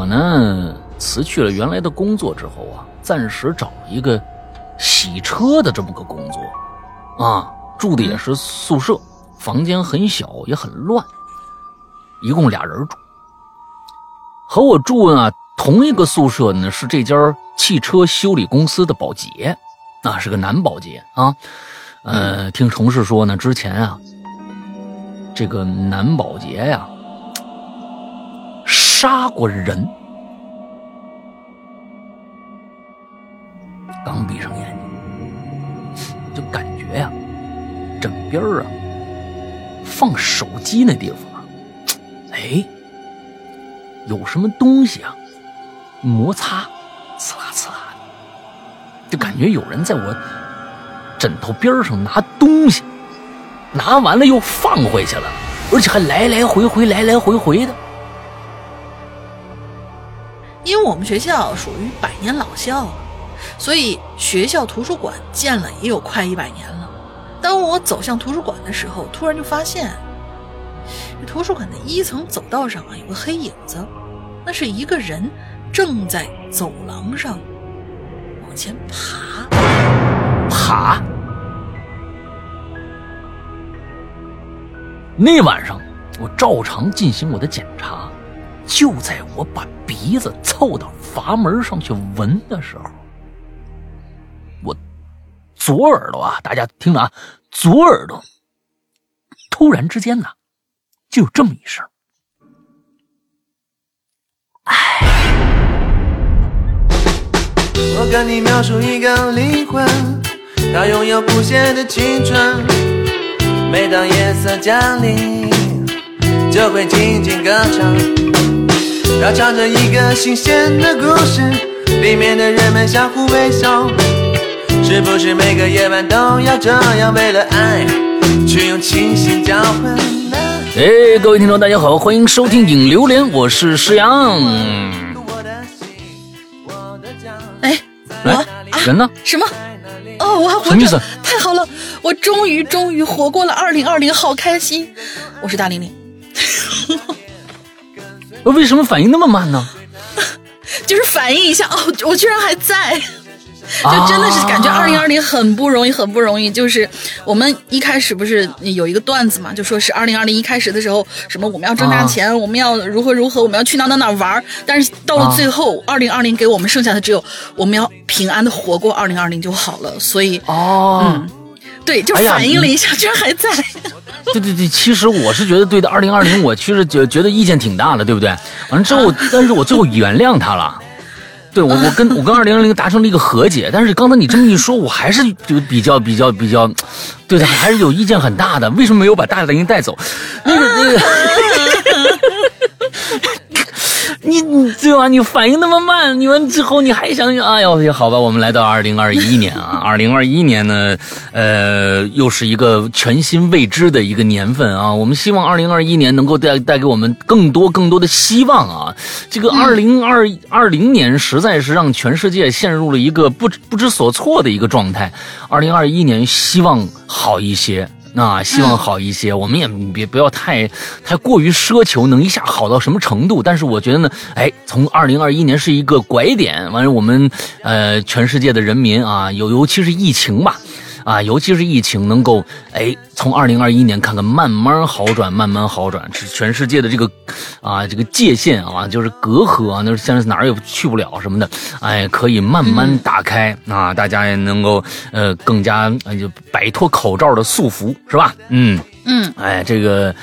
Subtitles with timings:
[0.00, 4.18] 我呢辞去了原来的工作之后啊，暂时找了一个
[4.78, 8.98] 洗车的这么个工作，啊，住的也是宿舍，
[9.36, 11.04] 房间很小也很乱，
[12.22, 12.96] 一共俩人住。
[14.48, 17.14] 和我住呢同一个宿舍呢是这家
[17.58, 19.54] 汽车修理公司的保洁，
[20.02, 21.36] 啊，是个男保洁啊。
[22.04, 23.98] 呃，听同事说呢，之前啊，
[25.34, 26.88] 这个男保洁呀
[29.00, 29.88] 杀过人。
[34.04, 34.76] 刚闭上眼
[35.94, 37.10] 睛，就感觉呀，
[37.98, 38.62] 枕边啊，
[39.86, 41.40] 放手机那地方啊，
[42.32, 42.62] 哎，
[44.06, 45.16] 有什么东西啊，
[46.02, 46.68] 摩擦，
[47.16, 47.76] 刺啦刺啦
[49.08, 50.14] 的，就感觉有人在我
[51.18, 52.82] 枕头边上拿东西，
[53.72, 55.22] 拿完了又放回去了，
[55.72, 57.74] 而且还来来回回，来来回回的。
[60.64, 62.88] 因为我们学校属于百年老校。
[63.56, 66.90] 所以学校图书馆建了也有快一百年了。
[67.40, 69.90] 当我走向图书馆的时候，突然就发现，
[71.26, 73.82] 图书馆的一层走道上啊有个黑影子，
[74.44, 75.30] 那是一个人
[75.72, 77.38] 正在走廊上
[78.46, 79.48] 往前爬。
[80.50, 81.02] 爬。
[85.16, 85.80] 那晚上
[86.20, 88.09] 我照常进行我的检查，
[88.70, 92.84] 就在我把鼻子凑到阀门上去闻的时候。
[94.62, 94.74] 我
[95.56, 97.12] 左耳朵啊，大家听着啊，
[97.50, 98.22] 左耳朵
[99.50, 100.28] 突然之间呢，
[101.10, 101.84] 就有这么一声，
[104.62, 104.74] 哎。
[107.74, 109.84] 我跟你描述一个灵魂，
[110.72, 112.64] 它拥有不谢的青春。
[113.70, 115.50] 每当夜色降临，
[116.50, 117.94] 就会静静歌唱，
[119.18, 121.40] 它唱着一个新鲜的故事，
[122.02, 123.88] 里面的人们相互微笑。
[124.84, 127.86] 是不是每个夜晚都要这样为了爱
[128.46, 129.96] 去用清醒交换
[130.76, 134.40] 哎，各位听众，大家好，欢迎收听《影榴莲》，我是施阳。
[137.60, 137.78] 哎，
[138.24, 138.46] 我
[138.84, 139.08] 人呢？
[139.22, 139.46] 什么？
[140.18, 141.66] 哦，我还活着，太好了！
[142.02, 144.92] 我终于终于活过了二零二零，好开心！
[145.40, 145.90] 我是大玲玲。
[148.44, 149.68] 为什么反应那么慢呢？
[150.86, 153.00] 就是反应一下哦，我居然还在。
[153.84, 156.50] 就真的是感觉二零二零很不容易，很不容易。
[156.50, 156.88] 就是
[157.24, 167.22] 我们一开始不是有一个段子嘛，就说是二零二零一开始的时候，什么我们要挣大钱，我们要如何如何，我们要去哪哪哪玩但是到了最后，二零二零给我们剩下的只有
[167.54, 170.00] 我们要平安的活过二零二零就好了。
[170.00, 171.30] 所以哦，嗯，
[171.84, 173.48] 对，就反应了一下，居然还在。
[174.32, 178.28] 对对对，其实我是觉得对的，二零二零我其实觉觉得意见挺大的，对不对？
[178.68, 180.80] 完了之后，但是我最后原谅他了。
[181.52, 186.70] 对我，我跟我跟二零二零达成了一个和解，但是刚才你这么一说，我还是就比较比较比较，
[187.26, 188.70] 对他还是有意见很大的。
[188.70, 189.98] 为什么没有把大玲带走？
[190.44, 191.00] 那个那个。
[194.22, 195.08] 你你对吧？
[195.08, 200.94] 你反应那么慢，你完之后你还想想，哎呦，好吧，我们来到二零二一年啊，二零二一年呢，
[201.32, 204.92] 呃，又是一个全新未知的一个年份啊。
[204.92, 208.94] 我们希望二零二一年能够带带给我们更多更多的希望啊。
[209.30, 215.10] 这个二零二二零年实在是让全世界陷入了一个不不知所措的一个状态。
[215.48, 217.88] 二零二一年希望好一些。
[218.12, 220.68] 那希望好一些，我们也别不要太
[221.04, 223.42] 太过于奢求能一下好到什么程度。
[223.42, 227.30] 但是我觉得呢，哎，从二零二一年是一个拐点，完了我们
[227.62, 230.58] 呃全世界的人民啊，尤尤其是疫情吧。
[231.04, 237.10] 啊，尤其是疫情能够，哎，从二零二一年看看慢慢好转，慢慢好转，是全世界的这个，
[237.60, 241.48] 啊，这个界限啊，就是隔阂啊，那是现在哪儿也去不了什么的，
[241.80, 244.82] 哎，可以慢慢打开啊，大家也能够
[245.12, 248.34] 呃更加就摆脱口罩的束缚，是吧？
[248.48, 250.14] 嗯嗯，哎，这个。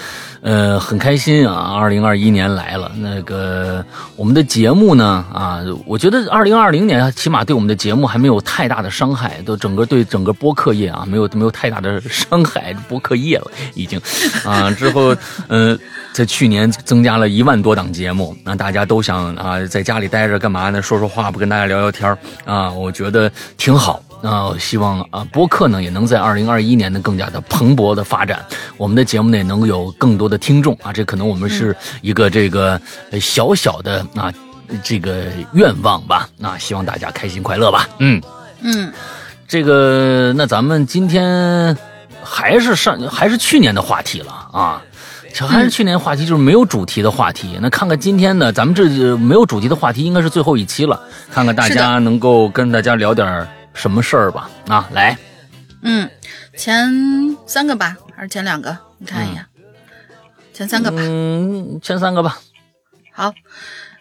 [0.48, 1.74] 呃，很开心啊！
[1.76, 3.84] 二零二一年来了，那个
[4.16, 14.00] 我们的节目呢啊，我觉得二零二零年起码对我们的节目还没有太大的伤害，都整个对整个播客业啊没有没有太大的伤害，播客业了已经
[14.46, 14.72] 啊。
[14.72, 15.14] 之后
[15.50, 15.78] 呃，
[16.14, 20.82] 在去年增加了一万多档节目，那大家都想啊在家里待着干嘛呢？
[20.82, 22.72] 说说话不跟大家聊聊天啊？
[22.72, 24.02] 我觉得挺好。
[24.22, 28.46] 那希望啊，播客呢也能在二零二一年呢更加的蓬勃的发展，
[28.78, 32.80] 我们的节目呢也能有更多的听众啊，这可能我们是一个这个
[33.22, 34.34] 小小的啊
[34.84, 38.22] 这个愿望吧，那希望大家开心快乐吧，嗯。
[38.60, 38.92] 嗯，
[39.48, 41.78] 这个那咱们今天
[42.24, 44.82] 还是上还是去年的话题了啊，
[45.48, 47.60] 还是去年话题就是没有主题的话题。
[47.62, 51.00] 那看看今天呢，咱们这没有主题的话题应该是最后一期了，
[51.32, 53.48] 看看大家能够跟大家聊点
[53.78, 54.50] 什么事儿吧。
[54.68, 55.18] 啊，来，
[55.84, 56.10] 嗯，
[56.58, 58.76] 前三个吧，还是前两个？
[58.98, 59.46] 你看一眼，
[60.52, 60.98] 前三个吧。
[61.00, 62.40] 嗯，前三个吧。
[63.14, 63.34] 好，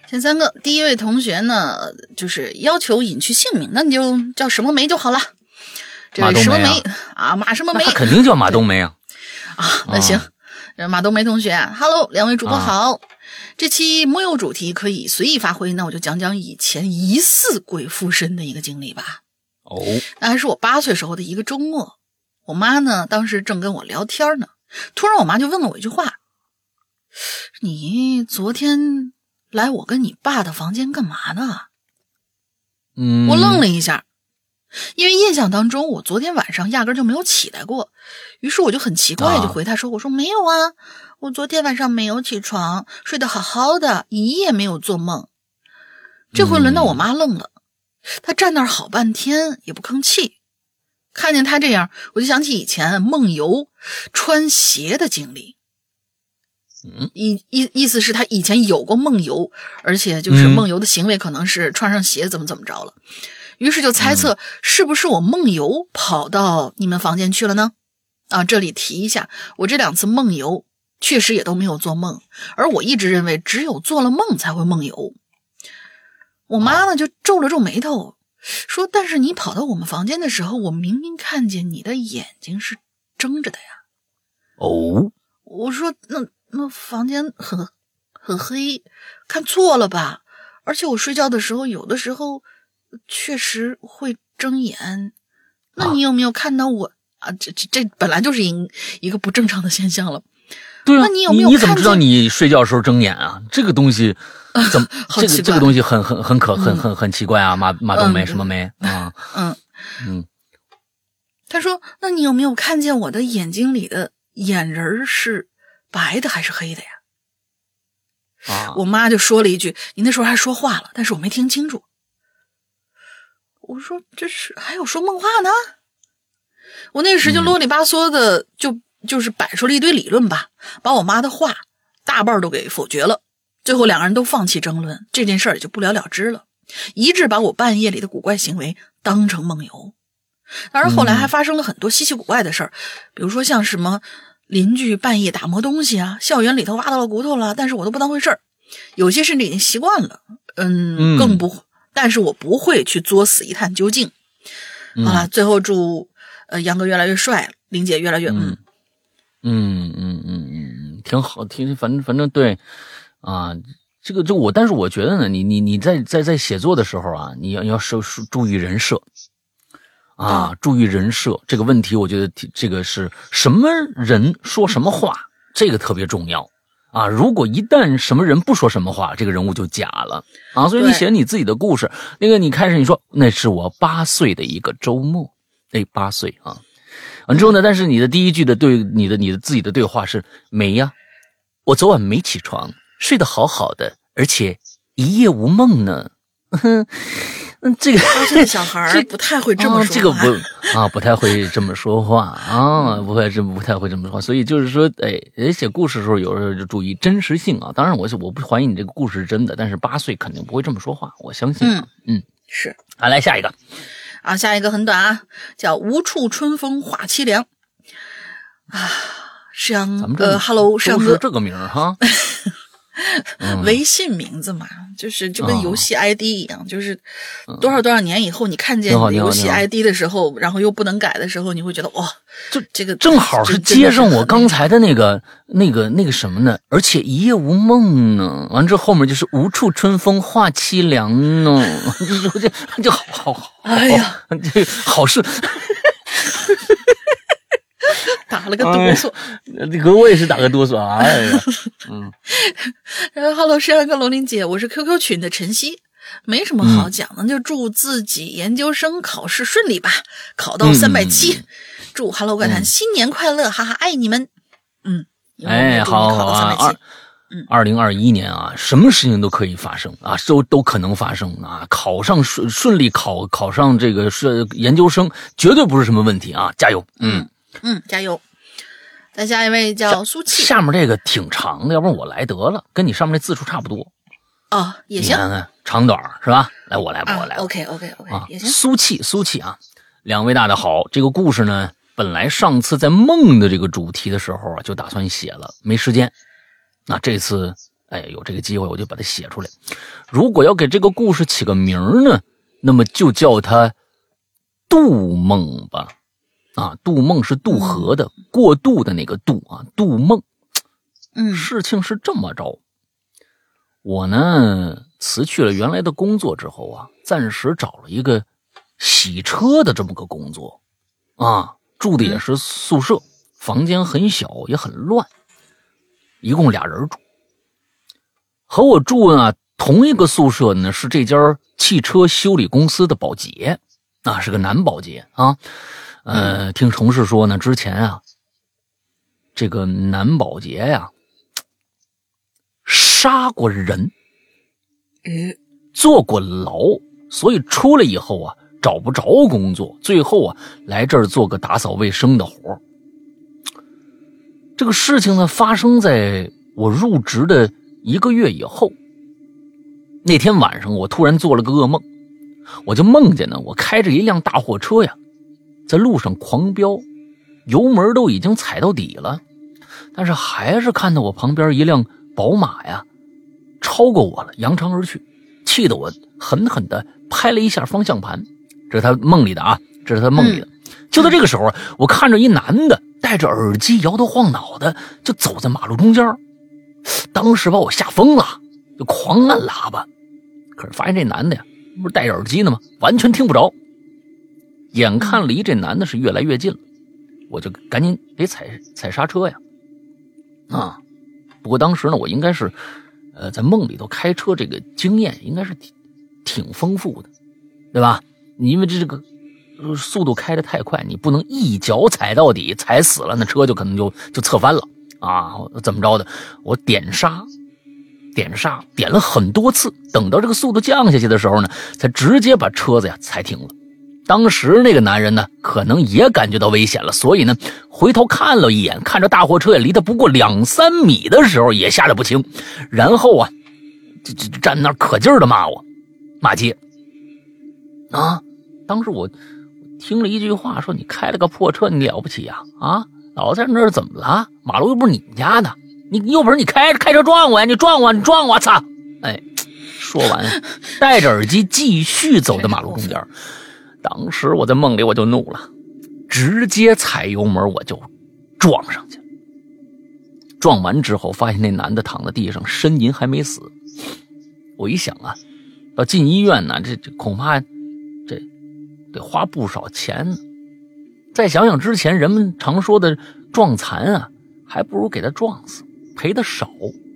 [0.08, 5.20] 前三个，第一位同学呢，就是要求隐去姓名，那你就叫什么梅就好了。
[6.12, 6.82] 这位什么梅
[7.14, 7.36] 啊？
[7.36, 7.84] 马什么梅？
[7.84, 8.94] 他肯定叫马冬梅啊。
[9.56, 10.18] 啊，那行。
[10.90, 13.00] 马冬梅同学，Hello，两位主播好。
[13.56, 15.72] 这期木有主题，可以随意发挥。
[15.72, 19.20] 那我就讲讲以前疑似鬼附身的一个经历吧。
[19.66, 19.82] 哦，
[20.20, 21.98] 那还是我八岁时候的一个周末。
[22.44, 24.46] 我妈呢，当时正跟我聊天呢，
[24.94, 26.14] 突然我妈就问了我一句话
[27.60, 29.12] ：“你昨天
[29.50, 31.62] 来我跟你爸的房间干嘛呢？”
[32.96, 34.04] 嗯，我愣了一下。
[34.94, 37.90] 因为印象当中，我昨天晚上压根就没有起来过，
[38.40, 40.72] 于是我就很奇怪，就回他说：“我说没有啊，
[41.20, 45.28] 我昨天晚上没有起床，睡得好好的，一夜没有做梦。”
[46.34, 47.50] 这回轮到我妈愣了，
[48.22, 50.34] 她站那儿好半天也不吭气。
[51.12, 53.68] 看见他这样，我就想起以前梦游
[54.12, 55.56] 穿鞋的经历。
[56.84, 59.50] 嗯，意意意思是，他以前有过梦游，
[59.82, 62.94] 而且就是梦游的行为可能是穿上鞋怎么怎么着了。
[63.56, 67.72] 于是就猜测是不是我梦游跑到你们房间去了呢？
[68.28, 70.66] 啊，这里提一下，我这两次梦游
[71.00, 72.20] 确实也都没有做梦，
[72.56, 75.14] 而我一直认为只有做了梦才会梦游。
[76.46, 82.76] 我妈呢就皱了皱眉头，说：“但是你跑到我们房间的时候，我明明看见你的眼睛是
[83.18, 83.64] 睁着的呀。”
[84.58, 85.12] 哦，
[85.44, 87.68] 我说：“那那房间很
[88.12, 88.82] 很黑，
[89.28, 90.22] 看错了吧？
[90.64, 92.42] 而且我睡觉的时候，有的时候。”
[93.08, 95.12] 确实会睁眼，
[95.74, 97.32] 那你有没有看到我啊？
[97.32, 98.54] 这这这本来就是一
[99.00, 100.22] 一个不正常的现象了。
[100.84, 101.50] 对啊，那你有没有？
[101.50, 103.42] 你怎么知道你睡觉时候睁眼啊？
[103.50, 104.16] 这个东西
[104.70, 104.88] 怎么？
[105.20, 107.56] 这个这个东西很很很可很很很奇怪啊！
[107.56, 109.12] 马马冬梅什么梅啊？
[109.36, 109.56] 嗯
[110.06, 110.26] 嗯。
[111.48, 115.48] 他说：“那你有没有看见我的眼睛里的眼仁是
[115.92, 116.88] 白的还是黑的呀？”
[118.52, 118.74] 啊！
[118.76, 121.84] 我妈就说了一句：“你那时候还说话了，但是我没听清楚。”
[123.62, 125.50] 我说这是还有说梦话呢，
[126.92, 130.50] 我那时就啰里吧嗦的就就是摆出了一堆理论吧，
[130.82, 131.54] 把我妈的话
[132.04, 133.22] 大半都给否决了。
[133.66, 136.44] 最后两个人都放弃争论，这件事儿也就不了了之了，
[136.94, 139.92] 一致把我半夜里的古怪行为当成梦游。
[140.70, 142.72] 当然后来还发生了很多稀奇古怪的事儿，
[143.12, 144.00] 比如说像什么
[144.46, 148.38] 邻居半夜打磨东西啊，校园里头挖到了骨头了，但是我都不当回事儿，
[148.94, 150.20] 有些甚至已经习惯了，
[150.54, 151.64] 嗯，更不。
[151.92, 154.12] 但是我不会去作死一探究竟。
[155.04, 156.08] 好了，最后祝
[156.46, 158.56] 呃杨哥越来越帅，玲姐越来越嗯
[159.42, 162.58] 嗯嗯嗯嗯嗯，挺好，挺反正反正对
[163.26, 163.56] 啊，
[164.00, 168.00] 这个就我，但是我觉得呢，你你你在在在写作的时候啊，你要要注
[168.30, 169.02] 注意人设
[170.14, 175.14] 啊，注意人设这个问题，我觉得这个是什么人说什么话，
[175.54, 176.48] 这个特别重要。
[176.92, 177.08] 啊！
[177.08, 180.24] 如果一旦什么人不说什么话，这个人物就假了
[180.54, 180.66] 啊！
[180.68, 185.30] 所以你写你自己的故事，那个你开始你说那是我八岁的一个周末，
[185.72, 186.56] 哎，八岁啊！
[187.26, 190.90] 完之后呢，但是你的第一句的对你的你的自己的对话是没呀，
[191.64, 194.58] 我昨晚没起床，睡得好好的，而且
[194.94, 196.10] 一夜无梦呢。
[196.50, 196.86] 哼。
[197.80, 207.72] 这个这个小孩 不太会这么说，这个不啊，不太会这么说话啊，不会这么不太会这么说话，所以就是说，哎，写故事的时候有时候就注意真实性啊。
[207.74, 211.66] 当然，我我不怀疑你这个故事是真的，但是八岁肯定不会这么说话，我相信。
[211.66, 212.76] 嗯嗯，是。
[212.98, 213.52] 啊，来下一个
[214.22, 215.22] 啊，下一个很短啊，
[215.56, 217.46] 叫无处春风化凄凉
[218.68, 218.88] 啊，
[219.52, 221.96] 是阳呃，Hello，是阳哥这个名哈。
[223.64, 226.98] 微信名字嘛，就是就跟游戏 ID 一样，就是
[227.60, 232.08] 多少多少年以后，你看见你的游戏 ID 的时候，然后又不能改的时候，你会觉得哇，
[232.50, 236.58] 就这个正好是接上我刚才的那个那个那个什么呢？
[236.68, 238.46] 而且一夜无梦呢。
[238.50, 241.62] 完之后后面就是无处春风化凄凉呢，
[242.00, 242.48] 就就
[242.82, 244.16] 就好好好，哎呀，
[244.52, 245.22] 这好事。
[248.28, 249.12] 打了个哆嗦，
[249.70, 250.98] 这个我也是打个哆嗦啊！
[250.98, 251.40] 哎呀，
[251.90, 252.10] 嗯，
[253.14, 255.80] 然后 Hello，山羊哥龙玲姐，我是 QQ 群的晨曦，
[256.24, 259.90] 没什么好讲的，就祝自己研究生考试顺利吧，
[260.36, 261.42] 考到三百七，
[261.94, 264.28] 祝 Hello 怪谈新年快乐，哈哈，爱你们，
[264.84, 265.06] 嗯，
[265.44, 266.76] 哎，好好啊，二，
[267.48, 277.28] 二零二一年啊，什么事情都可以发生啊，都都可能发生啊，考上顺顺利考考上这个是研究生，绝对不是什么问题啊，加油，嗯。
[277.62, 278.20] 嗯，加油！
[279.14, 283.90] 再下一位叫苏气下面这个挺长的，要不然我来得了，跟你上面这字数差不多。
[284.50, 286.50] 哦，也行你看看长短是吧？
[286.66, 287.42] 来，我来吧，啊我来吧。
[287.42, 288.48] ，OK OK OK 啊也，行。
[288.48, 289.58] 苏气，苏气啊！
[290.02, 296.12] 两位大的好，这个故事呢，本来上次在梦的这个主题的时候啊，就打算写了，没时间。
[296.86, 297.54] 那这次，
[297.88, 299.48] 哎，有这个机会，我就把它写出来。
[300.10, 302.20] 如果要给这个故事起个名儿呢，
[302.60, 303.72] 那么就叫它
[304.68, 305.88] “杜梦”吧。
[306.56, 310.22] 啊，渡梦是渡河的，过渡的那个渡啊，渡梦。
[311.14, 311.34] 嗯。
[311.34, 312.60] 事情是这么着，
[313.82, 318.24] 我呢辞去了原来的工作之后啊，暂时找了一个
[318.78, 320.62] 洗车的这么个工作，
[321.16, 323.02] 啊，住的也是宿舍，
[323.34, 325.06] 房间很小也很乱，
[326.22, 326.98] 一共俩人住。
[328.46, 333.60] 和我住啊同一个宿舍呢是这家汽车修理公司的保洁，
[334.04, 335.36] 啊，是个男保洁啊。
[336.06, 338.00] 呃，听同事说呢，之前啊，
[339.34, 340.88] 这个男保洁呀、
[342.64, 343.90] 杀过人，
[345.02, 345.36] 嗯，
[345.74, 346.60] 坐过牢，
[347.10, 352.60] 所以出来以后啊，找不着工作，最后啊，来这儿做个打扫卫生的活儿
[354.56, 357.50] 这个事情呢，发生在我入职的
[357.82, 358.70] 一个月以后。
[360.04, 361.82] 那天晚上，我突然做了个噩梦，
[362.64, 364.96] 我就梦见呢，我开着一辆大货车呀，
[365.68, 366.78] 在路上狂飙，
[367.46, 369.20] 油门都已经踩到底了，
[369.94, 372.84] 但是还是看到我旁边一辆宝马呀，
[373.60, 375.02] 超过我了，扬长而去，
[375.44, 378.24] 气得我狠狠地拍了一下方向盘。
[378.70, 380.48] 这是他梦里的啊，这是他梦里的。
[380.90, 386.04] 就在这个时候，我看着一男的戴着耳机，摇头晃脑的就走在马路中间，
[387.12, 388.24] 当时把我吓疯了，
[388.78, 389.86] 就狂按喇叭。
[390.56, 391.44] 可是发现这男的呀，
[391.82, 392.58] 不是戴着耳机呢吗？
[392.80, 393.52] 完全听不着。
[394.76, 396.58] 眼看离这男的是越来越近了，
[397.30, 399.34] 我就赶紧得踩踩刹车呀。
[400.50, 400.78] 啊，
[401.42, 402.52] 不过当时呢，我应该是，
[403.14, 405.72] 呃，在梦里头开车这个经验应该是挺
[406.24, 407.08] 挺丰富的，
[407.72, 408.00] 对吧？
[408.36, 409.02] 你因为这个
[409.58, 414.62] 呃速度开得太快，你不能一脚踩到底，踩死了，那车就可能就就侧翻了
[415.00, 415.36] 啊！
[415.62, 416.06] 怎么着的？
[416.42, 417.24] 我点刹，
[418.14, 423.48] 点刹，点了很多次，等到这个速度降下去的时候呢，才直接把车子呀踩停了。
[424.06, 427.36] 当时那个男人呢，可能也感觉到危险了，所以呢，
[427.68, 432.22] 回头看了一眼，看着大货车也离他不过两三米的时候，也吓得不轻。
[432.70, 433.28] 然后啊，
[434.04, 435.64] 这这站那可劲儿的骂我，
[436.20, 436.56] 骂街
[437.90, 438.20] 啊！
[438.68, 439.08] 当时我
[439.80, 442.36] 听了一句话，说你开了个破车，你了不起呀？
[442.60, 442.84] 啊，
[443.16, 444.28] 老在那儿怎么了？
[444.44, 445.52] 马路又不是你们家的，
[445.90, 447.44] 你有本事你开开车撞我呀！
[447.44, 448.62] 你撞我，你撞我，操！
[449.02, 449.20] 哎，
[449.80, 450.24] 说完，
[450.78, 453.04] 戴着耳机继续走在马路中间。
[453.88, 455.48] 当时我在梦里我就怒了，
[456.08, 457.80] 直接踩油门我就
[458.36, 458.98] 撞上去。
[460.40, 463.40] 撞完之后，发现那男的躺在地上，呻吟还没死。
[464.56, 465.14] 我一想啊，
[465.76, 468.20] 要进医院呢，这这恐怕这
[468.92, 470.16] 得花不少钱呢。
[471.14, 472.98] 再想想之前人们常说的
[473.32, 474.10] 撞残啊，
[474.44, 475.62] 还不如给他撞死，
[475.96, 476.50] 赔的少。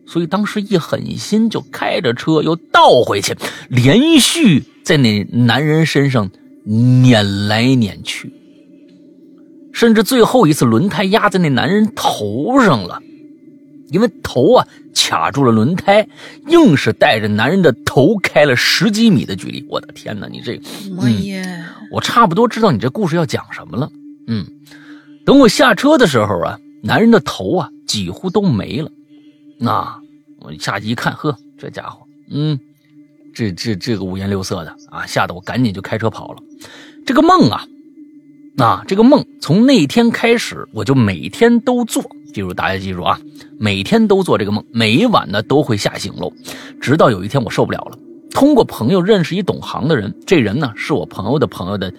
[0.06, 3.36] 所以当时一狠心，就开着车又倒回去，
[3.68, 6.28] 连续在那男人身上
[6.70, 8.32] 碾来碾去，
[9.72, 13.02] 甚至最后一次轮胎压在那男人头上了，
[13.88, 16.06] 因为头啊卡住了轮胎，
[16.46, 19.66] 硬是带着男人的头开了十几米的距离。
[19.68, 20.60] 我的天哪，你这！
[21.90, 23.90] 我差不多知道你这故事要讲什么了。
[24.28, 24.46] 嗯，
[25.26, 28.88] 等我下车的时候啊，男人的头啊几乎都没了。
[29.58, 30.00] 那
[30.38, 32.56] 我下去一看，呵，这家伙，嗯，
[33.34, 36.40] 这这这个五颜六色的啊，吓得我赶紧就开车跑了。
[37.06, 37.66] 这个梦啊，
[38.58, 42.02] 啊，这个梦从那天开始，我就每天都做。
[42.32, 43.20] 记住，大家记住啊，
[43.58, 46.32] 每天都做这个梦，每一晚呢都会吓醒喽。
[46.80, 47.98] 直到有一天我受不了了，
[48.30, 51.92] 通过朋友认识一懂行的人，这人呢是我朋友的朋友的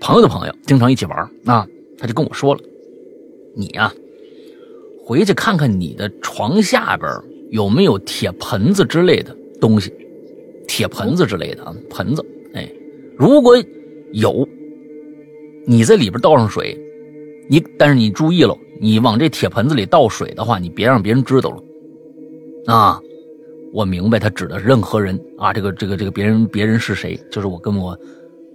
[0.00, 1.66] 朋友的朋友，经常一起玩啊。
[1.98, 2.60] 他就跟我说了，
[3.56, 3.92] 你呀、
[5.04, 7.10] 回去看看你的床下边
[7.50, 9.92] 有没有铁盆子之类的东西，
[10.68, 12.24] 铁盆子之类的啊，盆子。
[12.54, 12.68] 哎，
[13.16, 13.56] 如果
[14.12, 14.46] 有，
[15.66, 16.78] 你在里边倒上水，
[17.48, 21.62] 你但是你注意了，你往这铁盆子里倒水的话，你别让别人知道了。
[22.66, 23.00] 啊，
[23.72, 27.18] 我明白他指的任何人啊，这个这个这个别人别人是谁？
[27.30, 27.98] 就是我跟我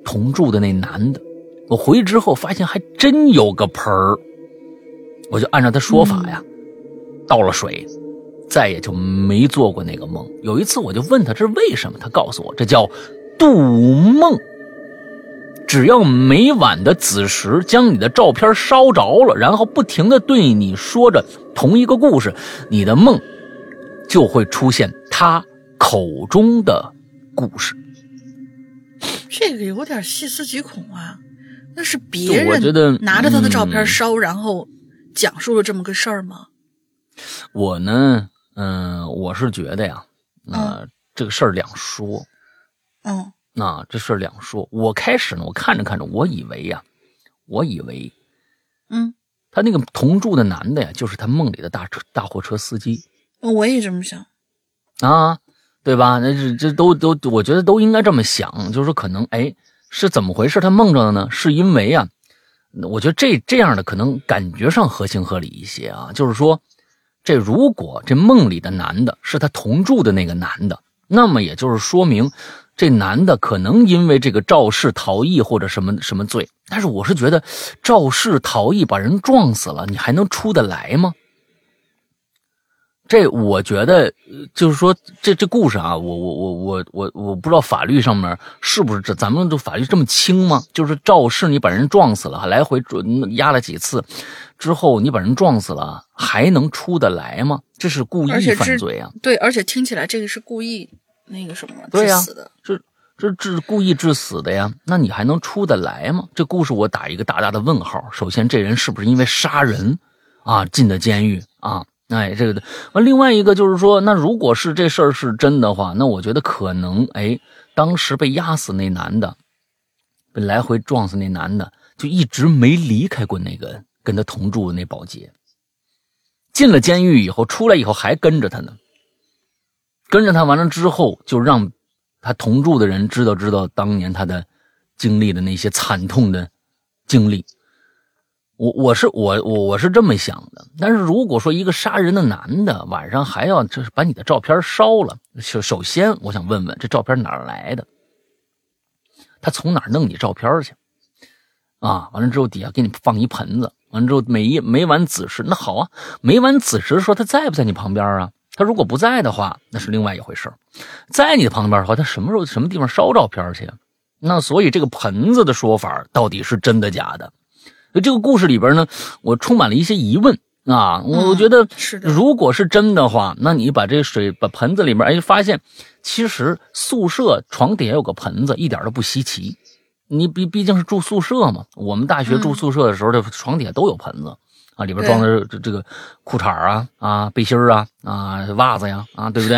[0.06, 1.22] 同住的那男的。
[1.70, 4.18] 我回去之后发现还真有个盆儿，
[5.30, 6.42] 我就按照他说法呀，
[7.28, 7.86] 倒了水，
[8.48, 10.26] 再也就没做过那个梦。
[10.44, 12.90] 有一次我就问他这是为什么，他告诉我这叫
[13.38, 14.38] 度梦。
[15.68, 22.34] 只要每晚的子时将你的照片烧着了，然后不停的对你说着同一个故事，
[22.70, 23.20] 你的梦
[24.08, 25.44] 就会出现他
[25.78, 26.94] 口中的
[27.36, 27.76] 故事。
[29.30, 31.20] 这个有点细思极恐啊！
[31.76, 34.68] 那是别就我觉得人拿着他的照片嗯烧，然后
[35.14, 36.48] 讲述了这么个事儿吗？
[37.52, 40.04] 我呢，嗯、我是觉得呀，
[40.52, 42.26] 呃，这个事儿两说。
[43.04, 44.68] 嗯那这事两说。
[44.72, 46.84] 我开始呢，我看着看着，我以为呀，
[47.48, 48.14] 我以为
[48.92, 49.16] 嗯，
[49.50, 53.04] 他那个同住的男的呀，就是他梦里的大车大货车司机
[53.42, 54.24] 我也这么想。
[55.00, 55.40] 啊，
[55.84, 56.20] 对吧？
[56.20, 59.56] 那这这都都，我觉得都应该这么想，就是说可能哎
[59.90, 60.60] 是怎么回事？
[60.60, 61.28] 他梦着的呢？
[61.32, 62.08] 是因为啊，
[62.84, 66.62] 我觉得这这样的可能感觉上合情合理一些啊，就是说
[67.24, 72.32] 这如果这梦里的男的是他同住的那个男的，那么也就是说明
[72.78, 76.48] 这男的可能因为这个肇事逃逸或者什么什么罪。
[76.70, 77.44] 但是我是觉得
[77.84, 81.12] 肇事逃逸把人撞死了，你还能出得来吗？
[83.10, 90.62] 这我觉得呃就是说，这这故事啊，我我我我我我不知道法律上面是不是这咱们这法律这么轻吗？
[90.74, 94.04] 就是肇事你把人撞死了，来回准压了几次
[94.60, 97.62] 之后，你把人撞死了，还能出得来吗？
[97.78, 99.10] 这是故意犯罪啊！
[99.24, 100.90] 对，而且听起来这个是故意
[101.28, 102.52] 那个什么对呀致死的。
[102.64, 102.80] 这
[103.18, 106.28] 这致故意致死的呀，那你还能出得来吗？
[106.36, 108.10] 这故事我打一个大大的问号。
[108.12, 109.98] 首先，这人是不是因为杀人
[110.44, 111.86] 啊进的监狱啊？
[112.10, 112.64] 哎，这个的。
[112.94, 117.40] 完，另外一个就是说，那如果是这事儿是真的话，那我觉得可能，哎，
[117.76, 119.36] 当时被压死那男的，
[120.32, 125.34] 被来回撞死那男的，就一直没离开过那个跟他同住的那保洁。
[126.54, 128.74] 进了监狱以后，出来以后还跟着他呢。
[130.10, 131.72] 跟着他完了之后，就让
[132.22, 134.46] 他同住的人知道知道当年他的
[134.96, 136.50] 经历的那些惨痛的
[137.06, 137.46] 经历。
[138.56, 147.86] 我我是我我我是这么想的，但是如果说一个杀人的男的晚上还要就是把你的照片烧了，首首先我想问问这照片哪来的？
[149.42, 150.74] 他从哪弄你照片去？
[151.80, 158.32] 啊，完了之后底下给你放一盆子，完了之后每一每晚子时，那好啊，每晚子时说他在不在你旁边啊？
[158.58, 160.58] 他如果不在的话，那是另外一回事儿
[161.12, 163.76] 在你的旁边的话，他什么时候什么地方烧照片去啊？
[164.20, 167.32] 那所以这个盆子的说法到底是真的假的？
[168.04, 168.88] 这个故事里边呢，
[169.22, 171.02] 我充满了一些疑问啊。
[171.04, 175.62] 我我觉得，是的如果是真的话，那你把这水把盆子里面，哎，发现
[176.02, 179.58] 其实宿舍床底下有个盆子，一点都不稀奇。
[180.08, 184.38] 你毕毕竟是住宿舍嘛，我们大学住宿舍的时候，这床底下都有盆子
[184.78, 185.84] 啊，里边装的这这个
[186.24, 189.58] 裤衩啊啊背心儿啊啊袜子呀啊，对不对？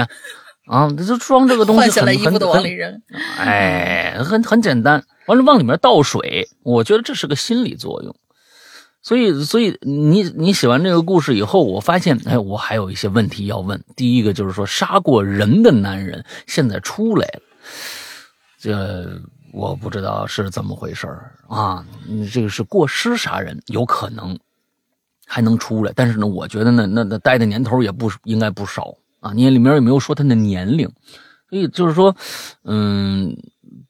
[0.66, 3.02] 啊，这就装这个东西很很来衣服都往很里扔。
[3.38, 8.16] 哎，很很简单，完了往里面倒水，我觉得这是个心理作用。
[9.02, 13.82] 所以，所以你你写完这个故事以后，我发现，哎，我还有一些问题要问。
[13.96, 17.42] 第一个就是说，杀过人的男人现在出来了，
[18.60, 19.08] 这
[19.54, 21.84] 我不知道是怎么回事儿啊。
[22.06, 24.38] 你这个是过失杀人，有可能
[25.32, 29.32] 还能出来，但是呢，我觉得呢，那那待的年头也不应该不少啊。
[29.32, 30.92] 你里面也没有说他的年龄，
[31.48, 32.16] 所以就是说，
[32.64, 33.38] 嗯，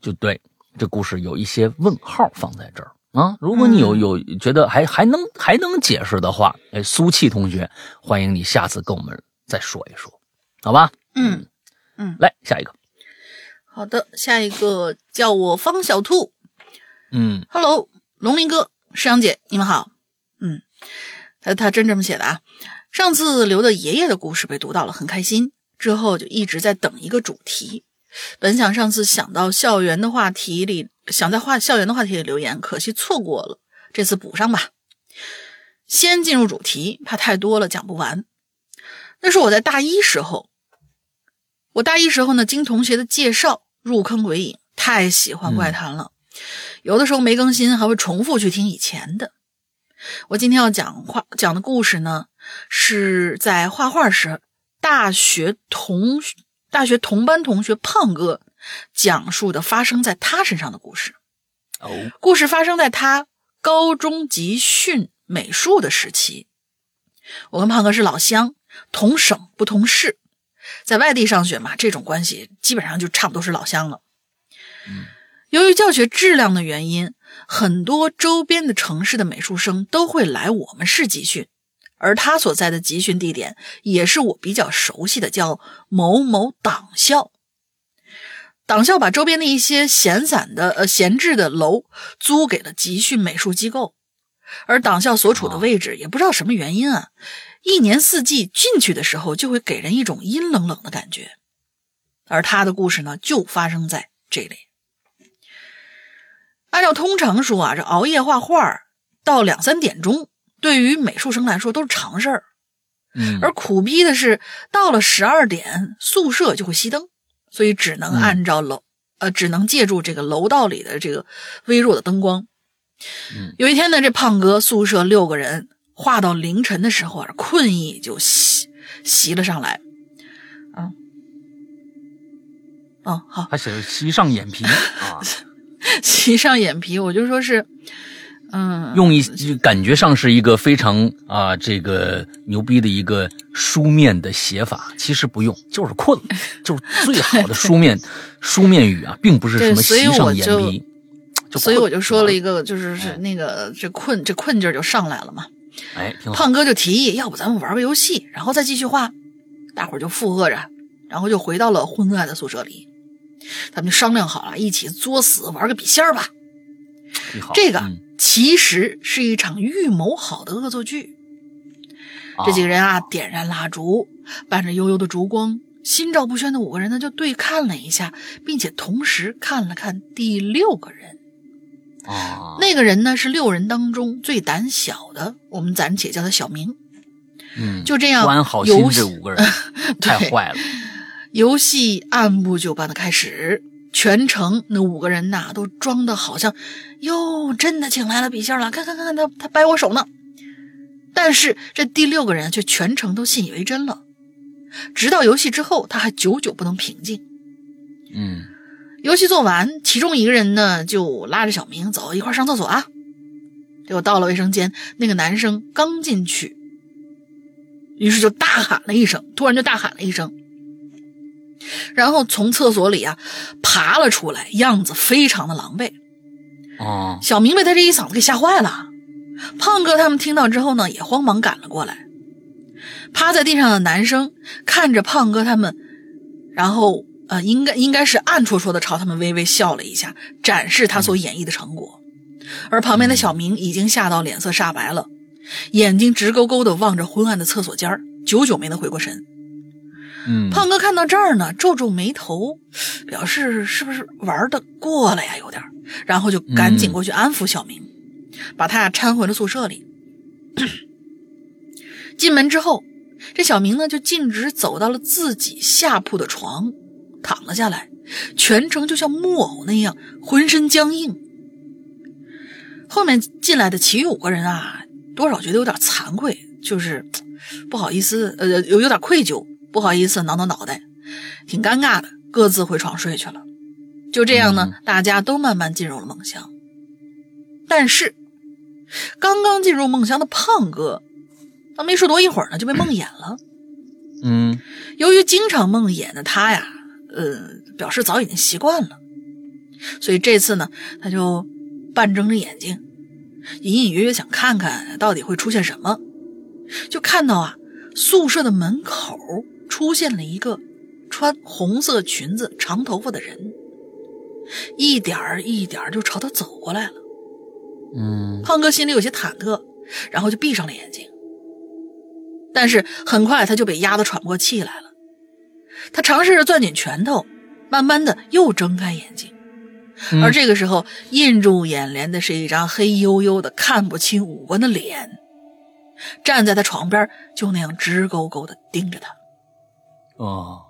[0.02, 0.42] 就对
[0.78, 3.38] 这故事有一些问号放在这儿啊。
[3.40, 7.72] 如果你有嗯有觉得还还能还能解释的话，哎，苏气同学，
[8.02, 10.12] 欢迎你下次跟我们再说一说，
[10.62, 10.92] 好吧？
[11.16, 11.48] 嗯
[11.98, 12.74] 嗯，来下一个，
[13.66, 16.34] 好的，下一个叫我方小兔。
[17.14, 19.90] 嗯 Hello，龙鳞哥、师阳姐，你们好。
[20.42, 20.62] 嗯，
[21.42, 22.42] 他他真这么写的啊。
[22.92, 25.52] 上次留的爷爷的故事被读到了，很开心。
[25.78, 27.86] 之后就一直在等一个主题。
[28.40, 33.60] 本想上次想到校园的话题里，想在话校园的话题里留言，可惜错过了。
[33.94, 34.70] 这次补上吧。
[35.88, 38.26] 先进入主题，怕太多了讲不完。
[39.22, 40.50] 那是我在大一时候，
[41.74, 46.12] 我大一时候呢，经同学的介绍入坑鬼影，太喜欢怪谈了。
[46.82, 49.32] 有的时候没更新，还会重复去听以前的。
[50.30, 52.28] 我今天要讲画讲的故事呢，
[52.70, 54.42] 是在画画时，
[54.80, 56.22] 大学同
[56.70, 58.42] 大学同班同学胖哥
[58.94, 61.16] 讲述的发生在他身上的故事。
[61.80, 63.28] 哦，故事发生在他
[63.62, 66.48] 高中集训美术的时期。
[67.52, 68.56] 我跟胖哥是老乡，
[68.92, 70.18] 同省不同市，
[70.84, 74.02] 在外地上学嘛，这种关系基本上就差不多是老乡了。
[75.50, 77.14] 由于教学质量的原因，
[77.48, 81.48] 很多周边的城市的美术生都会来我们市集训，
[81.98, 87.32] 而他所在的集训地点也是我比较熟悉的，叫某某党校。
[88.68, 91.86] 党校把周边的一些闲散的呃闲置的楼
[92.20, 93.96] 租给了集训美术机构，
[94.68, 97.08] 而党校所处的位置也不知道什么原因啊，
[97.64, 101.32] 一年四季进去的时候就会给人一种阴冷冷的感觉。
[102.28, 104.69] 而他的故事呢，就发生在这里。
[106.72, 108.80] 按照通常说啊，这熬夜画画
[109.24, 110.30] 到两三点钟，
[110.62, 112.44] 对于美术生来说都是常事儿。
[113.16, 114.40] 嗯，而苦逼的是，
[114.72, 117.08] 到了十二点，宿舍就会熄灯，
[117.50, 118.84] 所以只能按照楼，
[119.18, 121.26] 呃，只能借助这个楼道里的这个
[121.66, 122.46] 微弱的灯光。
[123.36, 128.70] 嗯，有一天呢，这胖哥宿舍六个人画到凌晨的时候啊，困意就袭
[129.04, 129.82] 袭了上来。
[130.78, 130.94] 嗯，
[133.06, 134.64] 嗯，好，还写的袭上眼皮。
[135.02, 135.20] 啊，
[136.04, 137.66] 袭上眼皮，我就说是，
[138.52, 146.26] 嗯，用一就感觉上是一个非常啊这个牛逼的一个书面的写法，其实不用，就是困了，
[146.64, 148.00] 就是最好的书面
[148.40, 150.84] 书面语啊，并不是什么袭上眼皮。
[151.50, 155.48] 就所以我就说了一个，就是是那个这困这困劲儿就上来了嘛。
[155.96, 156.16] 哎。
[156.32, 159.12] 胖哥就提议，要不咱们玩个游戏，然后再继续画。
[159.74, 160.70] 大伙儿就附和着，
[161.10, 162.88] 然后就回到了昏暗的宿舍里。
[163.72, 166.30] 他们就商量好了，一起作死玩个笔仙儿吧。
[167.54, 171.16] 这个嗯其实是一场预谋好的恶作剧。
[172.46, 174.08] 这几个人啊，点燃蜡烛，
[174.50, 178.14] 伴着悠悠的烛光，心照不宣的五个人呢，就对看了一下，
[178.46, 181.18] 并且同时看了看第六个人。
[182.06, 186.76] 啊，那个人呢，是六人当中最胆小的，我们暂且叫他小明。
[187.58, 189.46] 嗯，就这样不安好心游戏这五个人
[190.00, 190.60] 太坏了。
[191.32, 193.64] 游戏按部就班的开始，
[193.94, 196.56] 全程那五个人呐都装的好像，
[197.02, 200.06] 哟，真的请来了笔仙了，看看看看他他掰我手呢。
[201.14, 204.04] 但是这第六个人却全程都信以为真了，
[204.96, 207.22] 直到游戏之后，他还久久不能平静。
[208.14, 208.44] 嗯
[209.04, 212.86] 游戏做完，其中一个人呢就拉着小明走一块上厕所啊。
[213.88, 216.58] 结果到了卫生间，那个男生刚进去，
[217.98, 220.34] 于是就大喊了一声，突然就大喊了一声，
[221.96, 223.18] 然后从厕所里啊
[223.62, 225.92] 爬了出来，样子非常的狼狈。
[226.80, 228.88] 哦，小明被他这一嗓子给吓坏了。
[229.58, 232.06] 胖哥他们听到之后呢，也慌忙赶了过来。
[233.14, 234.32] 趴在地上的男生
[234.66, 235.76] 看着胖哥他们，
[236.54, 242.00] 然后呃，应该应该是暗戳戳的朝他们微微笑了一下，展示他所演绎的成果。
[242.70, 245.06] 而旁边的小明已经吓到脸色煞白了，
[245.72, 249.24] 眼睛直勾勾的望着昏暗的厕所间儿，久久没能回过神。
[250.28, 252.60] 嗯，胖哥看到这儿呢，皱皱眉头，
[253.08, 255.62] 表示是不是玩的过了呀，有点
[256.06, 257.82] 然后就赶紧过去安抚小明，
[258.58, 259.86] 把他呀搀回了宿舍里。
[262.18, 262.84] 进门之后，
[263.34, 266.74] 这小明呢就径直走到了自己下铺的床，
[267.24, 267.90] 躺了下来，
[268.36, 271.18] 全程就像木偶那样，浑身僵硬。
[272.90, 274.84] 后面进来的其余五个人啊，
[275.16, 277.06] 多少觉得有点惭愧，就是
[277.70, 280.82] 不好意思，呃，有有点愧疚，不好意思挠挠脑袋，
[281.48, 283.44] 挺尴尬的，各自回床睡去了。
[284.12, 286.50] 就这样呢，大家都慢慢进入了梦乡。
[287.68, 288.16] 但是，
[289.20, 291.04] 刚刚进入梦乡的胖哥，
[291.78, 293.38] 他没睡多一会儿呢，就被梦魇了。
[294.24, 294.60] 嗯
[294.98, 296.68] 由于经常梦魇的他呀，
[297.16, 297.40] 呃，
[297.78, 298.98] 表示早已经习惯了，
[300.02, 300.70] 所以这次呢，
[301.02, 301.46] 他就
[301.94, 302.80] 半睁着眼睛，
[303.62, 306.00] 隐隐约约想看看到底会出现什么。
[306.90, 307.56] 就看到啊，
[307.96, 309.18] 宿舍的门口
[309.70, 310.60] 出现了一个
[311.10, 313.54] 穿红色裙子、长头发的人，
[314.78, 316.94] 一点儿一点儿就朝他走过来了。
[317.96, 319.62] 嗯胖哥心里有些忐忑，
[320.12, 321.08] 然后就闭上了眼睛。
[322.54, 324.92] 但是很快他就被压得喘不过气来了。
[325.94, 327.26] 他尝试着攥紧拳头，
[327.70, 329.32] 慢慢的又睁开眼睛。
[330.12, 335.20] 嗯而这个时候，映入眼帘的是一张黑黝黝的、看不清五官的脸，
[336.24, 339.10] 站在他床边，就那样直勾勾的盯着他。
[340.20, 340.66] 哦，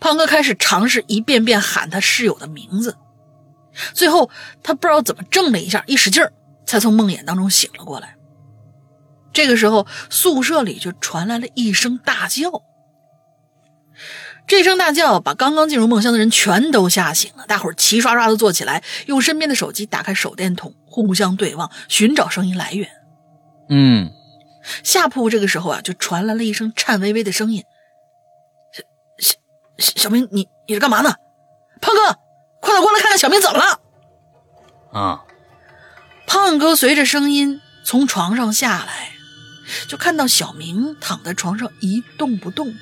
[0.00, 2.96] 胖哥开始尝试一遍遍喊他室友的名字，
[3.92, 4.30] 最后
[4.62, 6.32] 他不知道怎么怔了一下，一使劲儿，
[6.66, 8.16] 才从梦魇当中醒了过来。
[9.34, 12.62] 这个时候，宿舍里就传来了一声大叫。
[14.46, 22.88] 这声大叫把刚刚进入梦乡的人全都吓醒了，大伙儿齐刷刷的坐起来，用身边的手机打开手电筒，互相对望，寻找声音来源。
[23.68, 24.10] 嗯
[24.82, 27.62] 下铺这个时候啊，就传来了一声颤巍巍的声音
[29.78, 31.14] ：“小小小明，你你是干嘛呢？
[31.80, 32.18] 胖哥，
[32.60, 33.80] 快点过来看看小明怎么了。”
[34.92, 35.20] 啊，
[36.26, 39.12] 胖哥随着声音从床上下来，
[39.88, 42.74] 就看到小明躺在床上一动不动。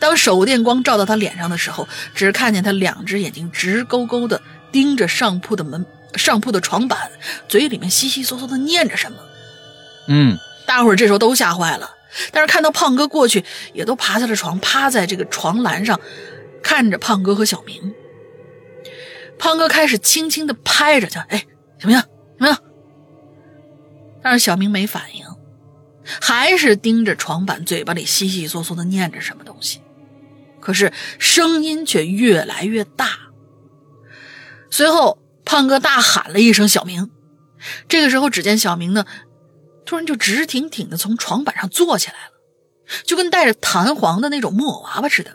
[0.00, 4.40] 当手电光照到他脸上的时候，只看见他两只眼睛直勾勾的
[4.72, 7.10] 盯着上铺的门、上铺的床板，
[7.48, 9.18] 嘴里面稀稀嗦嗦的念着什么。
[10.08, 11.90] 嗯大伙儿这时候都吓坏了，
[12.32, 16.00] 但是看到胖哥过去，也都爬下了床，趴在这个床栏上，
[16.62, 17.94] 看着胖哥和小明。
[19.38, 21.46] 胖哥开始轻轻的拍着他，哎，
[21.78, 22.06] 小明，小
[22.38, 22.56] 明。
[24.22, 25.24] 但是小明没反应，
[26.20, 29.80] 还是盯着床板，嘴巴里稀稀嗦嗦的念着什么东西，
[30.60, 33.08] 可是声音却越来越大。
[34.70, 37.10] 随后，胖哥大喊了一声“小明”，
[37.88, 39.06] 这个时候，只见小明呢，
[39.90, 42.30] 突然就直挺挺的从床板上坐起来了，
[43.02, 45.32] 就跟带着弹簧的那种木偶娃娃似的。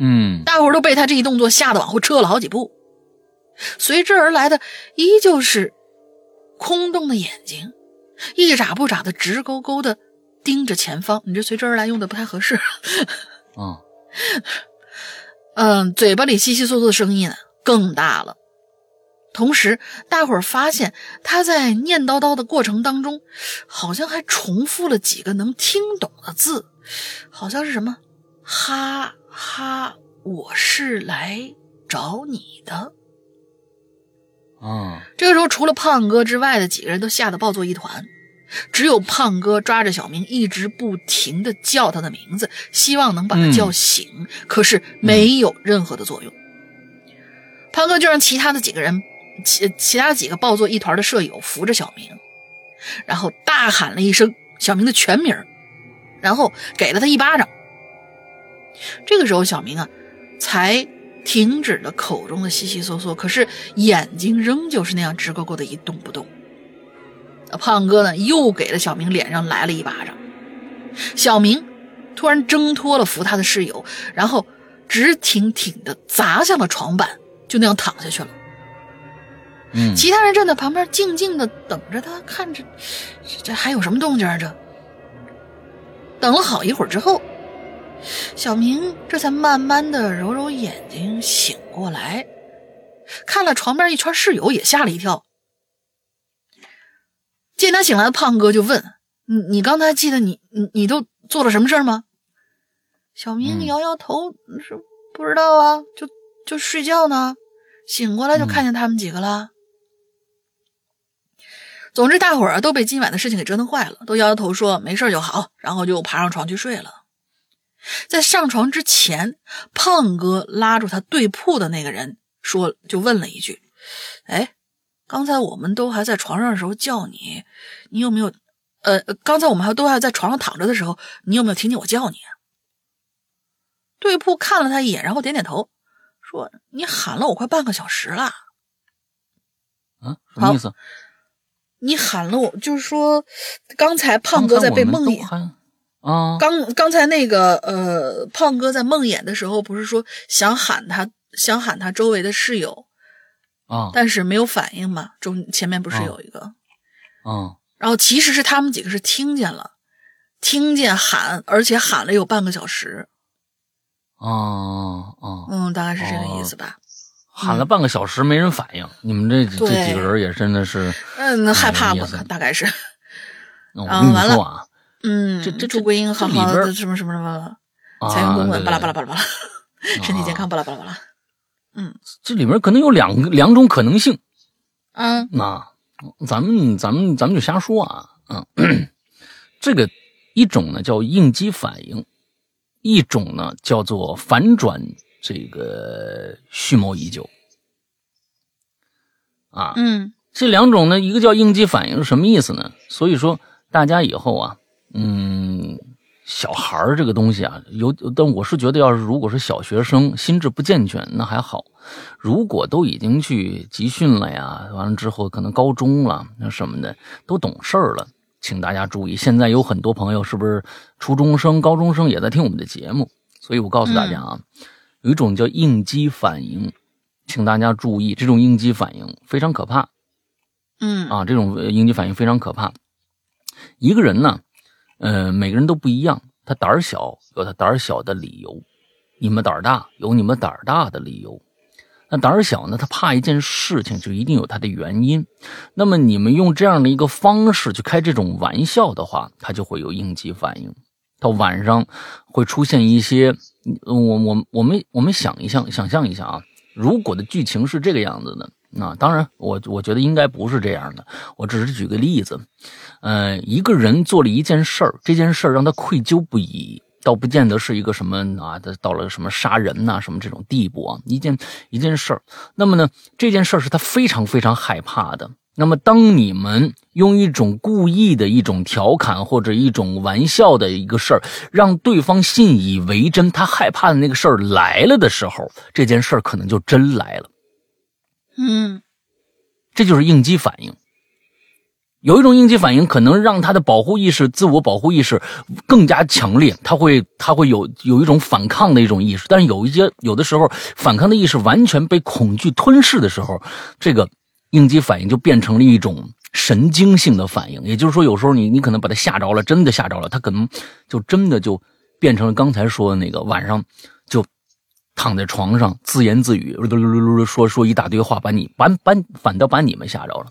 [0.00, 2.72] 嗯大伙儿都被他这一动作吓得往后撤了好几步，
[3.78, 4.60] 随之而来的
[4.96, 5.72] 依旧是
[6.58, 7.72] 空洞的眼睛，
[8.34, 9.96] 一眨不眨的直勾勾的
[10.42, 11.22] 盯着前方。
[11.24, 12.56] 你这随之而来用的不太合适。
[13.54, 13.78] 啊
[15.54, 18.36] 嗯，嘴巴里稀稀嗦嗦的声音呢更大了。
[19.36, 23.20] 同时，大伙儿发现他在念叨叨的过程当中，
[23.66, 26.64] 好像还重复了几个能听懂的字，
[27.28, 27.98] 好像是什么
[28.42, 31.54] “哈哈，我是来
[31.86, 32.94] 找你的”。
[34.58, 38.06] 啊这个时候，除了胖哥之外的几个人都吓得抱作一团，
[38.72, 46.32] 只有胖哥抓着小明，一直不停的叫他的名字，希望能把他叫醒，可是没有任何的作用。
[47.70, 49.02] 胖哥就让其他的几个人，
[49.44, 52.10] 其其他几个抱作一团的舍友扶着小明，
[53.04, 55.34] 然后大喊了一声小明的全名，
[56.20, 57.48] 然后给了他一巴掌。
[59.06, 59.88] 这个时候，小明啊，
[60.38, 60.86] 才
[61.24, 66.26] 停止了口中的稀稀嗦嗦，可是眼睛仍旧是那样直勾勾的一动不动。
[67.58, 70.16] 胖哥呢，又给了小明脸上来了一巴掌。
[71.14, 71.64] 小明
[72.14, 74.46] 突然挣脱了扶他的室友，然后
[74.88, 77.18] 直挺挺的砸向了床板，
[77.48, 78.28] 就那样躺下去了。
[79.72, 82.64] 嗯其他人站在旁边静静的等着他，看着
[83.22, 84.38] 这这还有什么动静啊？
[84.38, 84.54] 这
[86.18, 87.20] 等了好一会儿之后，
[88.34, 92.26] 小明这才慢慢的揉揉眼睛醒过来，
[93.26, 95.24] 看了床边一圈室友，也吓了一跳。
[97.54, 98.82] 见他醒来的胖哥就问
[99.26, 102.04] ：“你你刚才记得你你你都做了什么事儿吗？”
[103.14, 104.78] 小明嗯摇摇头，是
[105.12, 106.06] 不知道啊，就
[106.46, 107.34] 就睡觉呢，
[107.86, 109.50] 醒过来就看见他们几个了。
[111.96, 117.06] 总之，大伙儿啊都被今晚的事情给折腾坏了，都摇摇头说没事就好，然后就爬上床去睡了。
[118.06, 119.38] 在上床之前，
[119.72, 123.62] 胖哥拉住他对铺的那个人说，就问了一句
[124.28, 124.52] ：“哎，
[125.06, 127.44] 刚才我们都还在床上的时候叫你，
[127.90, 128.30] 你有没有？
[128.82, 132.28] 呃，刚才我们还都还在床上躺着的时候，你有没有听见我叫你啊？”
[133.98, 135.70] 对铺看了他一眼，然后点点头，
[136.20, 138.30] 说：“你喊了我快半个小时了。”
[140.04, 140.74] 嗯，什么意思？
[141.80, 143.24] 你喊了我，就是说，
[143.76, 145.50] 刚才胖哥在被梦魇，魇
[146.00, 152.86] 啊，刚刚才那个呃，胖哥在梦魇的时候，不是说想喊他，想喊他周围的室友，
[153.66, 155.10] 啊但是没有反应嘛？
[155.20, 156.54] 中前面不是有一个，
[157.24, 159.72] 啊然后其实是他们几个是听见了，
[160.40, 163.08] 听见喊，而且喊了有半个小时，
[164.16, 164.30] 啊
[165.20, 165.44] 啊！
[165.50, 166.78] 嗯，大概是这个意思吧。
[167.38, 172.08] 喊了半个小时没人反应，你们这这几个人也真的是，嗯，害怕吧？
[172.26, 172.64] 大概是，
[173.74, 174.64] 我跟你啊完了说啊，
[175.02, 177.54] 嗯，这这祝桂英好好的什么什么什么，
[178.00, 179.20] 啊财源滚滚，巴拉巴拉巴拉巴拉，
[180.02, 180.98] 身体健康，巴拉巴拉巴拉。
[181.74, 184.18] 嗯这里面可能有两个两种可能性
[184.92, 185.62] 嗯那，
[186.26, 188.08] 咱们咱们咱们就瞎说啊，
[188.56, 188.88] 嗯，
[189.60, 189.86] 这个
[190.34, 192.06] 一种呢叫应激反应，
[192.80, 194.80] 一种呢叫做反转
[195.28, 197.28] 这个蓄谋已久
[199.50, 202.70] 啊，嗯这两种呢，一个叫应激反应是什么意思呢？
[202.88, 203.40] 所以说
[203.72, 204.56] 大家以后啊，
[204.94, 205.80] 嗯，
[206.24, 211.58] 小孩儿这个东西啊，有，但我是觉得，要是如果是小学生，心智不健全，那还好；
[212.20, 218.06] 如果都已经去集训了呀，完了之后可能高中了，那什么的都懂事儿了，
[218.40, 219.16] 请大家注意。
[219.16, 220.62] 现在有很多朋友是不是
[221.00, 223.10] 初中生、高中生也在听我们的节目？
[223.40, 224.40] 所以我告诉大家啊，
[225.06, 226.72] 有一种叫应激反应，
[227.28, 229.90] 请大家注意，这种应激反应非常可怕。
[230.80, 232.72] 嗯啊，这种呃应激反应非常可怕。
[233.78, 234.40] 一个人呢，
[234.98, 238.60] 呃，每个人都不一样，他胆儿小有他胆儿小的理由，
[239.20, 241.40] 你们胆儿大有你们胆儿大的理由。
[242.10, 245.24] 那胆儿小呢，他怕一件事情就一定有他的原因。
[245.74, 250.74] 那么你们用这样的一个方式去开这种玩笑的话，他就会有应激反应。
[251.20, 251.86] 到晚上
[252.26, 253.36] 会出现一些
[253.82, 256.42] 我我我们我们想一想，想象一下啊，
[256.74, 261.06] 如果的剧情是这个样子的，那当然我我觉得应该不是这样的。
[261.36, 262.40] 我只是举个例子，
[263.00, 266.82] 呃，一个人做了一件事儿，这件事儿让他愧疚不已。
[267.02, 271.38] 倒不见得是一个什么啊，到了什么杀人呐，什么这种地步啊，一件
[271.70, 272.22] 一件事儿。
[272.56, 275.30] 那么呢，这件事儿是他非常非常害怕的。
[275.58, 287.30] 那么，当你们用一种故意的一种调侃或者一种玩笑的一个事儿，让对方信以为真，他害怕的那个事儿来了的时候，这件事儿可能就真来了。
[288.36, 288.82] 嗯，
[289.74, 290.74] 这就是应激反应。
[292.02, 295.20] 有一种应激反应，可能让他的保护意识、自我保护意识
[295.66, 299.24] 更加强烈，他会他会有有一种反抗的一种意识。
[299.26, 303.42] 但是有一些有的时候，反抗的意识完全被恐惧吞噬的时候，
[303.80, 304.08] 这个
[304.56, 307.62] 应激反应就变成了一种神经性的反应。
[307.62, 310.48] 也就是说，有时候你你可能把他吓着了，真的吓着了，他可能
[310.88, 311.60] 就真的就
[312.00, 313.62] 变成了刚才说的那个晚上
[314.08, 314.24] 就
[314.94, 316.56] 躺在床上自言自语，
[317.26, 320.26] 说说一大堆话，把你把把反倒把你们吓着了。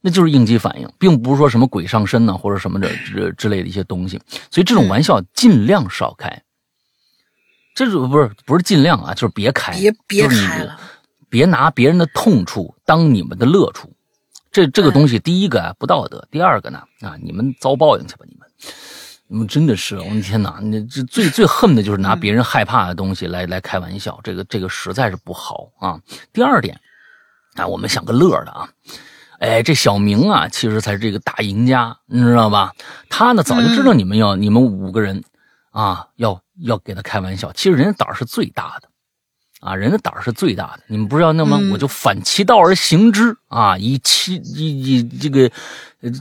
[0.00, 4.20] 那就是应激反应，并不是说什么鬼上身呢，或者什么的之之类的一些东西。
[4.50, 6.42] 所以这种玩笑尽量少开。
[7.74, 9.14] 这种不是不是尽量啊？
[9.14, 10.78] 就是别开，别别开了，
[11.34, 13.92] 别拿别人的痛处当你们的乐处。
[14.52, 18.48] 这这个东西，第一个啊不道德，第二个呢啊你们遭报应去吧，你们
[19.26, 20.60] 你们真的是，我的天哪！
[20.62, 25.98] 你这最最恨的就是拿别人害怕的东西来来开玩笑，这个这个实在是不好啊。
[26.32, 26.78] 第二点
[27.56, 28.68] 啊，我们想个乐的啊。
[29.40, 32.72] 哎，这小明啊，其实才是这个大赢家，你知道吧？
[33.08, 35.24] 他呢，早就知道你们要，你们五个人
[35.72, 37.50] 啊，要要给他开玩笑。
[37.52, 38.88] 其实人家胆儿是最大的，
[39.64, 40.80] 啊，人的胆儿是最大的。
[40.88, 45.50] 你们不知道那么，我就反其道而行之啊，以其以以这个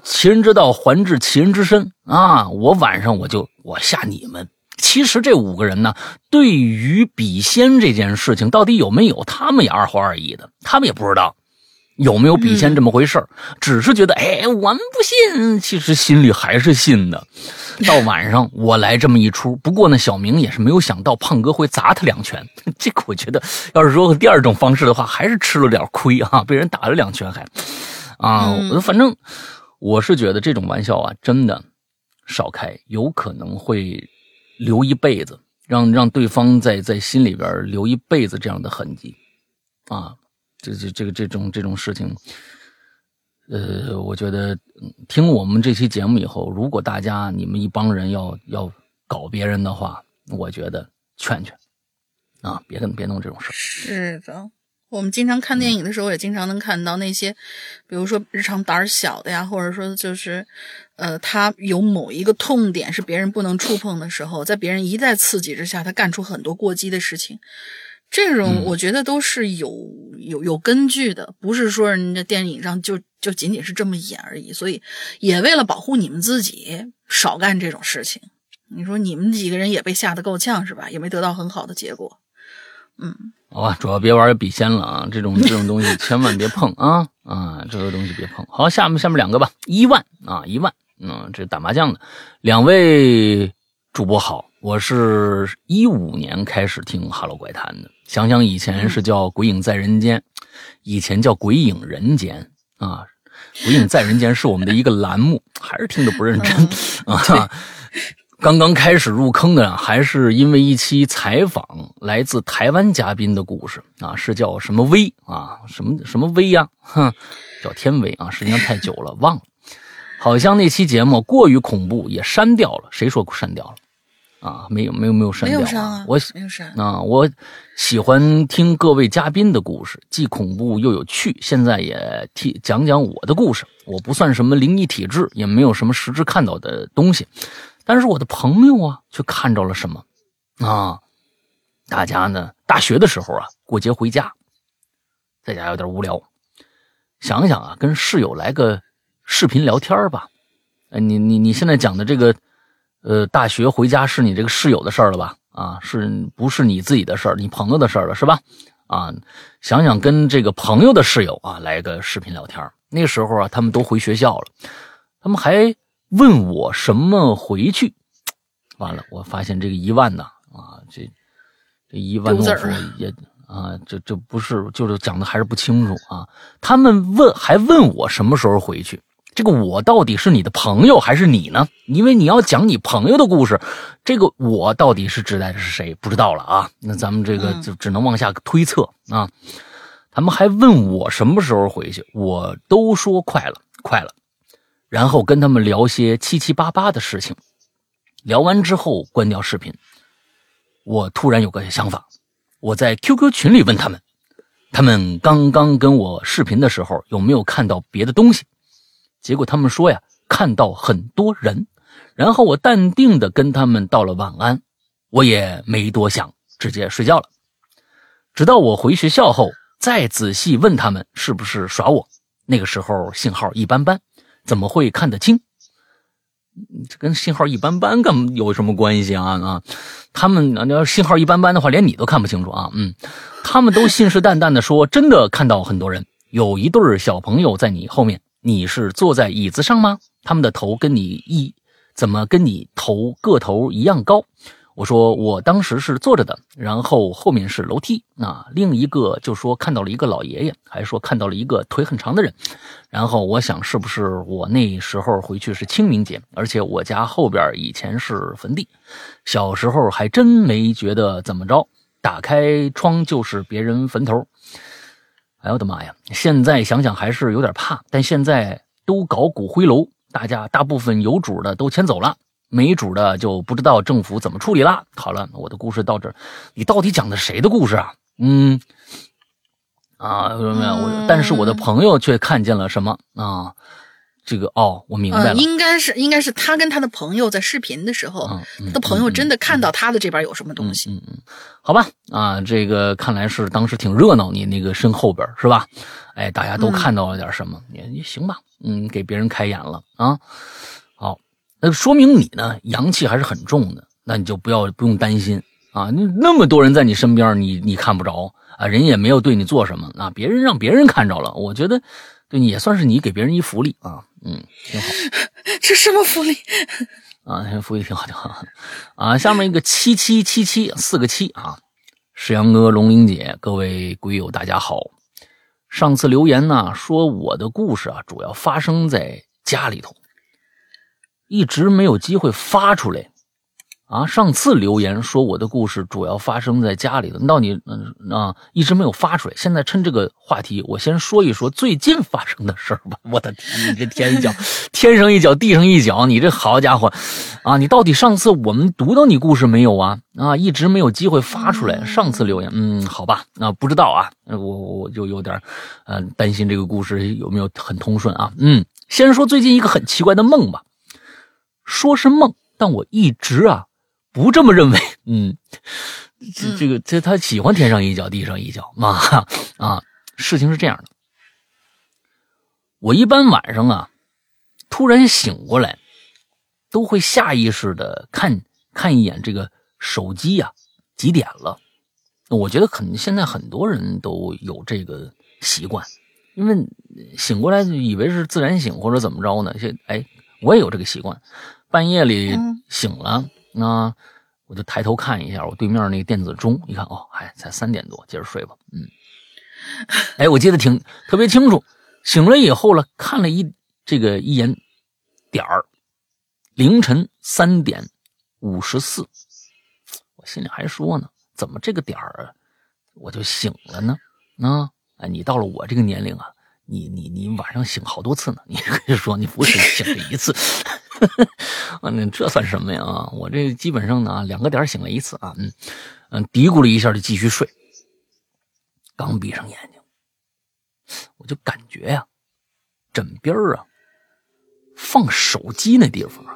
[0.01, 2.47] 其人之道还治其人之身啊。
[2.47, 4.47] 我晚上我就我吓你们。
[4.77, 5.93] 其实这五个人呢，
[6.29, 11.35] 对于笔仙这件事情到底有没有，他们也二话二意的，他们也不知道。
[11.97, 13.29] 有没有笔仙这么回事儿？
[13.61, 17.25] 只是觉得，哎，我们不信，其实心里还是信的。
[17.85, 22.43] 到晚上我来这么一出，不过呢，小明也是没有想到胖哥会砸他两拳。
[22.77, 23.41] 这个我觉得，
[23.73, 27.45] 要是说第二种方式的话，还是吃了点亏啊， 被人打了两拳还。
[28.17, 29.15] 啊，反正
[29.79, 31.63] 我是觉得这种玩笑啊，真的
[32.25, 34.01] 少开，有可能会
[34.59, 39.15] 留一辈子，让让对方在在心里边留一辈子这样的痕迹
[39.89, 40.13] 啊。
[40.63, 42.15] 这这这个这种这种事情，
[43.49, 44.57] 呃，我觉得
[45.09, 48.71] 听我们这期节目以后，如果大家你们一帮人要要
[49.05, 51.53] 搞别人的话，我觉得劝劝
[52.41, 54.49] 啊，别跟别弄这种事是的，
[54.87, 57.35] 我们经常看电影的时候，也经常能看到那些，
[57.85, 60.47] 比如说日常胆儿小的呀，或者说就是
[60.95, 67.39] 呃，他有某一个痛点是别人不能触碰的时候，在别人一再刺激之下，他干出很多过激的事情。
[68.13, 74.53] 这种我觉得都是有有有根据的，不是说人家电影上就就仅仅是这么演而已。
[74.53, 74.83] 所以
[75.19, 78.21] 也为了保护你们自己，少干这种事情。
[78.75, 80.91] 你说你们几个人也被吓得够呛是吧？
[80.91, 82.19] 也没得到很好的结果。
[82.99, 88.45] 嗯，好吧，主要别玩笔仙了啊，这种这种东西千万别碰啊啊，这个东西别碰。
[88.47, 91.99] 好，下面下面两个吧，一万啊一万，嗯，这打麻将的
[92.41, 93.51] 两位
[93.91, 97.91] 主播好，我是一五年开始听《哈喽怪谈》的。
[98.05, 100.17] 想想以前是叫《鬼影在人间》，
[100.83, 102.49] 以前叫《鬼影人间》
[102.85, 103.03] 啊，
[103.65, 106.69] 《鬼影在人间》是我们的一个栏目， 还是听得不认真
[107.13, 107.51] 啊？
[108.39, 111.65] 刚刚开始入坑的，还是因为一期采访
[111.99, 115.59] 来自台湾嘉宾的故事啊，是叫什么威啊？
[115.67, 116.69] 什么什么威呀？
[116.79, 117.11] 哼，
[117.61, 118.29] 叫天威啊！
[118.29, 119.41] 时间太久了，忘了，
[120.21, 122.87] 好像那期节目过于恐怖，也删掉了。
[122.91, 123.75] 谁说删掉了？
[124.43, 126.03] 啊，没有没有没有删掉啊！
[126.05, 126.99] 我没有删啊！
[126.99, 127.29] 我
[127.77, 131.37] 喜欢听各位嘉宾的故事，既恐怖又有趣。
[131.41, 133.65] 现在也替讲讲我的故事。
[133.85, 137.25] 我不算什么灵异体质，也没有什么实质看到的东西，
[137.85, 140.03] 但是我的朋友啊，却看着了什么
[140.59, 140.99] 啊！
[141.87, 144.33] 大家呢，大学的时候啊，过节回家，
[145.45, 146.21] 在家有点无聊，
[147.21, 148.81] 想想啊，跟室友来个
[149.23, 150.27] 视频聊天吧。
[150.89, 152.35] 哎，你你你现在讲的这个。
[153.03, 155.35] 呃，大学回家是你这个室友的事儿了吧？
[155.51, 157.35] 啊，是不是你自己的事儿？
[157.35, 158.39] 你朋友的事儿了是吧？
[158.87, 159.13] 啊，
[159.61, 162.67] 想想跟这个朋友的室友啊来个视频聊天。
[162.89, 164.45] 那个时候啊，他们都回学校了，
[165.19, 165.75] 他们还
[166.09, 167.93] 问我什么回去。
[168.77, 171.11] 完了，我发现这个一万呢，啊，这
[171.89, 172.49] 这一万字
[172.97, 173.09] 也
[173.47, 176.25] 啊，这这不是就是讲的还是不清楚啊。
[176.61, 179.01] 他们问还问我什么时候回去。
[179.35, 181.67] 这个我到底是你的朋友还是你呢？
[181.87, 183.59] 因为你要讲你朋友的故事，
[184.03, 185.95] 这个我到底是指代的是谁？
[185.95, 186.69] 不知道了啊。
[186.79, 189.29] 那咱们这个就只能往下推测啊。
[190.11, 194.13] 他们还问我什么时候回去，我都说快了，快了。
[194.87, 197.35] 然后跟他们聊些七七八八的事情。
[198.21, 199.73] 聊完之后关掉视频，
[200.85, 202.05] 我突然有个想法，
[202.61, 203.99] 我在 QQ 群里问他们，
[204.71, 208.43] 他们刚刚跟我视频的时候有没有看到别的东西？
[209.23, 209.99] 结果他们说呀，
[210.29, 211.65] 看到很多人。
[212.15, 214.61] 然后我淡定的跟他们道了晚安，
[215.09, 217.23] 我也没多想，直接睡觉了。
[218.35, 222.07] 直到我回学校后，再仔细问他们是不是耍我，
[222.45, 223.99] 那个时候信号一般般，
[224.45, 225.39] 怎么会看得清？
[226.87, 229.63] 这跟信号一般般干有什么关系啊啊？
[230.13, 232.69] 他们那要信号一般般的话，连你都看不清楚啊。
[232.73, 232.93] 嗯，
[233.43, 238.21] 他们都信誓旦旦的说，真的看到很多人，有一对小朋友在你后面。
[238.45, 239.99] 你是坐在椅子上吗？
[240.23, 241.55] 他们的头跟你一
[241.95, 244.25] 怎么跟你头个头一样高？
[244.75, 248.03] 我说我当时是坐着的，然后后面是楼梯。
[248.15, 252.33] 那另一个就说看到了一个老爷爷，还说看到了一个腿很长的人。
[252.89, 258.67] 然后我想是不是我那时候回去是清明节，而且我家后边以前是坟地，
[259.23, 261.65] 小时候还真没觉得怎么着。
[262.01, 264.27] 打开窗就是别人坟头。
[265.43, 265.93] 哎呦我的妈呀！
[266.05, 272.15] 现在想想还是有点怕，但现在都搞骨灰楼，大家大部分有主的都迁走了，
[272.47, 274.85] 没主的就不知道政府怎么处理了。
[274.95, 276.15] 好了，我的故事到这儿，
[276.53, 277.93] 你到底讲的谁的故事啊？
[278.17, 278.61] 嗯，
[279.97, 283.53] 啊，没有没有，我但是我的朋友却看见了什么啊？
[284.25, 290.89] 这个哦，我明白了，应该是应该是他跟他的朋友在视频的时候，他的朋友真的看到他的这边有什么东西。
[290.89, 291.17] 嗯嗯，
[291.61, 295.67] 好吧，啊，这个看来是当时挺热闹，你那个身后边是吧？
[296.15, 297.61] 哎，大家都看到了点什么？
[297.71, 298.37] 你你行吧？
[298.63, 300.17] 嗯，给别人开眼了啊。
[300.95, 301.19] 好，
[301.59, 305.43] 那说明你呢阳气还是很重的，那你就不要不用担心
[305.73, 305.89] 啊。
[305.89, 311.81] 那那么多人在你身边，你你看不着啊，人也没有对你做什么啊，别人让别人看着了，我觉得
[312.29, 314.05] 对你也算是你给别人一福利啊。
[314.25, 314.87] 嗯，挺好。
[315.61, 316.37] 这什么福利？
[317.25, 318.43] 啊，福利挺好，挺好。
[318.95, 321.59] 啊，下面一个七七七七四个七啊，
[322.13, 324.91] 石阳哥、龙玲姐，各位鬼友大家好。
[325.69, 329.95] 上次留言呢，说我的故事啊，主要发生在家里头，
[331.27, 333.09] 一直没有机会发出来。
[333.93, 339.35] 啊，上次留言说我的故事主要发生在家里头，到你嗯啊一直没有发出来。
[339.37, 342.97] 现在趁这个话题，我先说一说最近发生的事儿吧。
[343.11, 344.33] 我的天，你这天一脚，
[344.71, 346.91] 天上一脚，地上一脚，你这好家伙，
[347.43, 349.99] 啊，你到底上次我们读到你故事没有啊？
[350.17, 351.85] 啊，一直没有机会发出来。
[351.85, 355.39] 上次留言，嗯，好吧，啊，不知道啊，我我就有点，
[355.85, 358.33] 呃，担心这个故事有没有很通顺啊？
[358.39, 360.63] 嗯，先说最近一个很奇怪的梦吧，
[361.63, 363.65] 说是梦，但我一直啊。
[364.13, 365.37] 不这么认为， 嗯，
[366.35, 368.99] 这这个这他喜欢天上一脚地上一脚嘛
[369.57, 369.83] 啊，
[370.15, 370.85] 事情是这样的，
[372.79, 373.89] 我一般晚上啊，
[374.69, 375.79] 突然醒过来，
[376.69, 378.41] 都会下意识的看
[378.73, 380.51] 看一眼这个手机呀，
[380.95, 381.59] 几点了？
[382.29, 385.11] 我觉得可能现在很多人都有这个
[385.41, 385.85] 习惯，
[386.35, 386.55] 因为
[387.17, 389.55] 醒过来就以为是自然醒或者怎么着呢？
[389.59, 390.05] 这哎，
[390.41, 391.19] 我也有这个习惯，
[391.69, 392.37] 半夜里
[392.69, 393.27] 醒了。
[393.53, 393.95] 那
[394.45, 398.55] 我就抬头看一下我对面那个电子钟，一看哦，还才三点多，接着睡吧。
[398.71, 398.87] 嗯，
[400.17, 401.63] 哎，我记得挺特别清楚。
[402.03, 403.53] 醒了以后了，看了一
[403.85, 404.55] 这个一眼
[405.31, 405.65] 点儿，
[406.53, 407.89] 凌晨三点
[408.39, 409.07] 五十四。
[410.15, 412.35] 我心里还说呢，怎么这个点儿
[412.93, 413.95] 我就醒了呢？
[414.41, 416.27] 啊，哎，你到了我这个年龄啊，
[416.65, 418.37] 你你你晚上醒好多次呢。
[418.45, 420.35] 你可以说你不是醒了一次。
[421.81, 422.81] 啊，那这算什么呀？
[422.83, 425.51] 啊，我这基本上呢，两个点醒了一次啊，嗯
[426.09, 427.49] 嗯，嘀咕了一下就继续睡。
[428.95, 429.81] 刚闭上眼睛，
[431.17, 432.05] 我就感觉呀，
[432.93, 433.65] 枕边啊，
[434.75, 436.35] 放手机那地方啊，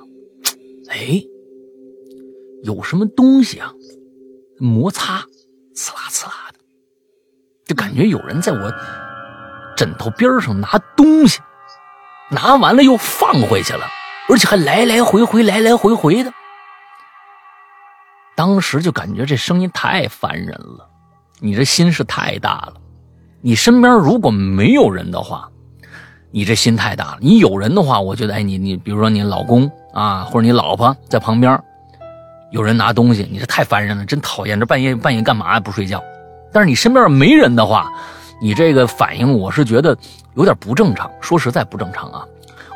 [0.89, 1.23] 哎，
[2.63, 3.71] 有什么东西啊，
[4.59, 5.23] 摩擦，
[5.75, 6.59] 刺啦刺啦的，
[7.65, 8.73] 就感觉有人在我
[9.75, 11.39] 枕头边上拿东西，
[12.31, 13.85] 拿完了又放回去了。
[14.29, 16.31] 而且还来来回回，来来回回的。
[18.35, 20.87] 当时就感觉这声音太烦人了，
[21.39, 22.73] 你这心是太大了。
[23.41, 25.49] 你身边如果没有人的话，
[26.29, 27.17] 你这心太大了。
[27.21, 31.59] 你有人的话，我觉得，哎，你你比如说你老公啊，或者你老婆在旁边，
[32.51, 34.59] 有人拿东西，你这太烦人了，真讨厌。
[34.59, 36.03] 这半夜半夜干嘛不睡觉？
[36.51, 37.91] 但是你身边没人的话，
[38.41, 39.97] 你这个反应，我是觉得
[40.35, 41.09] 有点不正常。
[41.21, 42.25] 说实在不正常啊。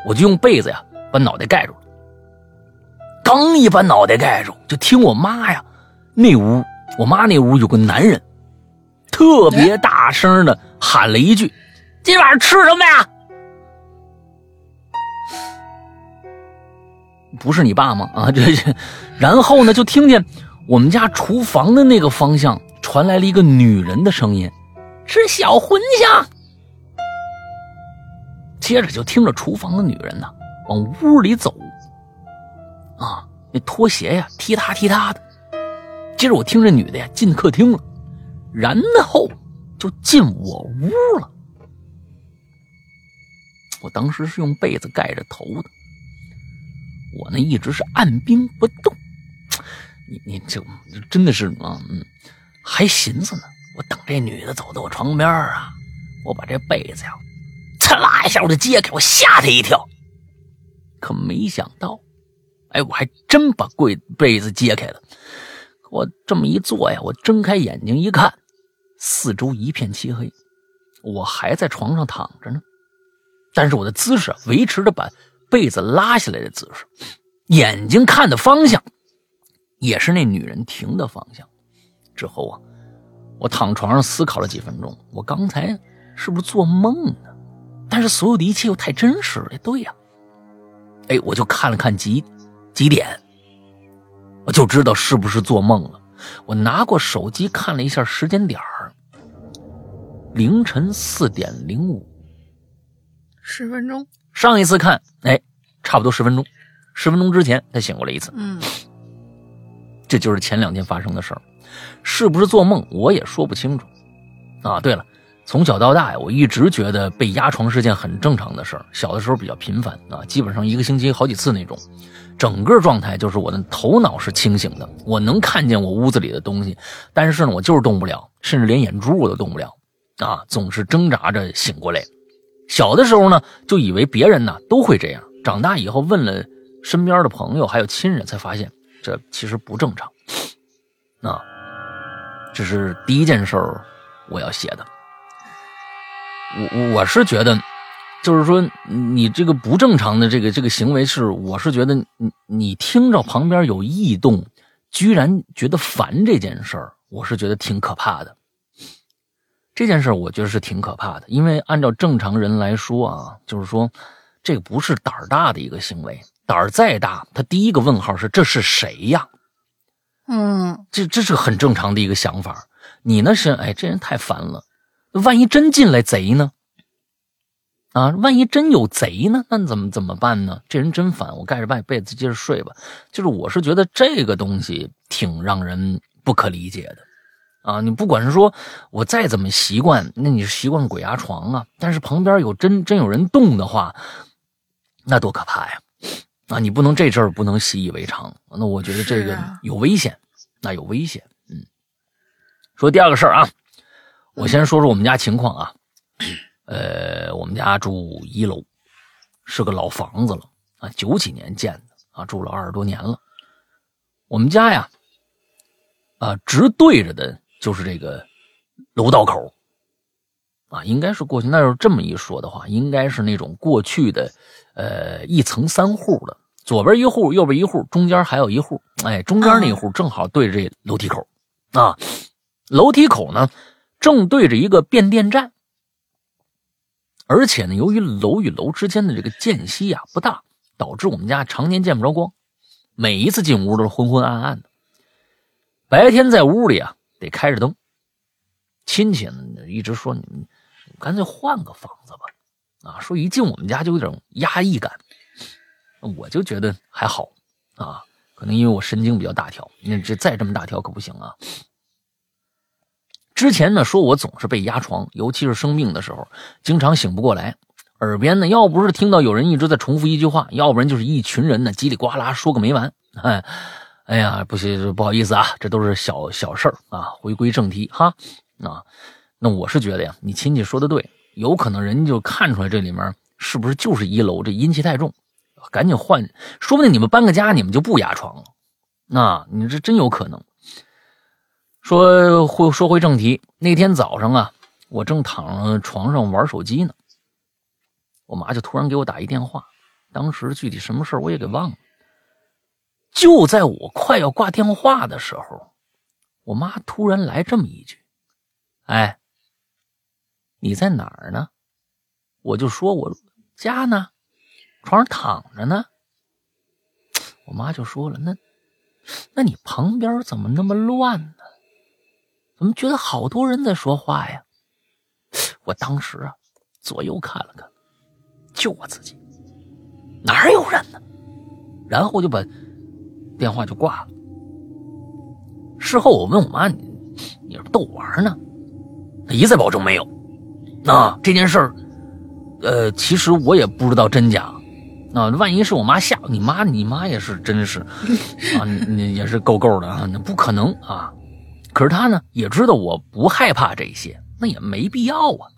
[0.04, 0.82] 我就用被子呀
[1.12, 1.78] 把脑袋盖住了。
[3.24, 5.64] 刚一把脑袋盖住，就听我妈呀，
[6.14, 6.64] 那屋
[6.98, 8.20] 我妈那屋有个男人，
[9.10, 11.52] 特别大声的喊了一句
[12.02, 13.08] ：“今晚上吃什么呀？”
[17.38, 18.10] 不是你爸吗？
[18.14, 18.74] 啊，这这，
[19.18, 20.24] 然后呢，就听见
[20.68, 24.50] 我们家厨房的那个方向传来了一个女人的声音
[25.06, 26.26] ：“吃小茴香。”
[28.60, 30.26] 接着就听着厨房的女人呢
[30.68, 31.54] 往屋里走，
[32.98, 35.22] 啊，那拖鞋呀踢踏踢踏的。
[36.16, 37.80] 接着我听这女的呀进客厅了，
[38.52, 39.28] 然后
[39.78, 41.28] 就进我屋了。
[43.80, 45.68] 我当时是用被子盖着头的。
[47.18, 48.94] 我呢一直是按兵不动，
[50.08, 50.64] 你你这
[51.10, 52.02] 真的是啊，嗯，
[52.64, 53.42] 还寻思呢，
[53.76, 55.72] 我等这女的走到我床边啊，
[56.24, 57.12] 我把这被子呀，
[57.80, 59.84] 嚓啦一下我就揭开，我吓她一跳。
[61.02, 62.00] 可没想到，
[62.70, 65.02] 哎，我还真把柜被子揭开了。
[65.90, 68.32] 我这么一坐呀，我睁开眼睛一看，
[68.96, 70.32] 四周一片漆黑，
[71.02, 72.62] 我还在床上躺着呢，
[73.52, 75.10] 但是我的姿势维持着把。
[75.50, 76.86] 被子拉下来的姿势，
[77.48, 78.82] 眼睛看的方向，
[79.80, 81.46] 也是那女人停的方向。
[82.14, 82.58] 之后啊，
[83.38, 85.78] 我躺床上思考了几分钟，我刚才
[86.16, 87.36] 是不是做梦呢？
[87.90, 89.58] 但是所有的一切又太真实了。
[89.62, 89.94] 对呀，
[91.12, 92.24] 哎，我就看了看几
[92.72, 93.06] 几点，
[94.46, 96.00] 我就知道是不是做梦了。
[96.46, 98.90] 我拿过手机看了一下时间点儿，
[100.34, 102.08] 凌晨四点零五，
[103.42, 104.06] 十分钟。
[104.32, 105.38] 上一次看，哎，
[105.82, 106.46] 差不多十分钟，
[106.94, 108.32] 十分钟之前他醒过来一次。
[108.34, 108.58] 嗯，
[110.08, 111.42] 这就是前两天发生的事儿，
[112.02, 113.86] 是不是做梦我也说不清楚。
[114.62, 115.04] 啊，对了，
[115.44, 118.86] 从小到大呀，我一直觉得被压床是件很正常的事儿。
[118.92, 121.76] 小的时候比较频繁啊，基本上一个星期好几次那种。
[122.38, 126.76] 整个状态就是我的头脑是清醒的，我能看见我屋子里的东西，
[127.12, 129.70] 但是呢，我就是动不了，甚至连眼珠我都动不了。
[130.18, 132.02] 啊，总是挣扎着醒过来。
[132.68, 135.22] 小的时候呢，就以为别人呢都会这样。
[135.44, 136.42] 长大以后问了
[136.82, 138.70] 身边的朋友还有亲人，才发现
[139.02, 140.08] 这其实不正常。
[141.20, 141.40] 啊，
[142.54, 143.56] 这是第一件事
[144.28, 144.84] 我要写的。
[146.56, 147.58] 我我是觉得，
[148.22, 154.44] 就是说你这个不正常的这个这个行为是，我是觉得你你听着旁边有异动，
[154.90, 158.36] 居然觉得烦这件事儿，我是觉得挺可怕的。
[159.74, 163.90] 这件事我觉得是挺可怕的，因为按照正常人来说啊，就是说，
[164.42, 169.26] 这个不是胆儿大的一个行为，胆儿再大，他第一个问号是这是谁呀？
[170.28, 172.66] 嗯，这这是很正常的一个想法。
[173.02, 174.62] 你呢是哎，这人太烦了，
[175.12, 176.52] 万一真进来贼呢？
[177.92, 179.44] 啊，万一真有贼呢？
[179.50, 180.62] 那怎么怎么办呢？
[180.68, 182.74] 这人真烦，我盖着被被子接着睡吧。
[183.12, 186.98] 就是我是觉得这个东西挺让人不可理解的。
[187.62, 188.52] 啊，你不管是说
[188.90, 191.66] 我再怎么习惯，那你是习惯鬼压床啊？
[191.78, 193.94] 但是旁边有真真有人动的话，
[195.04, 195.80] 那多可怕呀！
[196.48, 198.34] 啊，你不能这阵儿不能习以为常。
[198.48, 200.18] 那我觉得这个有危险，
[200.60, 201.22] 那有危险。
[201.50, 201.64] 嗯，
[202.74, 203.48] 说第二个事儿啊，
[204.34, 205.74] 我先说说我们家情况啊。
[206.66, 208.62] 呃，我们家住一楼，
[209.44, 210.42] 是个老房子了
[210.78, 213.18] 啊，九几年建的啊，住了二十多年了。
[214.28, 214.88] 我们家呀，
[216.18, 217.38] 啊，直对着的。
[217.60, 218.26] 就是这个
[218.94, 219.54] 楼道口
[220.66, 224.32] 啊，应该是过去那要这么一说的话，应该是那种过去的
[224.74, 228.82] 呃一层三户的，左边一户，右边一户，中间还有一户。
[229.04, 231.24] 哎，中间那户正好对着这楼梯口
[231.70, 231.96] 啊，
[232.68, 233.48] 楼梯口呢
[234.02, 235.54] 正对着一个变电站，
[237.26, 240.42] 而且呢，由于楼与楼之间的这个间隙呀不大，
[240.76, 242.34] 导致我们家常年见不着光，
[242.94, 244.68] 每一次进屋都是昏昏暗暗的，
[245.88, 246.96] 白天在屋里啊。
[247.20, 247.76] 得开着灯，
[248.84, 250.44] 亲戚呢一直说你们
[250.98, 254.90] 干脆换个房子吧，啊，说一进我们家就有点压抑感，
[256.16, 257.30] 我就觉得还好
[257.76, 258.02] 啊，
[258.34, 261.32] 可能因为我神经比较大条，你这再这么大条可不行啊。
[263.34, 266.28] 之前呢说我总是被压床，尤其是生病的时候，
[266.62, 267.56] 经常醒不过来，
[268.00, 273.44] 耳边呢要不是听到有人一直在重复一句话，要不然就是一群人呢叽里呱啦说个没完，哎。
[274.04, 277.12] 哎呀，不行，不好意思啊，这都是小小事儿啊。
[277.20, 278.12] 回归正题哈，
[278.60, 278.82] 啊，
[279.38, 285.14] 那我是觉得呀，你亲戚说的对，有可能人家就看出来这里面是不是就是一楼这阴气太重，
[285.70, 286.28] 赶紧换，
[286.60, 288.42] 说不定你们搬个家，你们就不压床了。
[289.06, 290.42] 那你这真有可能。
[291.82, 294.52] 说回说回正题，那天早上啊，
[294.88, 296.94] 我正躺床上玩手机呢，
[298.24, 299.66] 我妈就突然给我打一电话，
[300.12, 301.76] 当时具体什么事我也给忘了。
[303.10, 305.72] 就在我快要挂电话的时候，
[306.44, 307.98] 我妈突然来这么一句
[308.86, 309.18] ：“哎，
[310.60, 311.48] 你在哪儿呢？”
[312.42, 313.12] 我就说：“我
[313.56, 314.10] 家呢，
[314.84, 315.86] 床上躺着呢。”
[317.44, 318.36] 我妈就说了：“那，
[319.34, 321.41] 那你旁边怎么那么乱呢？
[322.62, 324.40] 怎么觉得好多人在说话呀？”
[325.66, 326.32] 我当时啊，
[326.80, 327.66] 左右看了看，
[328.54, 329.16] 就我自己，
[330.22, 331.00] 哪有人呢？
[331.88, 332.40] 然后就把
[333.36, 334.08] 电话就挂了。
[335.80, 336.88] 事后我问我妈：“你
[337.48, 338.36] 你是逗我玩呢？”
[339.26, 340.08] 她一再保证没有。
[340.86, 341.74] 啊，这件事儿，
[342.60, 344.54] 呃，其实我也不知道真假。
[345.10, 351.12] 那万一是我妈吓你妈，你妈也是真是啊，你也是够够的啊，那不可能啊。
[351.72, 355.48] 可是他呢，也知道我不害怕这些，那也没必要啊。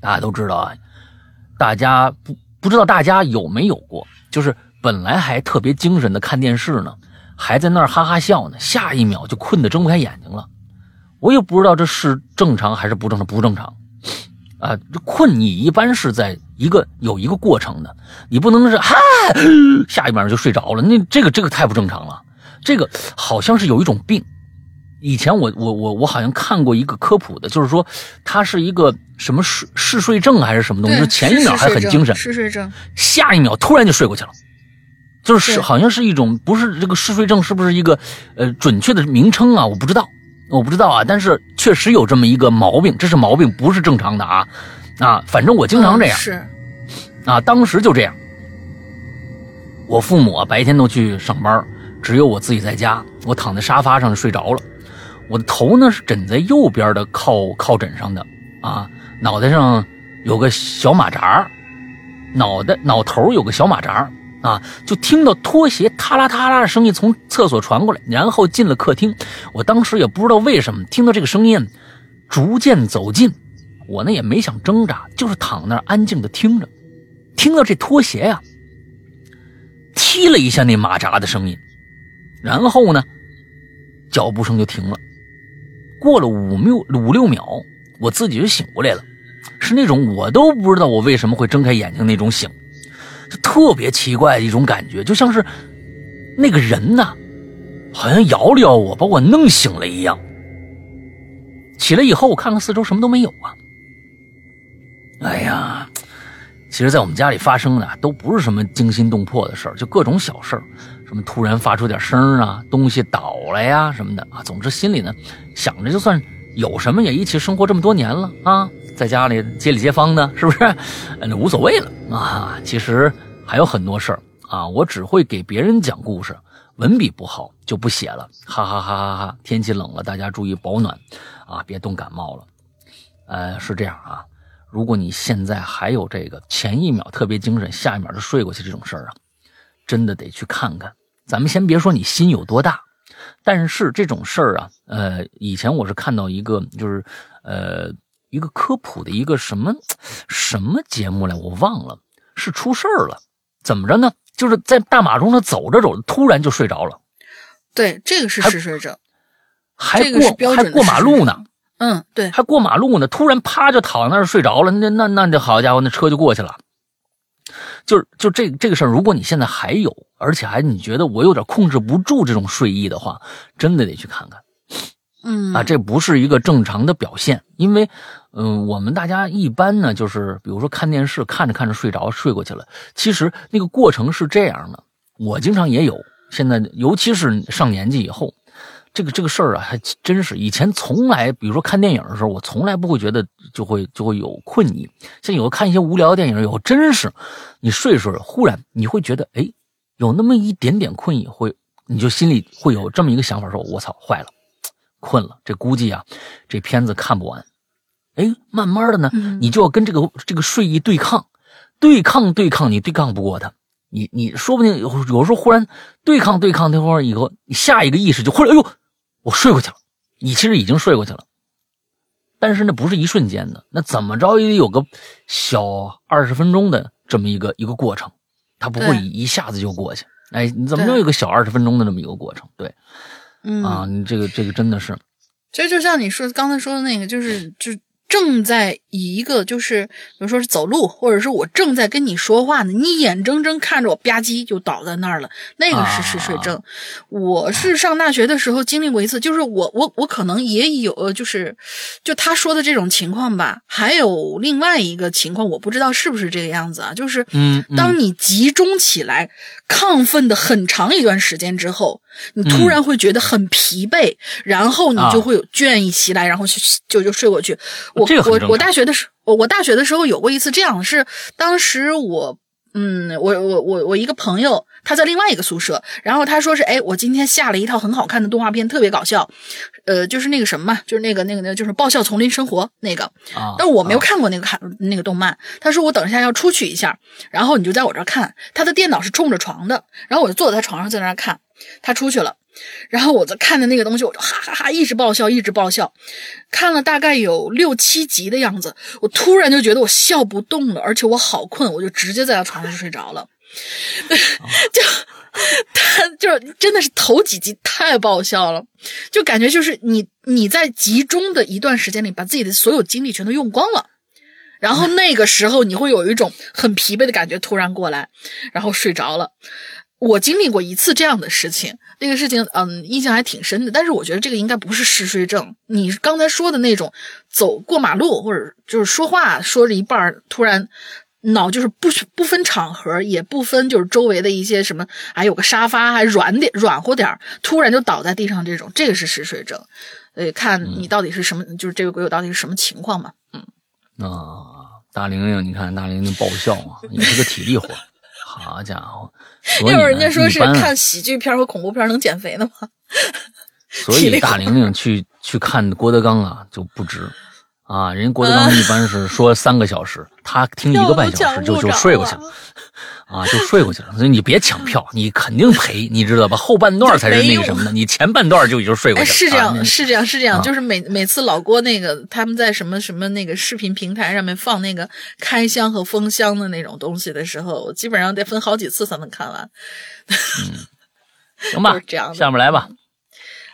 [0.00, 0.74] 大家都知道啊，
[1.58, 6.96] 大家不不知道大家有没有过，就是本来还特别精神的看电视呢，
[7.36, 10.48] 还在那儿哈哈笑呢，下一秒就困得睁不开眼睛了。
[11.20, 13.76] 我也不知道这是正常还是不正常，不正常。
[14.58, 17.96] 啊，这困你一般是在一个有一个过程的，
[18.28, 18.96] 你不能是哈，
[19.88, 22.22] 下一秒就睡着了，那这个这个太不正常了。
[22.64, 24.24] 这个好像是有一种病，
[25.00, 27.86] 以前我我我我好像看过一个科普的，就是说
[28.24, 34.30] 他是一个什么嗜嗜睡症还是什么东西，就前一秒还很精神，嗜睡症，下一秒突然就睡过去了，
[35.24, 37.98] 就是好像是一种不是这个嗜睡症是不是一个
[38.36, 39.66] 呃准确的名称啊？
[39.66, 40.08] 我不知道。
[40.50, 44.46] 我不知道啊，但是确实有这么一个毛病，这是毛病，不是正常的啊，
[44.98, 46.46] 啊，反正我经常这样，是，
[47.24, 48.14] 啊，当时就这样。
[49.86, 51.64] 我父母啊白天都去上班，
[52.02, 54.60] 只有我自己在家，我躺在沙发上睡着了，
[55.28, 58.26] 我的头呢是枕在右边的靠靠枕上的，
[58.60, 58.90] 啊，
[59.20, 59.84] 脑袋上
[60.24, 61.48] 有个小马扎，
[62.34, 64.10] 脑袋脑头有个小马扎。
[64.42, 64.60] 啊！
[64.84, 69.14] 就听到拖鞋踏啦踏啦的声音从厕所传过来，然后进了客厅。
[69.52, 71.64] 我当时也不知道为什么，听到这个声音，
[72.28, 73.32] 逐渐走近。
[73.86, 76.68] 我呢也没想挣扎，就是躺那儿安静的听着。
[77.36, 78.40] 听到这拖鞋呀，
[79.94, 81.56] 踢了一下那马扎的声音，
[82.42, 83.02] 然后呢，
[84.10, 84.98] 脚步声就停了。
[86.00, 87.62] 过了五六五六秒，
[88.00, 89.04] 我自己就醒过来了，
[89.60, 92.50] 是那种我都不知道我为什么会睁开眼睛那种醒。
[93.30, 95.42] 就特别奇怪的一种感觉，就像是
[96.36, 97.16] 那个人呐，
[97.92, 100.18] 好像摇了摇我，把我弄醒了一样。
[101.78, 103.54] 起来以后，我看看四周，什么都没有啊。
[105.20, 105.88] 哎呀，
[106.68, 110.64] 其实，在我们家里发生的都不是什么惊心动魄的事儿，就各种小事儿，
[111.12, 114.42] 什么突然发出点声啊，东西倒了呀什么的啊。
[114.42, 115.12] 总之，心里呢
[115.54, 116.18] 想着，就算
[116.56, 118.70] 有什么，也一起生活这么多年了啊。
[118.96, 120.74] 在家里街里街坊的，是不是？
[121.20, 122.58] 那无所谓了啊。
[122.64, 123.12] 其实
[123.46, 126.34] 还有很多事儿啊，我只会给别人讲故事，
[126.76, 128.26] 文笔不好就不写了。
[128.46, 129.36] 哈哈哈哈哈！
[129.42, 130.98] 天气冷了，大家注意保暖
[131.46, 132.44] 啊，别冻感冒了。
[133.26, 134.24] 呃，是这样啊。
[134.70, 139.12] 如果你现在还有这个前一秒特别精神，下一秒就睡过去这种事儿啊，
[139.86, 140.90] 真的得去看看。
[141.26, 142.82] 咱们先别说你心有多大，
[143.44, 147.04] 但是这种事儿啊，呃，以前我是看到一个，就是
[147.42, 147.92] 呃。
[148.32, 149.74] 一个科普的一个什么
[150.26, 151.98] 什么节目来，我忘了，
[152.34, 153.18] 是出事儿了，
[153.62, 154.10] 怎么着呢？
[154.34, 156.98] 就是在大马路上走着走着，突然就睡着了。
[157.74, 158.98] 对，这个是嗜睡者，
[159.76, 161.44] 还过还过马路呢。
[161.76, 164.70] 嗯，对，还过马路呢，突然啪就躺那儿睡着了。
[164.70, 166.56] 那那那就好家伙，那车就过去了。
[167.86, 173.20] 就是就这这个事儿，如果你现在还有，而且还你觉得我有点控制不住这种睡意的话，
[173.58, 174.40] 真的得去看看。
[175.24, 177.88] 嗯啊，这不是一个正常的表现，因为。
[178.34, 182.66] 嗯，我们大家一般呢，就是比如说看电视，看着看着睡着，睡过去了。
[182.94, 184.82] 其实那个过程是这样的，
[185.18, 186.00] 我经常也有。
[186.30, 188.32] 现在尤其是上年纪以后，
[188.94, 194.88] 这个这个事儿啊，还真是以前从来，比如说看电影的时候，我从来不会觉得就会就会有困意。
[195.22, 197.10] 像有看一些无聊的电影以后，真是
[197.60, 199.50] 你睡睡，忽然你会觉得，哎，
[199.96, 201.54] 有那么一点点困意，会
[201.86, 204.26] 你就心里会有这么一个想法，说我操，坏了，
[205.00, 206.04] 困了，这估计啊，
[206.48, 207.44] 这片子看不完。
[208.14, 211.28] 哎，慢慢的呢，你就要跟这个这个睡意对抗，
[211.80, 213.54] 对抗对抗，你对抗不过他，
[213.88, 215.66] 你你说不定有有时候忽然
[216.04, 218.66] 对抗对抗，那会儿以后，你下一个意识就忽然，哎呦，
[219.22, 219.76] 我睡过去了，
[220.18, 221.24] 你其实已经睡过去了，
[222.38, 224.84] 但是那不是一瞬间的，那怎么着也得有个
[225.26, 228.10] 小二十分钟的这么一个一个过程，
[228.58, 232.48] 它不会一下子就过去，哎，你怎么着有个小二十分钟的这么一个过程？
[232.56, 232.74] 对，
[233.42, 234.98] 嗯啊，你这个这个真的是，
[235.52, 237.72] 其实就像你说刚才说的那个，就是就。
[238.12, 246.62] 正在以一个就是比如说是走路，或者是我正在跟你说话呢，你眼睁睁看着我吧唧就倒在那儿了，那个是嗜睡症。
[247.08, 251.56] 我是上大学的时候经历过一次，就是我我我可能也有，就是
[252.04, 253.60] 就他说的这种情况吧。
[253.66, 259.30] 还有另外一个情况，我不知道是不是这个样子啊，就是嗯，嗯当你集中起来、
[259.66, 262.02] 亢奋的很长一段时间之后，
[262.34, 266.54] 你突然会觉得很疲惫，然后你啊就会有倦意袭来，然后就
[266.86, 267.58] 就就睡过去。
[267.94, 272.38] 我我这个很正常我大学的时我我大学的时候有过一次这样，是当时我。
[272.74, 279.28] 嗯，我我我我一个朋友，他在另外一个宿舍，然后他说是，哎，我今天下了一套很好看的动画片，特别搞笑，
[279.84, 285.36] 呃，就是那个什么嘛，就是那个那个那个，就是《爆笑丛林生活》那个，啊，但我没有啊看过那个看那个动漫。
[285.60, 286.98] 他说我等一下要出去一下，
[287.30, 288.34] 然后你就在我这儿看。
[288.54, 291.40] 他的电脑是冲着床的，然后我就坐在他床上在那儿看。
[291.82, 292.36] 他出去了，
[292.90, 295.92] 然后我在看的那个东西，我就哈哈哈一直爆笑，一直爆笑。
[296.50, 303.28] 看了大概有六七集的样子，我突然就觉得我笑不动了，而且我好困，我就直接在他床上就睡着了。
[304.72, 304.82] 就
[305.74, 308.64] 他就是真的是头几集太爆笑了，
[309.10, 313.86] 就感觉就是你你在集中的一段时间里，把自己的所有精力全都用光了。
[314.60, 318.08] 然后那个时候你会有一种很疲惫的感觉突然过来，
[318.52, 319.32] 然后睡着了。
[319.98, 325.54] 我经历过一次这样的事情，这个事情嗯印象还挺深的，但是我觉得这个应该不是嗜睡症。
[325.66, 326.92] 你刚才说的那种
[327.30, 330.68] 走过马路或者就是说话说着一半儿突然
[331.20, 334.84] 脑就是不不分场合，也不分就是周围的一些什么，
[335.14, 339.64] 还有个沙发还软点软和点儿，突然就倒在地上这种，这个是嗜睡症。
[340.14, 343.12] 呃，看你到底是什么，就是这个鬼友到底是什么情况嘛？
[343.32, 343.40] 嗯
[344.10, 347.68] 啊，大玲玲，你看大玲玲爆笑嘛，也是个体力活，
[348.26, 349.12] 好家伙！
[349.42, 352.52] 所以要呢是人家说是看喜剧片和恐怖片能减肥的吗？
[353.70, 357.10] 所以大玲玲去去看郭德纲啊就不值
[357.72, 362.20] 啊，人家郭德纲一般是说三个小时，他听一个半小时就 就睡过去了
[363.06, 363.94] 啊，就睡过去了。
[363.96, 366.36] 所以你别抢票，你肯定赔，你知道吧？
[366.36, 369.14] 后半段才是那个什么的，你前半段就已经睡过哎，去了。
[369.16, 374.86] 是这样，啊是这样，是这样，啊就是每每次老郭那个他们在什么什么那个视频平台上面放那个
[375.18, 379.50] 开箱和封箱的那种东西的时候，我基本上得分好几次才能看完。
[381.50, 382.68] 行吧这样下面来吧。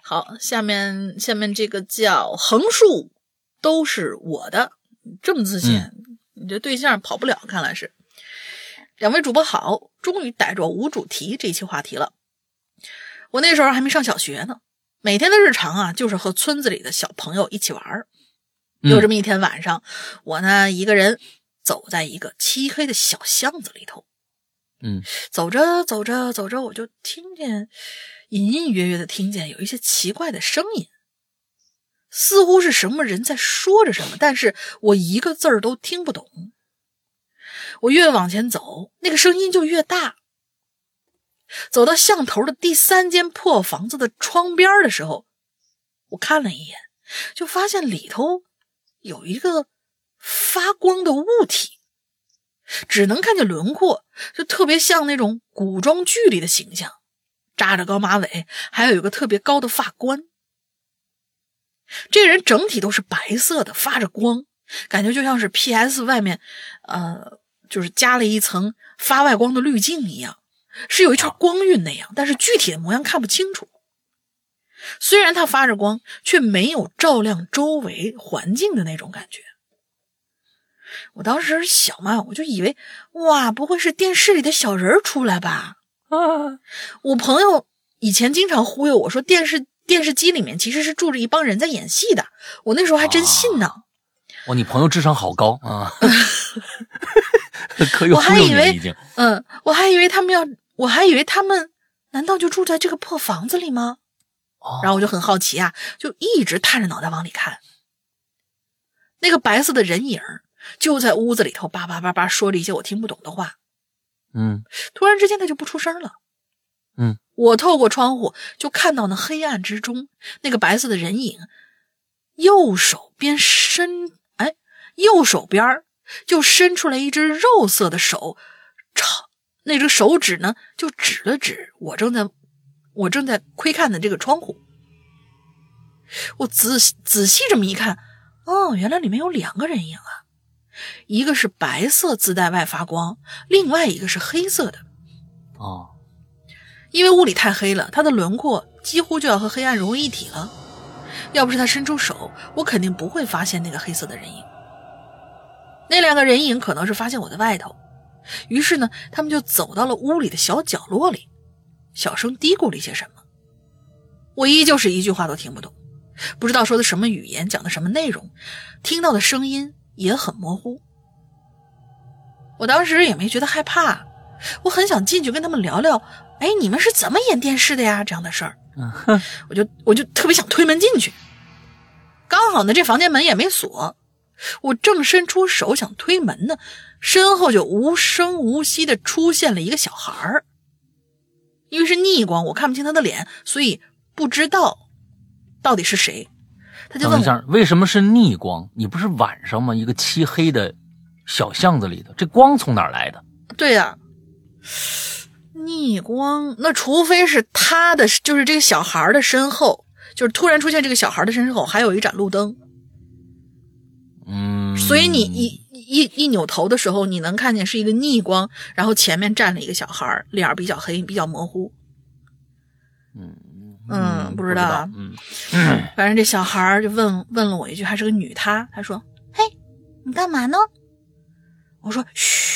[0.03, 3.11] 好，下面下面这个叫横竖
[3.61, 4.73] 都是我的，
[5.23, 5.81] 这么自信，
[6.35, 7.93] 你这对象跑不了，看来是。
[8.97, 12.13] 两位主播好，终于逮着无主题这期话题了。
[13.31, 14.61] 我那时候还没上小学呢，
[15.01, 18.09] 每天的日常啊，就是和村子里的小朋友一起玩儿。
[18.83, 19.83] 嗯有这么一天晚上，
[20.23, 21.19] 我呢一个人
[21.65, 24.05] 走在一个漆黑的小巷子里头，
[24.81, 27.69] 嗯走着走着走着，我就听见
[28.29, 30.87] 隐隐约约的听见有一些奇怪的声音，
[32.11, 36.53] 似乎是什么人在说着什么，但是我一个字儿都听不懂。
[37.83, 40.17] 我越往前走，那个声音就越大。
[41.71, 45.27] 走到巷头的第三间破房子的窗边的时候，
[46.11, 46.77] 我看了一眼，
[47.35, 48.43] 就发现里头
[49.01, 49.67] 有一个
[50.19, 51.79] 发光的物体。
[52.87, 54.05] 只能看见轮廓，
[54.35, 56.93] 就特别像那种古装剧里的形象，
[57.57, 60.25] 扎着高马尾，还有一个特别高的发冠。
[62.11, 64.45] 这个人整体都是白色的，发着光，
[64.89, 66.41] 感觉就像是 PS 外面，
[66.83, 70.39] 呃，就是加了一层发外光的滤镜一样，
[70.89, 73.69] 是有一圈光晕那样，但是具体的模样看不清楚。
[75.01, 79.43] 虽然它发着光，却没有照亮周围环境的那种感觉。
[81.15, 82.77] 我当时小嘛，我就以为
[83.13, 85.75] 哇，不会是电视里的小人儿出来吧？
[86.09, 86.61] 啊，
[87.03, 87.67] 我朋友
[87.99, 92.27] 以前经常忽悠我说，电视电视机里面其实是住着一帮人在演戏的。
[92.65, 93.69] 我那时候还真信呢。
[94.47, 95.91] 哇，你朋友智商好高啊，
[98.15, 98.95] 我还以为。
[99.17, 101.73] 嗯，我还以为他们要，我还以为他们
[102.11, 103.97] 难道就住在这个破房子里吗？
[104.61, 107.59] 哦然后我就很好奇啊，就一直探着脑袋往里看。
[109.21, 110.21] 那个白色的人影
[110.79, 113.55] 就在屋子里头叭叭叭叭说着一些我听不懂的话。
[114.35, 114.63] 嗯
[114.95, 116.13] 突然之间，他就不出声了。
[116.97, 120.09] 嗯，我透过窗户就看到那黑暗之中，
[120.43, 121.39] 那个白色的人影，
[122.35, 124.57] 右手边伸，哎，
[124.97, 125.85] 右手边
[126.27, 128.37] 就伸出来一只肉色的手，
[128.93, 129.31] 朝
[129.63, 132.29] 那只手指呢，就指了指我正在
[132.93, 134.59] 我正在窥看的这个窗户。
[136.39, 137.99] 我仔细仔细这么一看，
[138.47, 140.27] 哦，原来里面有两个人影啊，
[141.07, 143.19] 一个是白色自带外发光，
[143.49, 144.81] 另外一个是黑色的。
[145.59, 145.91] 哦，
[146.99, 150.51] 因为屋里太黑了，他的轮廓几乎就要和黑暗融为一体了。
[151.33, 154.43] 要不是他伸出手，我肯定不会发现那个黑色的人影。
[155.89, 157.77] 那两个人影可能是发现我在外头，
[158.49, 161.29] 于是呢，他们就走到了屋里的小角落里，
[161.95, 163.23] 小声嘀咕了一些什么。
[164.35, 165.73] 我依旧是一句话都听不懂，
[166.41, 168.29] 不知道说的什么语言，讲的什么内容，
[168.83, 170.81] 听到的声音也很模糊。
[172.59, 174.05] 我当时也没觉得害怕，
[174.65, 176.03] 我很想进去跟他们聊聊。
[176.41, 178.05] 哎，你们是怎么演电视的呀？
[178.05, 178.57] 这样的事儿，
[179.49, 181.13] 我就我就特别想推门进去。
[182.29, 183.97] 刚好呢，这房间门也没锁，
[184.63, 186.59] 我正伸出手想推门呢，
[187.01, 190.45] 身后就无声无息的出现了一个小孩儿。
[191.71, 193.81] 因为是逆光，我看不清他的脸，所以
[194.15, 194.79] 不知道
[195.61, 196.29] 到底是谁。
[196.89, 198.71] 他就问我，为什么是逆光？
[198.75, 199.75] 你不是晚上吗？
[199.75, 200.75] 一个漆黑的
[201.27, 203.23] 小巷子里头，这光从哪儿来的？
[203.57, 203.97] 对呀。
[205.65, 209.85] 逆光，那除非是他的，就是这个小孩的身后，
[210.15, 212.57] 就是突然出现这个小孩的身后还有一盏路灯，
[214.27, 221.73] 嗯，所以你一一一扭头的时候，你能看见是一个逆光，然后前面站了一个小孩，脸比较黑，比较模糊，
[223.19, 223.35] 嗯
[223.91, 225.13] 嗯，不知道，嗯，
[225.97, 229.03] 反正这小孩就问问了我一句，还是个女，她她说
[229.33, 229.43] ：“嘿，
[230.05, 230.57] 你干嘛呢？”
[231.83, 232.48] 我说：“嘘。”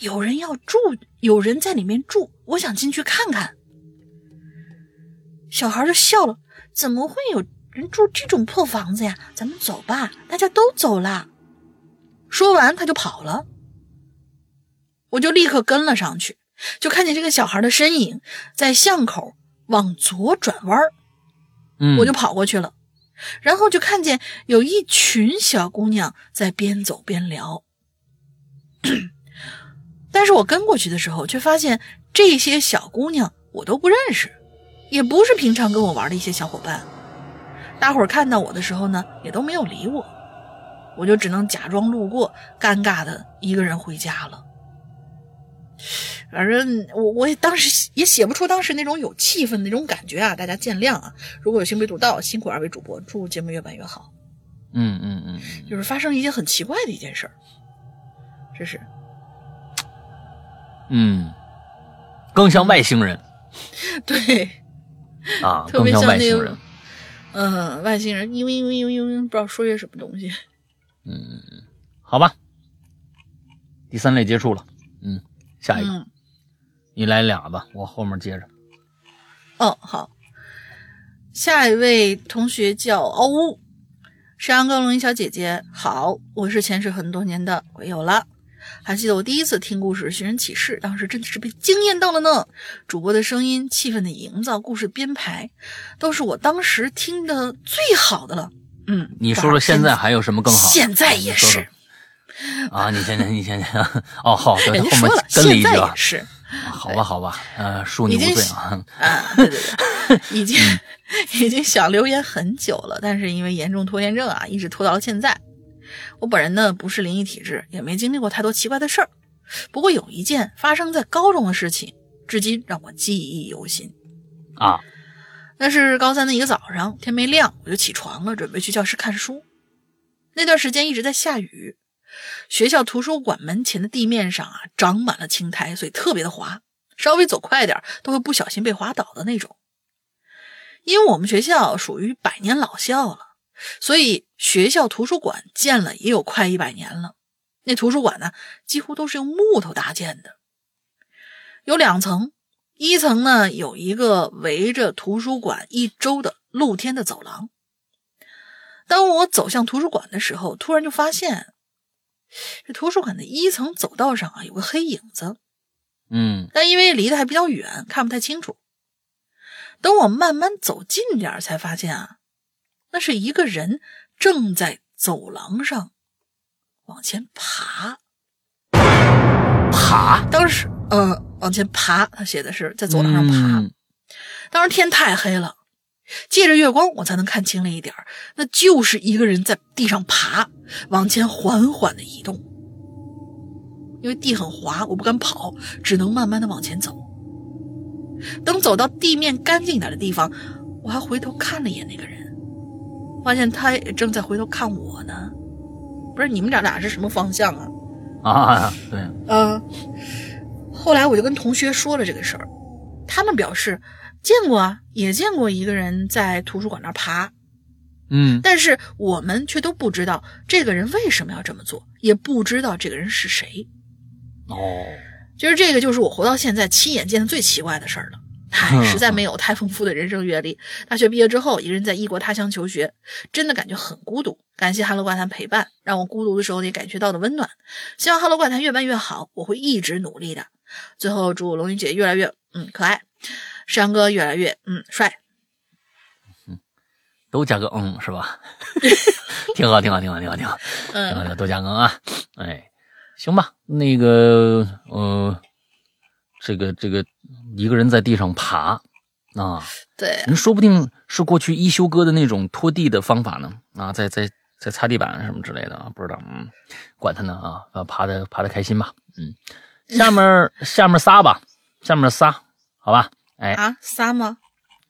[0.00, 0.78] 有人要住，
[1.20, 3.56] 有人在里面住，我想进去看看。
[5.50, 6.38] 小孩就笑了
[6.74, 9.18] ：“怎么会有人住这种破房子呀？
[9.34, 11.28] 咱们走吧，大家都走了。”
[12.30, 13.46] 说完他就跑了，
[15.10, 16.38] 我就立刻跟了上去，
[16.78, 18.20] 就看见这个小孩的身影
[18.54, 19.34] 在巷口
[19.66, 20.78] 往左转弯
[21.78, 22.72] 嗯，我就跑过去了，
[23.42, 27.64] 然后就看见有一群小姑娘在边走边聊。
[30.12, 31.80] 但是我跟过去的时候，却发现
[32.12, 34.30] 这些小姑娘我都不认识，
[34.90, 36.82] 也不是平常跟我玩的一些小伙伴。
[37.78, 40.04] 大伙儿看到我的时候呢，也都没有理我，
[40.98, 44.44] 我就只能假装路过，尴尬的一个人回家了。
[46.30, 51.12] 反正我我也当时也写不出当时那种有气氛的那种感觉啊，大家见谅啊。
[51.40, 54.12] 如果有幸被读到，辛苦二位主播，祝节目越办越好。
[54.74, 57.32] 嗯嗯嗯，就是发生一件很奇怪的一件事儿，
[58.56, 58.78] 这是。
[60.90, 61.32] 嗯，
[62.34, 63.18] 更像外星人，
[64.04, 64.50] 对，
[65.42, 66.56] 啊，特别像外星人，
[67.32, 70.30] 嗯，外星人，因为因为因为因为不知道说些什么东西，
[71.04, 71.40] 嗯，
[72.02, 72.34] 好吧，
[73.88, 74.64] 第三类结束了，
[75.02, 75.22] 嗯，
[75.60, 76.06] 下一个，
[76.94, 78.46] 你来俩吧，我后面接着。
[79.58, 80.10] 哦，好，
[81.32, 83.50] 下一位同学叫欧。
[83.50, 83.60] 乌，
[84.38, 88.26] 山羊高龙吟小姐姐，好，我是潜水很多年的鬼友了。
[88.82, 92.46] 还记得我第一次听故事《寻人启事》，当时真的是被惊艳到了呢。
[92.88, 95.50] 主播的声音、气氛的营造、故事编排，
[95.98, 98.50] 都是我当时听的最好的了。
[98.86, 100.68] 嗯，你说说现在还有什么更好？
[100.68, 101.68] 现在也是。
[102.70, 103.80] 啊，你先先，你先先。
[104.24, 106.26] 哦，好，人家说了，现在也是。
[106.72, 108.82] 好吧，好吧，呃，恕你无罪啊。
[108.98, 109.60] 啊，对对
[110.08, 110.58] 对，已经
[111.40, 115.38] 已经想留言很久了，但是因为严重拖延症啊，一直拖到了现在。
[116.18, 119.10] 我本人呢不是灵异体质，也没经历过太多奇怪的事儿。
[119.72, 121.94] 不过有一件发生在高中的事情，
[122.28, 123.92] 至今让我记忆犹新。
[124.56, 124.80] 啊，
[125.58, 129.42] 那是高三的一个早上，天没亮我就起床了，准备去教室看书。
[130.34, 131.76] 那段时间一直在下雨，
[132.48, 136.60] 学校图书馆门前的地面上啊长满了青苔，所以特别的滑，
[136.96, 139.56] 稍微走快点都会不小心被滑倒的那种。
[140.84, 143.29] 因为我们学校属于百年老校了。
[143.80, 147.14] 所以学校图书馆建了也有快一百年了。
[147.64, 148.32] 那图书馆呢，
[148.66, 150.36] 几乎都是用木头搭建的，
[151.64, 152.32] 有两层，
[152.74, 157.50] 一层呢有一个围着图书馆一周的露天的走廊。
[158.88, 161.52] 当我走向图书馆的时候，突然就发现，
[162.66, 165.36] 这图书馆的一层走道上啊有个黑影子，
[166.08, 168.56] 嗯，但因为离得还比较远，看不太清楚。
[169.82, 172.16] 等我慢慢走近点才发现啊。
[172.92, 173.80] 那是一个人
[174.16, 175.92] 正在走廊上
[176.86, 177.98] 往前爬，
[179.70, 180.24] 爬。
[180.30, 183.70] 当时，呃，往前爬，他写的是在走廊上爬。
[184.50, 185.54] 当时天太黑了，
[186.28, 187.94] 借着月光我才能看清了一点
[188.34, 190.48] 那就是一个人在地上爬，
[190.88, 192.42] 往前缓缓的移动。
[194.02, 196.98] 因为地很滑，我不敢跑，只能慢慢的往前走。
[198.44, 200.32] 等走到地面干净点的地方，
[200.82, 202.19] 我还回头看了一眼那个人。
[203.24, 205.30] 发现他也正在回头看我呢，
[206.14, 207.68] 不是你们俩俩是什么方向啊？
[208.22, 209.62] 啊，对，嗯。
[210.72, 212.48] 后来我就跟同学说了这个事儿，
[213.06, 213.80] 他们表示
[214.22, 217.30] 见过啊，也见过一个人在图书馆那爬，
[218.08, 223.68] 嗯但是我们却都不知道这个人为什么要这么做，也不知道这个人是谁。
[224.48, 224.56] 哦，
[225.38, 228.19] 其实这个就是我活到现在亲眼见的最奇怪的事儿了。
[228.50, 230.58] 唉，嗯实在没有太丰富的人生阅历。
[230.88, 232.92] 大学毕业之后，一个人在异国他乡求学，
[233.32, 234.38] 真的感觉很孤独。
[234.56, 237.48] 感谢《哈喽怪谈》陪伴，让我孤独的时候也感觉到的温暖。
[237.96, 240.46] 希望《哈喽怪谈》越办越好，我会一直努力的。
[240.98, 243.02] 最后祝龙云姐越来越嗯可爱，
[243.66, 245.16] 山哥越来越嗯帅。
[247.30, 248.40] 都加个嗯是吧？
[249.54, 250.58] 挺好，挺好，挺好，挺好，挺好，挺好，
[250.92, 252.00] 嗯，都加个嗯啊！
[252.34, 252.70] 哎，
[253.16, 255.40] 行吧，那个呃，
[256.42, 257.04] 这个这个
[257.56, 258.80] 一个人在地上爬
[259.34, 259.62] 啊，
[259.96, 264.28] 对，人说不定是过去一休哥的那种拖地的方法呢啊，在在
[264.58, 266.48] 在擦地板什么之类的啊，不知道，嗯，
[266.98, 269.34] 管他呢啊，啊，爬的爬的开心吧，嗯，
[269.96, 271.40] 下面 下面仨吧，
[271.80, 272.34] 下面仨，
[272.78, 273.52] 好吧，哎。
[273.54, 274.36] 啊，仨吗？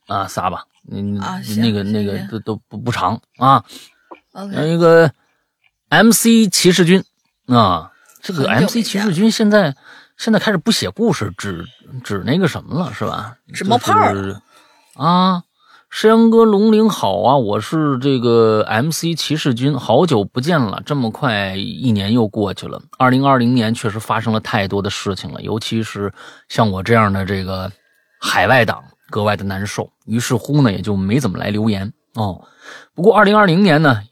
[0.07, 3.65] 啊仨吧，你啊那个那个都都不不长啊
[4.33, 5.13] ，？OK，一个
[5.89, 7.05] MC 骑士军
[7.47, 9.77] 啊，这个 MC 骑士军现在
[10.21, 11.65] 现在开始不写故事，只
[12.05, 13.39] 只那个什么了，是吧？
[13.55, 14.37] 只冒泡儿就是
[14.97, 15.43] 啊。
[15.89, 22.83] 山羊哥龙鳞好啊，我是这个 MC 骑士军，好久不见了，这么快一年又过去了。
[22.99, 26.13] 二零二零年确实发生了太多的事情了，尤其是
[26.51, 27.73] 像我这样的这个
[28.21, 29.91] 海外党格外的难受。
[30.05, 32.45] 于是乎呢，也就没怎么来留言哦。
[32.95, 34.03] 不过二零二零年呢，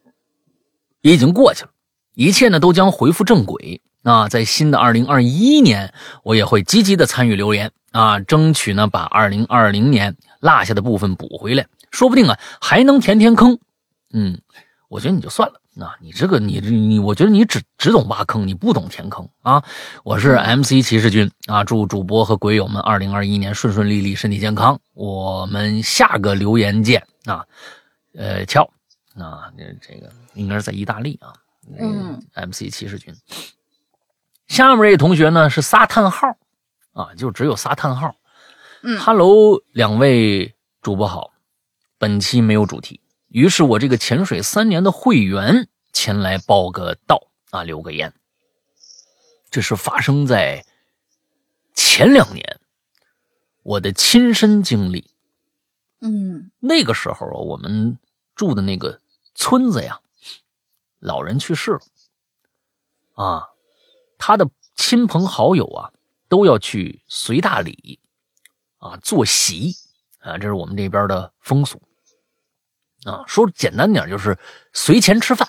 [1.03, 1.71] 也已经过去了，
[2.15, 3.83] 一切呢都将恢复正轨。
[4.03, 5.93] 啊，在新的二零二一年，
[6.23, 13.59] 我也会积极的参与留言啊，争取呢把二零二零年落下的部分补回来，说不定啊还能填填坑。
[14.13, 14.41] 嗯，
[14.89, 19.63] 我觉得你就算了，那、你这个你你，我觉得你只只懂挖坑，你不懂填坑啊。
[20.03, 24.81] 我是 MC 骑士军啊，祝主播和鬼友们二零二一年顺顺利利，身体健康。
[24.95, 27.45] 我们下个留言见啊，
[28.15, 28.63] 呃，敲
[29.17, 31.35] 啊，这这个应该是在意大利啊，
[31.79, 33.15] 嗯，MC 骑士军。
[34.49, 36.37] 下面这同学呢是仨叹号
[36.93, 38.17] 啊，就只有仨叹号。
[38.83, 41.33] 嗯哈喽，两位主播好，
[41.99, 48.13] 本期没有主题，于是我这个潜水三年的会员前来报个到啊，留个言。
[49.51, 50.65] 这是发生在
[51.75, 52.61] 前两年
[53.63, 55.11] 我的亲身经历。
[56.01, 57.99] 嗯那个时候啊，我们
[58.35, 59.01] 住的那个
[59.35, 60.01] 村子呀，
[61.01, 61.81] 老人去世了，
[63.15, 63.49] 啊，
[64.19, 65.93] 他的亲朋好友啊
[66.29, 67.99] 都要去随大礼，
[68.79, 69.75] 啊，坐席，
[70.19, 71.81] 啊，这是我们这边的风俗，
[73.05, 74.37] 啊，说简单点就是
[74.73, 75.49] 随钱吃饭，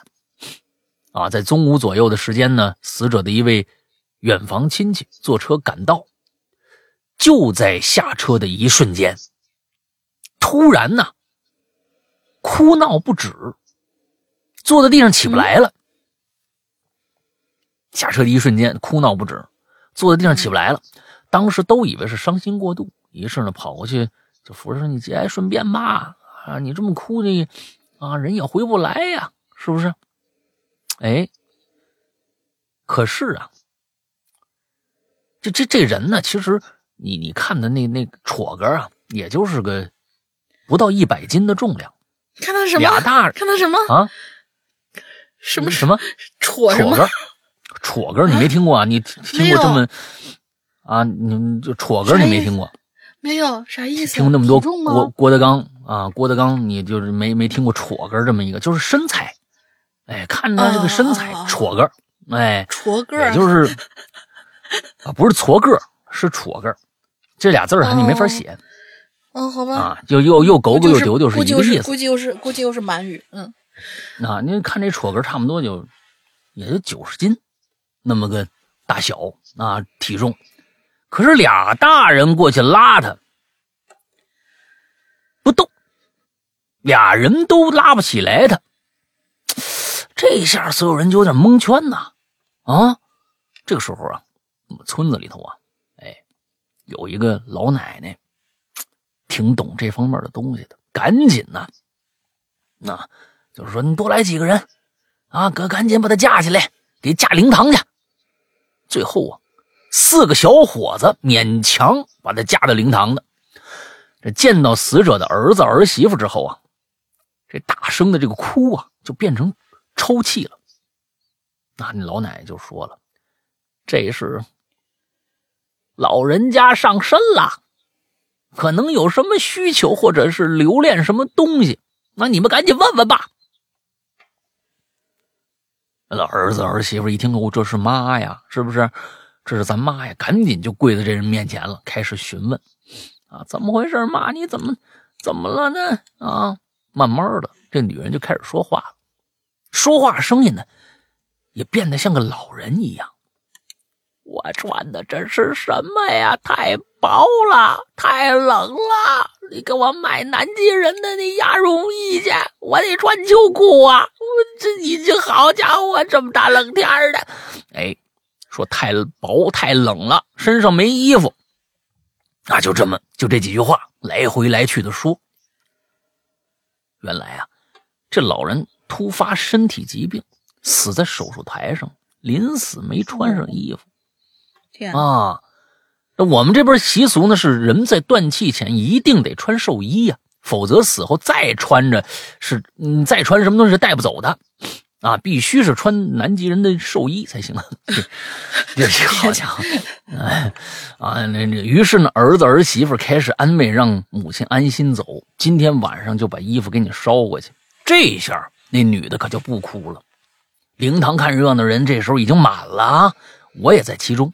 [1.11, 3.67] 啊，在中午左右的时间呢，死者的一位
[4.20, 6.05] 远房亲戚坐车赶到，
[7.17, 9.17] 就在下车的一瞬间。
[10.39, 11.13] 突然呢，
[12.41, 13.34] 哭闹不止，
[14.63, 15.74] 坐在地上起不来了。
[17.99, 19.43] 下车的一瞬间，哭闹不止，
[19.93, 20.81] 坐在地上起不来了。
[21.29, 24.07] 当时都以为是伤心过度，于是呢跑过去
[24.41, 27.45] 就扶着说：“你节哀顺变吧，啊，你这么哭的
[27.97, 29.93] 啊，人也回不来呀，是不是？”
[30.99, 31.27] 哎，
[32.85, 33.51] 可是啊，
[35.41, 36.61] 这这这人呢，其实
[36.95, 39.91] 你你看的那那戳哥啊，也就是个
[40.69, 41.93] 不到一百斤的重量，
[42.37, 42.79] 看到什么？
[42.79, 43.77] 俩大看到什么？
[43.93, 44.09] 啊，
[45.37, 45.99] 什么什么
[46.39, 46.95] 戳什么？
[47.82, 48.86] 戳歌，你没听过啊？
[48.86, 49.88] 你 听过这么
[50.84, 51.03] 啊？
[51.03, 52.71] 你就戳歌你没听过？
[53.21, 54.15] 没有啥意思？
[54.15, 59.34] 听过那么多郭郭德纲啊，郭德纲你就是没没听过戳歌这么一个，就是身材，
[60.05, 61.91] 哎，看他这个身材哦戳个，
[62.32, 63.63] 哎，戳个儿也就是
[65.03, 65.77] 啊，不是矬个，
[66.11, 66.73] 是戳个，
[67.38, 68.57] 这俩字儿啊你没法写
[69.34, 73.53] 哦，好吧，啊，又又又狗狗又丢丢是一个意思估计又是估计又是满语，嗯，
[74.25, 74.41] 啊。
[74.41, 75.86] 您看这戳个差不多就
[76.53, 77.38] 也就九十斤
[78.10, 78.47] 那么个
[78.88, 79.18] 大小
[79.55, 80.36] 啊体重，
[81.10, 83.16] 可是俩大人过去拉他
[85.43, 85.70] 不动，
[86.82, 88.60] 俩人都拉不起来他。
[90.16, 92.14] 这下所有人就有点蒙圈呐，
[92.64, 92.97] 啊！
[93.66, 94.24] 这个时候啊，
[94.68, 95.55] 我们村子里头啊，
[95.97, 96.24] 哎，
[96.86, 98.18] 有一个老奶奶，
[99.28, 101.68] 挺懂这方面的东西的，赶紧呐，
[102.80, 103.07] 那
[103.53, 104.68] 就是说你多来几个人，
[105.30, 106.70] 啊，赶赶紧把他架起来，
[107.01, 107.78] 给架灵堂去。
[108.89, 109.39] 最后啊，
[109.91, 113.23] 四个小伙子勉强把他架到灵堂的。
[114.21, 116.59] 这见到死者的儿子儿媳妇之后啊，
[117.47, 119.53] 这大声的这个哭啊，就变成
[119.95, 120.57] 抽泣了。
[121.77, 122.99] 那那老奶奶就说了
[123.87, 124.43] ：“这是
[125.95, 127.61] 老人家上身了，
[128.57, 131.79] 可能有什么需求，或者是留恋什么东西，
[132.15, 133.29] 那你们赶紧问问吧。
[136.10, 138.89] 那儿子儿媳妇一听，哦，这是妈呀，是不是？
[139.45, 142.60] 这是咱妈呀，赶紧就跪在这人面前了，开始询问
[143.28, 144.05] 啊，怎么回事？
[144.05, 144.76] 妈，你怎么
[145.24, 145.99] 怎么了呢？
[146.20, 146.57] 啊，
[146.91, 148.95] 慢慢的，这女人就开始说话了，
[149.72, 150.64] 说话声音呢，
[151.53, 153.10] 也变得像个老人一样。
[154.24, 156.38] 我穿的这是什么呀？
[156.43, 159.31] 太薄了，太冷了。
[159.51, 162.29] 你给我买南极人的那鸭绒衣去，
[162.59, 164.03] 我得穿秋裤啊！
[164.03, 164.25] 我
[164.59, 167.27] 这已经好家伙，这么大冷天的，
[167.73, 167.95] 哎，
[168.49, 171.33] 说太薄太冷了，身上没衣服。
[172.45, 175.19] 那就这么就这几句话来回来去的说。
[177.01, 177.47] 原来啊，
[178.11, 180.21] 这老人突发身体疾病，
[180.61, 183.79] 死在手术台上，临死没穿上衣服。
[184.71, 185.41] 天啊，
[186.20, 192.03] 那我们这边习俗呢是人在断气前一定得穿寿衣呀，否则死后再穿着
[192.41, 194.38] 是嗯再穿什么东西是带不走的
[194.99, 197.55] 啊，必须是穿南极人的寿衣才行。
[198.76, 199.63] 这好家伙，
[200.11, 200.51] 哎
[200.99, 205.05] 啊，那那于是呢，儿子儿媳妇开始安慰，让母亲安心走。
[205.38, 207.51] 今天晚上就把衣服给你捎过去。
[207.86, 210.01] 这下那女的可就不哭了。
[210.76, 213.13] 灵堂看热闹人这时候已经满了啊，
[213.61, 214.34] 我也在其中。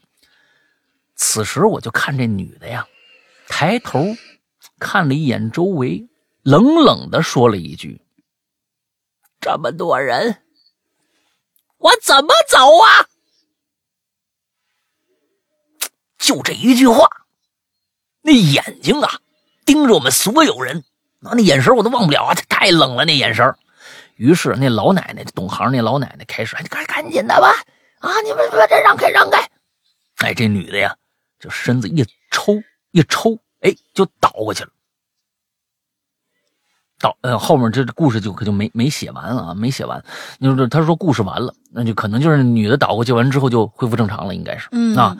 [1.15, 2.87] 此时我就看这女的呀，
[3.47, 4.15] 抬头
[4.79, 6.07] 看了一眼周围，
[6.43, 8.01] 冷冷的说了一句
[9.39, 10.43] ：“这么多人，
[11.77, 13.07] 我怎么走啊？”
[16.19, 17.07] 就这一句话，
[18.21, 19.21] 那眼睛啊，
[19.65, 20.83] 盯着我们所有人，
[21.19, 23.55] 那那眼神我都忘不了啊，太冷了那眼神。
[24.15, 27.53] 于是那老奶奶，懂行那老奶奶开始：“哎，赶赶紧的吧，
[27.99, 29.49] 啊，你们把这让开让开。”
[30.25, 30.97] 哎，这女的呀。
[31.45, 32.55] 就身子一抽
[32.91, 34.69] 一抽，哎，就倒过去了。
[36.99, 40.03] 倒，呃，后面这故事就可就没没写完啊，没写完。
[40.41, 44.67] 就是他说故事完了，那就可能就是女的倒过去完之后就恢复正常了，应该是。
[44.71, 45.15] 嗯啊，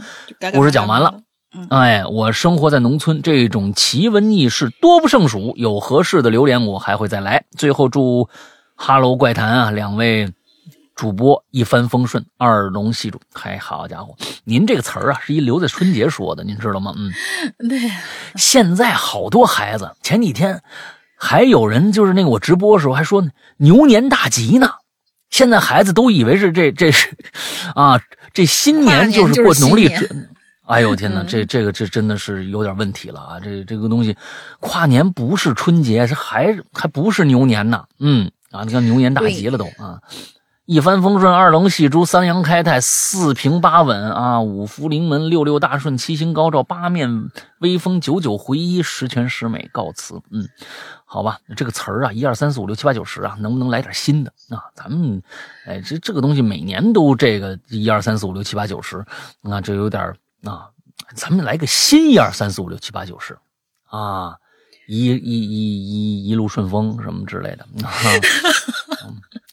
[0.52, 1.20] 故事讲完了。
[1.70, 5.54] 哎，我生活在农村，这种奇闻异事多不胜数。
[5.58, 7.46] 有合适的榴莲，我还会再来。
[7.56, 8.28] 最后祝
[8.76, 10.34] 哈喽怪谈啊，两位。
[10.96, 13.20] 主播一帆风顺，二龙戏珠。
[13.34, 14.16] 嗨，好家伙，
[14.46, 16.94] 您这个词儿啊，是一留在春节说的，您知道吗？
[16.96, 17.12] 嗯，
[17.68, 17.80] 对。
[18.36, 20.62] 现在好多孩子，前几天
[21.18, 23.28] 还有人就是那个我直播的时候还说
[23.58, 24.70] 牛年大吉呢。
[25.30, 27.10] 现在孩子都以为是这这是
[27.76, 28.00] 啊，
[28.34, 29.92] 这新年就是过农历。
[30.66, 33.40] 哎呦天哪，这这个这真的是有点问题了啊！
[33.40, 34.16] 这这个东西，
[34.60, 37.84] 跨年不是春节，这还还不是牛年呢。
[38.00, 40.02] 嗯啊，你看牛年大吉了都啊。
[40.66, 44.42] 一帆风顺，二龙戏珠，三阳开泰，四平八稳啊！
[44.42, 49.70] 五福临门，六六大顺，七星高照，八面威风，九九回一，十全十美。
[49.72, 50.20] 告辞。
[50.32, 50.50] 嗯，
[51.06, 54.58] 好吧，这个词儿啊，一二三四五六七八九十啊，能不能来点新的啊？
[54.74, 55.22] 咱们，
[55.68, 59.06] 哎，这这个东西每年都这个一二三四五六七八九十，
[59.44, 60.02] 啊，这有点
[60.46, 60.70] 啊，
[61.14, 63.38] 咱们来个新一二三四五六七八九十
[63.92, 64.36] 啊，
[64.88, 67.68] 一一一一一路顺风什么之类的。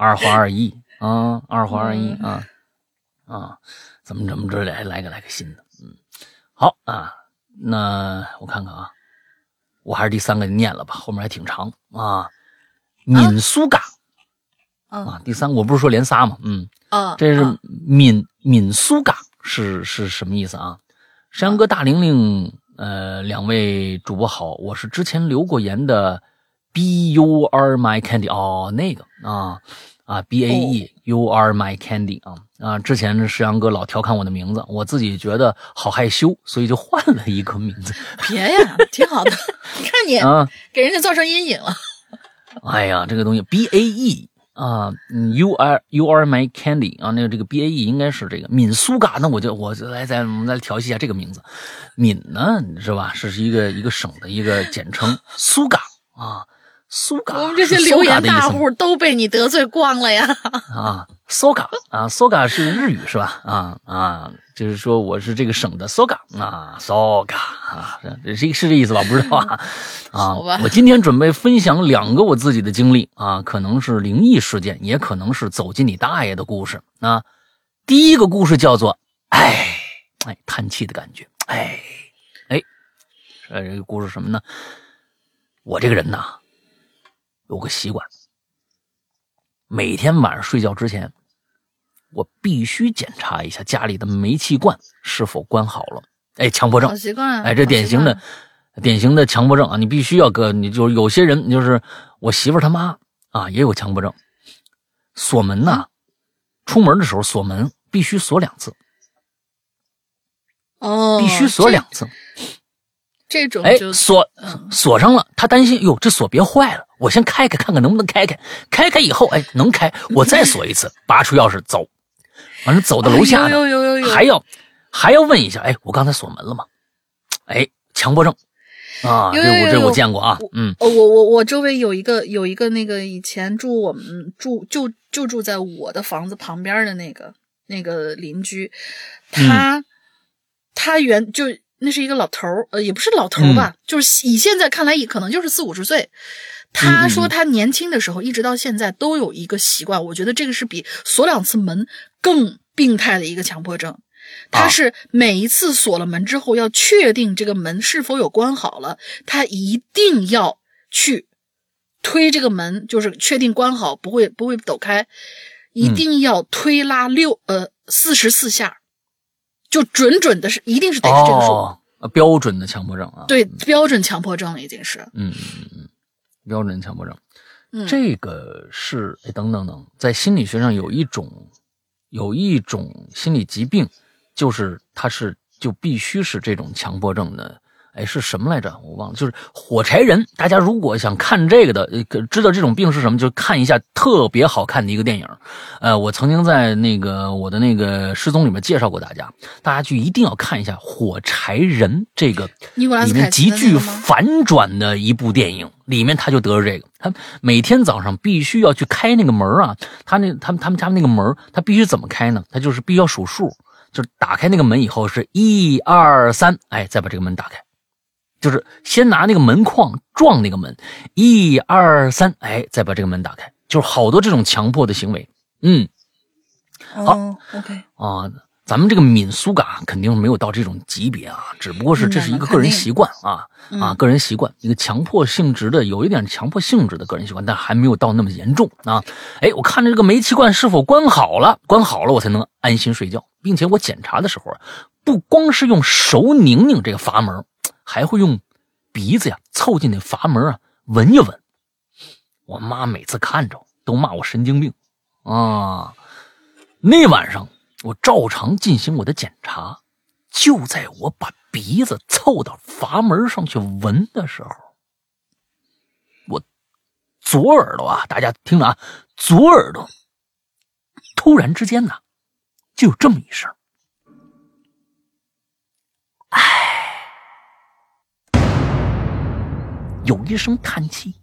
[0.00, 2.42] 二花二意啊，二花二意啊，
[3.26, 3.58] 啊，
[4.02, 5.94] 怎么怎么着来来个来个新的，嗯，
[6.54, 7.12] 好啊，
[7.58, 8.90] 那我看看啊，
[9.82, 12.30] 我还是第三个念了吧，后面还挺长啊，
[13.04, 13.82] 敏苏嘎
[14.88, 16.38] 啊，第三我不是说连仨吗？
[16.40, 20.78] 嗯，啊，这是闽闽苏嘎是是什么意思啊？
[21.30, 26.22] 山羊哥大玲玲，呃，两位主播好，我是之前留过言的
[26.72, 29.58] ，B U R My Candy 哦，那个啊。
[30.06, 32.76] 啊，B A E，You are my candy 啊啊！
[32.80, 37.94] 之前石阳哥老调侃我的名字，我自己觉得好害羞，所以就换了一个名字。
[38.28, 39.30] 别呀，挺好的。
[39.78, 41.72] 你看你啊，给人家造成阴影了。
[42.68, 44.92] 哎呀，这个东西 B A E 啊
[45.32, 51.40] ，You are You are my candy 啊，那个这个 B A E 应该是这个闽苏嘎，那我就我就来再我们来调戏一下这个名字。
[51.94, 53.12] 闽呢是吧？
[53.14, 55.80] 是一个一个省的一个简称，苏嘎
[56.16, 56.44] 啊。
[56.92, 60.26] 苏嘎，我们这些留言大户都被你得罪光了呀！
[60.74, 63.40] 啊，苏嘎啊，苏嘎是日语是吧？
[63.44, 69.04] 啊啊，就是说我是这个省的苏嘎啊，苏嘎啊，这是是这意思吧？
[69.08, 69.60] 不知道啊。
[70.10, 70.34] 啊，
[70.64, 77.22] 我今天准备分享两个我自己的经历啊，可能是灵异事件，也可能是走进你大爷的故事啊。
[77.86, 78.98] 第一个故事叫做
[79.30, 79.64] “哎
[80.26, 81.80] 哎”，叹气的感觉，哎
[82.48, 82.60] 哎，
[83.48, 84.40] 呃，这个故事什么呢？
[85.62, 86.39] 我这个人呐。
[87.50, 88.06] 有个习惯，
[89.66, 91.12] 每天晚上睡觉之前，
[92.12, 96.00] 我必须检查一下家里的煤气罐是否关好了。
[96.36, 97.42] 哎，强迫症，好习惯。
[97.42, 98.16] 哎，这典型的、
[98.80, 99.76] 典型的强迫症啊！
[99.76, 101.82] 你必须要搁，你就有些人就是
[102.20, 102.96] 我媳妇他妈
[103.30, 104.14] 啊，也有强迫症。
[105.16, 105.86] 锁门呐，
[106.66, 108.72] 出门的时候锁门必须锁两次，
[110.78, 112.04] 哦，必须锁两次。
[112.04, 112.10] 哎，
[113.28, 118.38] 这种就锁嗯锁上了，他担心哟，这锁别坏了，我先开开看看能不能开开。
[118.70, 121.88] 开开以后，哎，能开，我再锁一次，拔出钥匙走。
[122.66, 124.44] 完了，走到楼下哎呢，有有有有有还要
[124.90, 126.66] 还要问一下，哎，我刚才锁门了吗？
[127.46, 128.34] 哎，强迫症
[129.02, 137.32] 啊，有这我这我见过啊，嗯呃，我我我周围有一个有一个那个以前住我们住就就住在我的房子旁边的那个
[137.66, 138.70] 那个邻居，
[139.36, 139.84] 嗯他、
[140.74, 141.46] 他原就
[141.78, 146.10] 那是一个老头儿，呃，也不是老头儿吧，就是以现在看来也可能就是四五十岁。
[146.72, 151.86] 他说他年轻的时候一直到现在都有一个习惯，我觉得这个是比锁两次门
[152.20, 153.98] 更病态的一个强迫症。
[154.52, 160.58] 他是每一次锁了门之后，要确定这个门是否有关好了，他一定要
[160.90, 161.26] 去
[162.02, 165.08] 推这个门，就是确定关好，不会不会抖开，
[165.72, 168.78] 一定要推拉六、呃四十四下，
[169.68, 175.88] 就准准的是一定是得是这个数，哦，呃标准的强迫症啊，对标准强迫症了已经是，嗯嗯嗯嗯，
[176.50, 177.16] 标准强迫症。
[177.70, 181.30] 嗯，这个是哎，等等等，在心理学上有一种
[182.08, 183.88] 有一种心理疾病，
[184.34, 187.62] 就是它是就必须是这种强迫症的。
[187.92, 188.72] 哎，是什么来着？
[188.84, 190.24] 我忘了，就是火柴人。
[190.36, 195.26] 大家如果想看这个的，呃知道这种病是什么，就看一下特别好看的一个电影。
[195.80, 199.28] 呃，我曾经在那个我的那个失踪里面介绍过大家，
[199.62, 212.44] 大家就一定要看一下《火柴人》这个里面极具反转的一部电影，里面他就得了这个，他每天早上必须要去开那个门啊，他那他们他们家那个门，他必须怎么开呢？
[212.50, 213.50] 他就是必须要数数，
[213.92, 217.58] 就是打开那个门以后是一二三，哎，再把这个门打开，
[218.40, 220.76] 就是先拿那个门框撞那个门，
[221.14, 225.28] 一二三，哎，再把这个门打开，就是好多这种强迫的行为，
[225.62, 225.88] 嗯。
[226.92, 228.28] 好，OK，啊，
[228.64, 233.46] 咱们这个敏苏感肯定没有到这种级别啊，只不过是这是一个个人习惯啊
[233.78, 239.04] 啊，个人习惯，一个强迫性质的，有一点强迫性质的个人习惯，但还没有到那么严重啊。
[239.40, 244.60] 哎，我看着这个煤气罐是否关好了，关好了我才能安心睡觉，并且我检查的时候啊，
[245.04, 247.44] 不光是用手拧拧这个阀门，
[247.90, 248.40] 还会用
[248.92, 251.42] 鼻子呀凑近那阀门啊闻一闻。
[252.46, 254.72] 我妈每次看着都骂我神经病
[255.24, 255.92] 啊。
[256.78, 257.48] 那晚上
[257.82, 259.80] 我照常进行我的检查，
[260.30, 264.50] 就在我把鼻子凑到阀门上去闻的时候，
[266.28, 266.40] 我
[267.20, 268.78] 左耳朵啊，大家听着啊，
[269.16, 269.88] 左耳朵
[271.16, 271.98] 突然之间呢，
[272.76, 273.52] 就有这么一声，
[280.10, 281.14] 有一声叹气，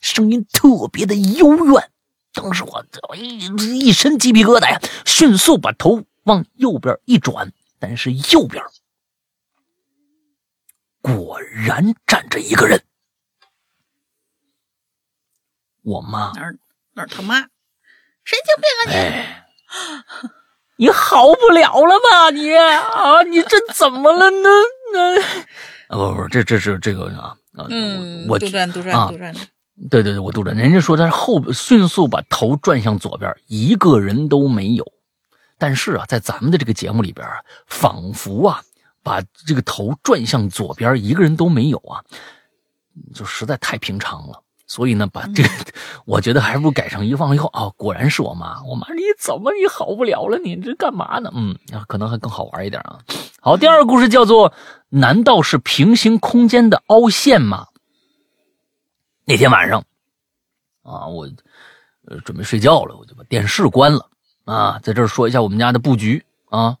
[0.00, 1.90] 声音特别的幽怨。
[2.32, 2.82] 当时我
[3.14, 8.64] 一一身鸡皮疙瘩呀，迅速把头往右边一转，但是右边
[11.02, 12.82] 果然站着一个人。
[15.82, 16.58] 我妈，哪儿
[16.94, 17.38] 哪儿他妈，
[18.24, 18.94] 神经病啊你！
[18.94, 19.46] 哎，
[20.76, 23.22] 你好不了了吧你啊？
[23.24, 24.48] 你这怎么了呢？
[24.94, 29.34] 那啊不不不，这这是这个啊啊，嗯，我杜撰杜啊撰杜撰，
[29.90, 30.54] 对对对，我杜撰。
[30.54, 34.86] 人家说他是后迅速把头转向左边，一个人都没有。
[35.58, 38.62] 但是啊，在咱们的这个节目里边啊，仿佛啊
[39.02, 42.04] 把这个头转向左边，一个人都没有啊，
[43.14, 44.42] 就实在太平常了。
[44.66, 45.48] 所以呢，把这个，
[46.04, 48.62] 我觉得还不如改成一放以后啊，果然是我妈。
[48.64, 50.38] 我妈，你怎么你好不了了？
[50.38, 51.30] 你这干嘛呢？
[51.34, 51.56] 嗯，
[51.86, 52.98] 可能还更好玩一点啊。
[53.40, 54.52] 好，第二个故事叫做
[54.90, 57.68] “难道是平行空间的凹陷吗？”
[59.24, 59.84] 那天晚上，
[60.82, 61.28] 啊，我
[62.08, 64.10] 呃准备睡觉了，我就把电视关了
[64.44, 64.80] 啊。
[64.82, 66.78] 在这儿说一下我们家的布局啊，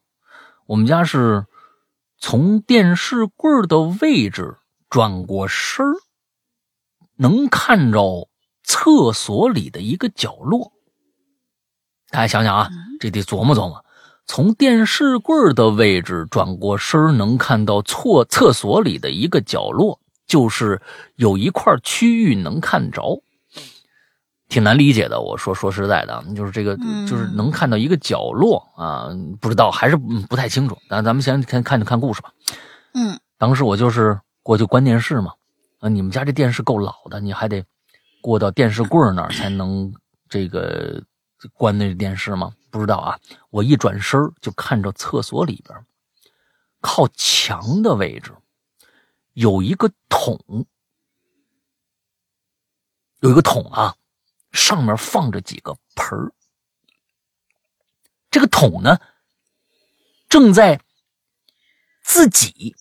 [0.66, 1.46] 我们家是
[2.18, 4.56] 从电视柜的位置
[4.90, 5.94] 转过身儿，
[7.16, 8.28] 能看着
[8.62, 10.72] 厕所里的一个角落。
[12.10, 12.70] 大家想想啊，
[13.00, 13.84] 这得琢磨琢磨。
[14.26, 20.00] 从电视柜的位置转过身，能看到厕厕所里的一个角落。
[20.26, 20.82] 就是
[21.14, 23.22] 有一块区域能看着，
[24.48, 25.20] 挺难理解的。
[25.20, 26.76] 我说说实在的，就是这个，
[27.08, 29.08] 就是能看到一个角落啊，
[29.40, 30.76] 不知道还是不太清楚。
[30.90, 32.32] 咱咱们先看看看故事吧。
[32.94, 35.34] 嗯，当时我就是过去关电视嘛，
[35.88, 37.64] 你们家这电视够老的，你还得
[38.20, 39.94] 过到电视柜那儿才能
[40.28, 41.02] 这个
[41.54, 42.52] 关那电视吗？
[42.70, 43.18] 不知道啊。
[43.50, 45.86] 我一转身就看着厕所里边，
[46.80, 48.34] 靠墙的位置。
[49.32, 50.66] 有一个桶，
[53.20, 53.94] 有一个桶啊，
[54.52, 56.32] 上面放着几个盆儿。
[58.30, 58.98] 这个桶呢，
[60.28, 60.80] 正在
[62.02, 62.74] 自己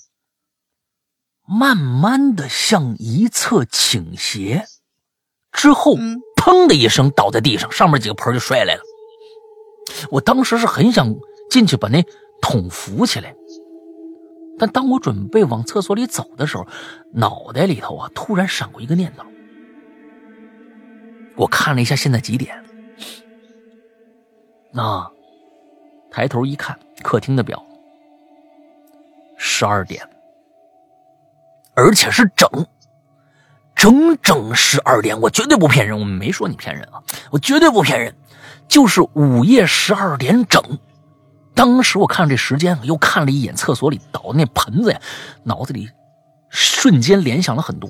[1.47, 4.65] 慢慢的向一侧倾斜，
[5.51, 8.81] 之后嗯砰的一声倒在地上，上面几个盆就摔下来了。
[10.09, 11.15] 我当时是很想
[11.49, 12.03] 进去把那
[12.41, 13.35] 桶扶起来，
[14.57, 16.65] 但当我准备往厕所里走的时候，
[17.13, 19.23] 脑袋里头啊突然闪过一个念头。
[21.35, 22.63] 我看了一下现在几点，
[24.73, 25.11] 啊，
[26.09, 27.63] 抬头一看，客厅的表，
[29.37, 30.07] 十二点，
[31.75, 32.49] 而且是整，
[33.75, 38.15] 整整十二点，我绝对不骗人，我没说你骗人啊，我绝对不骗人，
[38.67, 40.61] 就是午夜十二点整。
[41.53, 44.99] 当时我看这时间，又看了一眼厕所里倒的那盆子呀，
[45.43, 45.89] 脑子里
[46.49, 47.89] 瞬间联想了很多。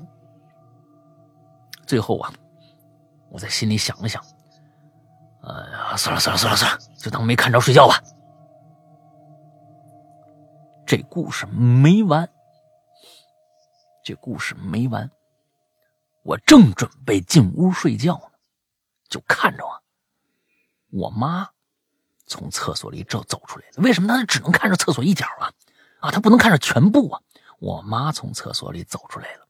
[1.85, 2.31] 最后啊，
[3.29, 4.21] 我在心里想了想，
[5.41, 8.01] 哎呀，算了算了算了算了，就当没看着睡觉吧。
[10.85, 12.29] 这故事没完，
[14.05, 15.09] 这故事没完。
[16.23, 18.37] 我正准备进屋睡觉呢，
[19.09, 19.81] 就看着啊，
[20.91, 21.49] 我妈
[22.27, 23.73] 从厕所里走走出来了。
[23.77, 25.51] 为什么她只能看着厕所一角啊？
[26.01, 27.19] 啊，她不能看着全部啊！
[27.57, 29.47] 我妈从厕所里走出来了，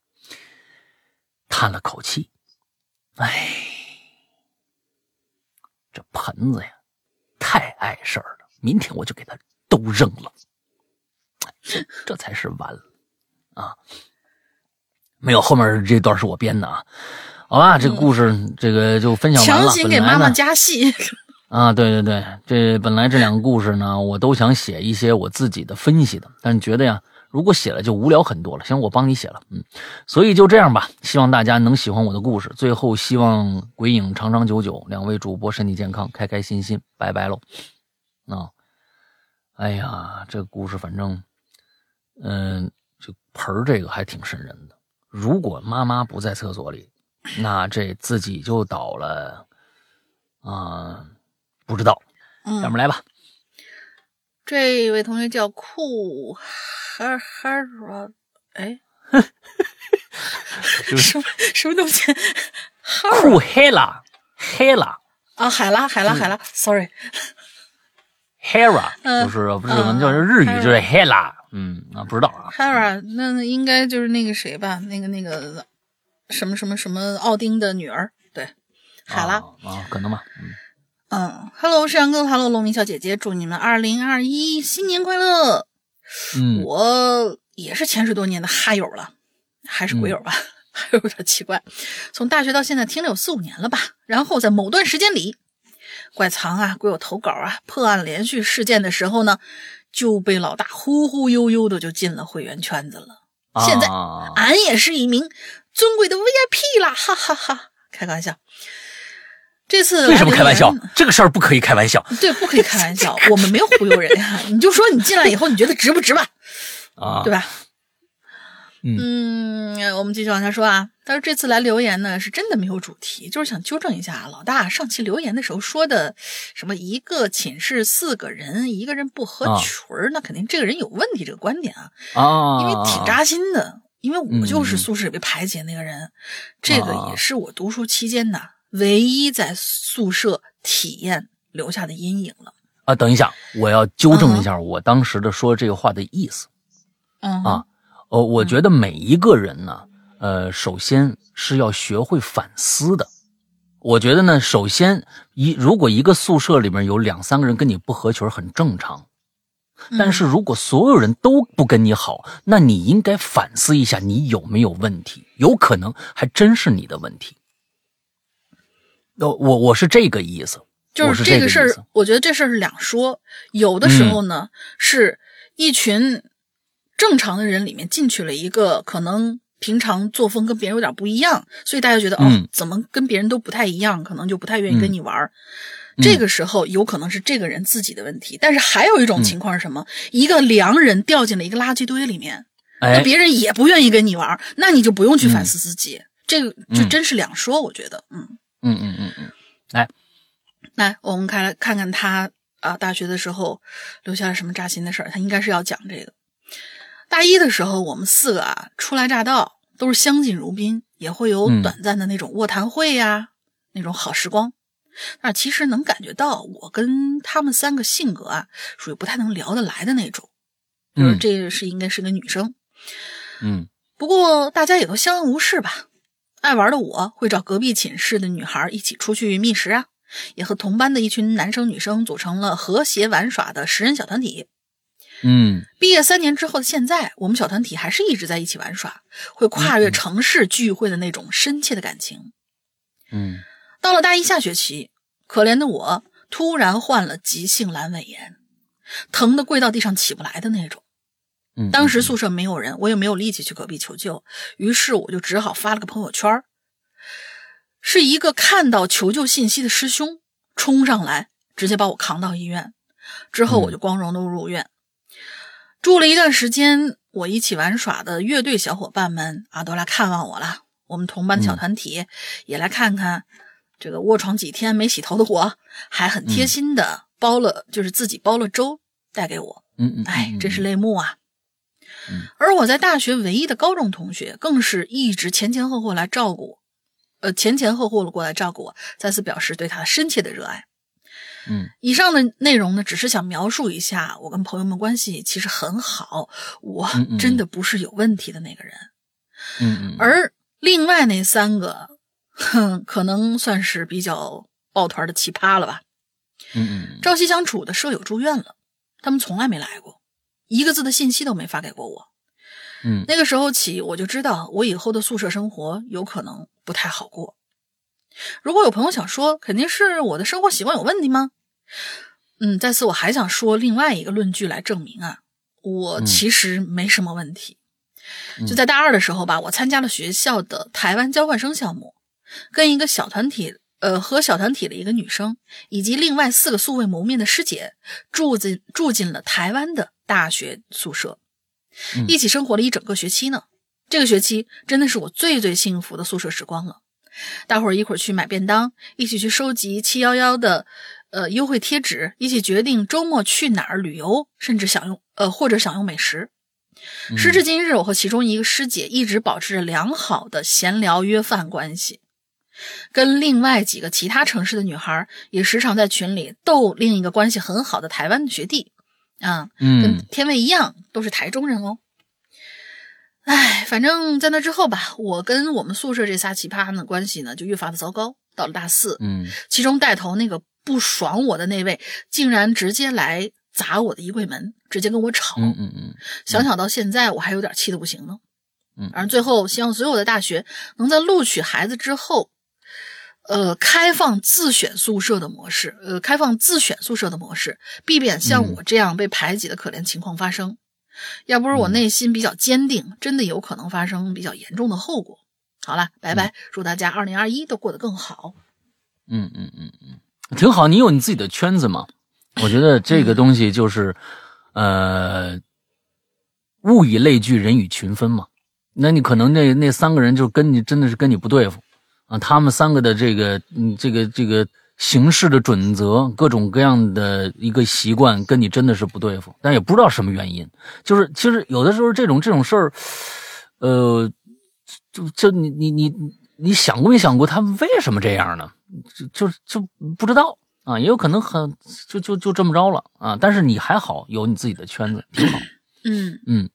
[1.50, 2.32] 叹了口气，
[3.16, 3.50] 哎，
[5.92, 6.80] 这盆子呀，
[7.38, 9.38] 太碍事儿了，明天我就给它
[9.68, 10.32] 都扔了。
[12.06, 12.82] 这才是完了
[13.56, 13.78] 啊！
[15.26, 16.84] 没有，后面这段是我编的啊。
[17.48, 19.68] 好吧，这个故事、这个就分享完了。
[19.68, 20.94] 强行给妈妈加戏。
[21.50, 28.66] 啊，对对对，这本来这两个故事呢，我都想写一些我自己的分析的，但是觉得呀，如果写了就无聊很多了。
[28.66, 29.64] 行，我帮你写了，嗯，
[30.08, 30.90] 所以就这样吧。
[31.02, 32.52] 希望大家能喜欢我的故事。
[32.58, 37.40] 最后，希望鬼影长长久久，两位主播身体健康，开开心心，拜拜喽。
[38.28, 38.50] 啊，
[39.56, 41.24] 哎呀，这个故事反正，
[42.22, 42.70] 嗯，
[43.00, 44.75] 这盆儿这个还挺瘆人的。
[45.18, 46.92] 如果妈妈不在厕所里，
[47.38, 49.48] 那这自己就倒了，
[50.42, 51.06] 啊、
[51.66, 52.02] 不知道，
[52.44, 52.62] 嗯。
[52.62, 53.02] 下面来吧。
[54.46, 58.12] 这位同学叫酷哈哈尔，
[58.56, 58.82] 哎，
[60.62, 61.24] 是什么
[61.54, 62.14] 什么东西？
[63.22, 64.04] 酷黑啦，
[64.36, 65.00] 黑啦
[65.36, 74.80] 啊，海拉海拉海拉，sorry，，Hera，嗯就是不是我叫日语嗯就是黑啦，嗯啊，不知道啊，Hera，那那应该就是那个谁吧？
[74.80, 75.66] 那个那个
[76.30, 78.50] 什么什么什么奥丁的女儿，对，
[79.06, 79.36] 海拉。
[79.36, 80.50] 啊啊，可能吧，嗯，
[81.22, 85.66] 嗯，Hello，是杨哥，Hello，龙明小姐姐，祝你们二零二一新年快乐！
[86.36, 89.14] 嗯我也是潜水多年的哈友了，
[89.66, 90.34] 还是鬼友吧，
[90.74, 91.64] 还有点奇怪。
[92.12, 95.38] 从大学到现在听了有四五年了吧，然后在某段时间里，
[96.14, 99.40] 怪藏啊、鬼友投稿啊、破案连续事件的时候呢，
[99.96, 103.24] 就被老大忽忽悠悠的就进了会员圈子了。
[103.66, 105.30] 现在啊俺也是一名
[105.74, 108.36] 尊贵的 VIP 啦，哈哈哈开个玩笑。
[109.70, 110.76] 这次为什么开玩笑？
[110.94, 114.42] 这个事儿不可以开玩笑对，不可以开玩笑， 我们没有忽悠人呀。
[114.50, 116.28] 你就说你进来以后，你觉得值不值吧？
[116.96, 117.48] 啊，对吧？
[118.86, 120.90] 嗯嗯，我们继续往下说啊。
[121.06, 126.16] 他说这次来留言呢，是真的没有主题，就是想纠正一下老大上期留言的时候说的
[126.54, 133.82] 什么一个寝室四个人，一个人不合啊群儿，那肯定这个人有问题，这个观点啊，啊，因为挺扎心的。
[134.02, 136.12] 因为我就是嗯宿舍里被排挤的那个人，
[136.62, 138.40] 这个啊也是我读书期间呢
[138.70, 142.54] 唯一在宿舍体验留下的阴影了。
[142.84, 146.48] 啊，等一下，我要纠正一下我当时的说这个话的意思。
[147.22, 147.66] 嗯啊
[148.16, 149.84] 哦，我觉得每一个人呢，
[150.22, 153.06] 呃，首先是要学会反思的。
[153.80, 159.08] 我觉得呢，首先一如果一个宿舍里面有两三个人跟你不合群，很正常。
[160.00, 167.36] 但是如果所有人都不跟你好，那你应该反思一下你有没有问题，有可能还真是你的问题。
[169.20, 170.62] 呃，我我是这个意思，
[170.94, 173.20] 就是这个事我觉得这事儿是两说。
[173.52, 175.20] 有的时候嗯呢，是
[175.58, 176.24] 一群
[176.98, 185.30] 正常的人里面进去了一个可能平常作风跟别人有点不一样，所以大家觉得、嗯哦，怎么跟别人都不太一样，可能就不太愿意跟你玩
[186.02, 189.86] 这个时候有可能是这个人自己的问题，但是还有一嗯种情况是什么？
[190.12, 192.46] 一个良人掉进了一个垃圾堆里面，
[192.82, 196.02] 那哎，别人也不愿意跟你玩儿，那你就不用去反思自己。
[196.28, 198.28] 这个就嗯真是两说，我觉得，嗯。
[198.62, 199.32] 嗯嗯嗯嗯，
[199.72, 199.88] 来，
[200.76, 202.30] 来，我们看来看看他
[202.62, 203.62] 啊，大学的时候
[204.04, 205.10] 留下了什么扎心的事儿。
[205.12, 206.12] 他应该是要讲这个。
[207.10, 213.30] 大一的时候，我们四个啊初来乍到，都是相敬如宾，也会有嗯短暂的那种卧谈会呀、
[213.74, 214.54] 那种好时光。
[215.22, 220.30] 那其实能感觉到我跟他们三个性格啊，属于不太能聊得来的那种。
[220.96, 222.56] 就是这是应该是个女生，
[223.42, 223.68] 嗯，
[223.98, 225.88] 不过大家也都相安无事吧。
[226.40, 229.88] 爱玩的我会找隔壁寝室的女孩一起出去觅食啊，
[230.36, 234.48] 也和同班的一群男生女生组成了和谐玩耍的十人小团体。
[235.24, 239.02] 嗯，毕业三年之后的现在，我们小团体还是一直在一起玩耍，
[239.34, 242.34] 会跨越城市聚会的那种深切的感情。
[243.12, 243.40] 嗯，
[243.82, 244.92] 到了大一下学期，
[245.26, 248.36] 可怜的我突然患了急性阑尾炎，
[249.12, 250.84] 疼得跪到地上起不来的那种。
[251.56, 254.24] 嗯，当时宿舍没有人，我也没有力气去隔壁求救，
[254.58, 256.44] 于是我就只好发了个朋友圈
[257.80, 260.20] 是一个看到求救信息的师兄
[260.56, 262.74] 冲上来，直接把我扛到医院，
[263.32, 264.70] 之后我就光荣的入院，
[265.86, 266.98] 住了一段时间。
[267.12, 270.64] 我一起玩耍的乐队小伙伴们啊，都来看望我了。
[270.88, 272.08] 我们同班的小团体
[272.48, 273.26] 也来看看
[273.78, 275.58] 这个卧床几天没洗头的我，
[275.92, 278.80] 还很贴心的包了，就是自己包了粥
[279.14, 279.64] 带给我。
[279.78, 281.18] 嗯嗯，哎，真是泪目啊。
[282.10, 286.60] 嗯，而我在大学唯一的高中同学，更是一直前前后后来照顾我，
[287.20, 290.66] 呃，前前后后的过来照顾我，再次表示对他深切的热爱。
[291.48, 296.30] 嗯，以上的内容呢，只是想描述一下我跟朋友们关系其实很好，
[296.62, 296.90] 我
[297.20, 298.74] 真的不是有问题的那个人。
[299.60, 301.98] 嗯嗯，而另外那三个，
[302.32, 305.82] 哼，可能算是比较抱团的奇葩了吧。
[306.54, 308.56] 嗯嗯，朝夕相处的舍友住院了，
[309.02, 310.02] 他们从来没来过。
[310.48, 312.08] 一个字的信息都没发给过我，
[312.84, 317.36] 嗯，那个时候起我就知道我以后的宿舍生活有可能不太好过。
[318.42, 321.32] 如果有朋友想说，肯定是我的生活习惯有问题吗？
[322.40, 325.20] 嗯，在此我还想说另外一个论据来证明啊，
[325.62, 327.58] 我其实没什么问题。
[328.48, 331.96] 就在大二的时候吧，我参加了学校的台湾交换生项目，
[332.52, 333.56] 跟一个小团体。
[333.80, 335.38] 呃，和小团体的一个女生，
[335.70, 337.74] 以及另外四个素未谋面的师姐，
[338.12, 341.20] 住进住进了台湾的大学宿舍，
[342.08, 343.44] 一起生活了一整个学期呢。
[343.88, 346.78] 这个学期真的是我最最幸福的宿舍时光了。
[347.48, 350.66] 大伙儿一会儿去买便当，一起去收集七幺幺的
[351.12, 356.30] 呃优惠贴纸，一起决定周末去哪儿旅游，甚至享用呃或者享用美食。
[357.16, 362.02] 时至今日，我和其中一个师姐一直保持着良好的闲聊约饭关系。
[362.92, 368.72] 跟另外几个其他城市的女孩也时常在群里逗另一个关系很好的台湾的学弟，
[369.20, 371.80] 啊，嗯，跟天卫一样，都是台中人哦。
[373.26, 378.16] 哎，反正在那之后吧，我跟我们宿舍这仨奇葩的关系呢就越发的糟糕。
[378.36, 381.80] 到了大四，嗯，其中带头那个不爽我的那位，
[382.10, 385.36] 竟然直接来砸我的衣柜门，直接跟我吵。
[385.38, 385.94] 嗯嗯嗯，
[386.26, 388.18] 想想到现在，我还有点气得不行呢。
[388.78, 390.46] 嗯，而最后希望所有的大学
[390.78, 392.30] 能在录取孩子之后。
[393.28, 400.60] 呃，开放自选宿舍的模式，呃，开放自选宿舍的模式，避免像我这样被排挤的可怜情况发生。
[401.26, 405.20] 要不是我内心比较坚定，真的有可能发生比较严重的后果。
[405.66, 408.34] 好了，拜拜，祝大家二零二一都过得更好。
[409.08, 410.68] 嗯嗯嗯嗯，挺好。
[410.68, 411.88] 你有你自己的圈子嘛？
[412.44, 413.96] 我觉得这个东西就是，
[414.54, 415.40] 呃，
[416.62, 418.28] 物以类聚，人以群分嘛。
[418.74, 421.62] 那你可能那那三个人就跟你真的是跟你不对付。
[422.08, 430.48] 啊，他们三个的这个，嗯，这个这个行事的准则，各种各样的一个习惯，跟你真的是不对付，但也不知道什么原因。
[430.84, 432.74] 就是其实有的时候这种这种事儿，
[433.60, 434.12] 呃，
[434.92, 435.94] 就就你你你
[436.38, 438.52] 你想过没想过他们为什么这样呢？
[439.14, 441.56] 就就就不知道啊，也有可能很
[441.88, 443.18] 就就就这么着了啊。
[443.20, 445.40] 但是你还好，有你自己的圈子，挺好。
[445.88, 446.50] 嗯嗯，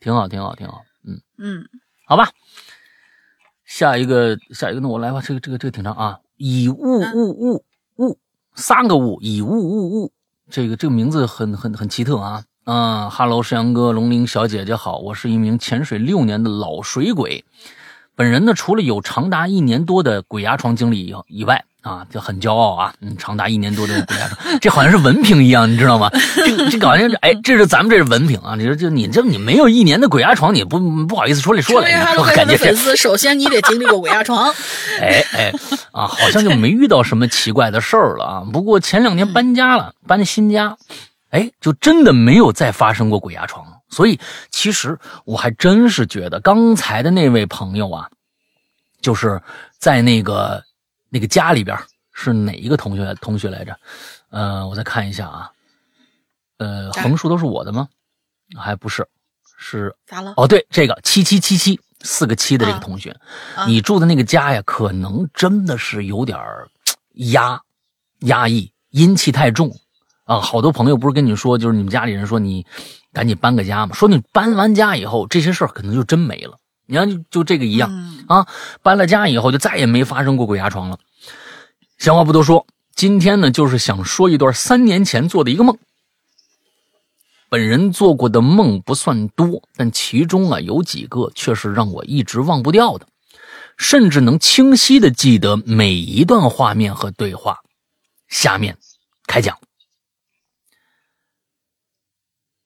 [0.00, 0.82] 挺好，挺好，挺好。
[1.06, 1.68] 嗯嗯，
[2.06, 2.30] 好吧。
[3.64, 5.20] 下一个，下一个，那我来吧。
[5.20, 6.18] 这个，这个，这个挺长啊。
[6.36, 7.64] 以物物物
[7.96, 8.18] 物，
[8.54, 10.12] 三个物，以物物物。
[10.50, 12.44] 这个，这个名字很很很奇特啊。
[12.64, 17.44] 嗯哈喽，山阳哥，龙鳞小姐姐好，我是一名潜水六年的老水鬼。
[18.14, 21.64] 本人呢，除了有长达一年多的鬼压床经历以以外。
[21.84, 22.94] 啊，就很骄傲啊！
[23.02, 26.10] 嗯，长达一年多的鬼压床，这好像是文凭一样，你知道吗？
[26.34, 28.54] 这这好像是哎，这是咱们这是文凭啊！
[28.56, 31.86] 你说就你这你没有一年的鬼压床，你不不好意思出来说了。
[32.34, 34.50] 感觉粉丝，首先你得经历过鬼压床。
[34.98, 35.52] 哎哎
[35.92, 38.42] 啊，好像就没遇到什么奇怪的事儿了啊。
[38.50, 40.78] 不过前两年搬家了，搬新家，
[41.32, 43.62] 哎，就真的没有再发生过鬼压床。
[43.90, 44.18] 所以
[44.50, 48.08] 其实我还真是觉得刚才的那位朋友啊，
[49.02, 49.42] 就是
[49.78, 50.64] 在那个。
[51.14, 51.78] 那个家里边
[52.12, 53.78] 是哪一个同学同学来着？
[54.30, 55.48] 呃，我再看一下啊。
[56.58, 57.88] 呃，横竖都是我的吗？
[58.58, 59.06] 还不是，
[59.56, 60.34] 是咋了？
[60.36, 63.16] 哦，对，这个七七七七四个七的这个同学，
[63.68, 66.36] 你住的那个家呀，可能真的是有点
[67.12, 67.62] 压
[68.22, 69.70] 压抑，阴气太重
[70.24, 70.40] 啊。
[70.40, 72.66] 好多朋友不是跟你说，就是你们家里人说你
[73.12, 76.58] 赶紧搬个家嘛，说你搬完家以后，这些事儿可能就真没了。
[76.86, 77.90] 你看，就就这个一样
[78.28, 78.46] 啊，
[78.82, 80.98] 搬了家以后就再也没发生过鬼压床了。
[81.98, 85.78] 闲话不多说，今天呢，就是想说一段三年前做的一个梦。
[87.48, 93.06] 本人做过的梦不算多，但其中啊有几个却是让我一直忘不掉的，
[93.76, 97.60] 甚至能清晰的记得每一段画面和对话。
[98.28, 98.76] 下面
[99.26, 99.56] 开讲。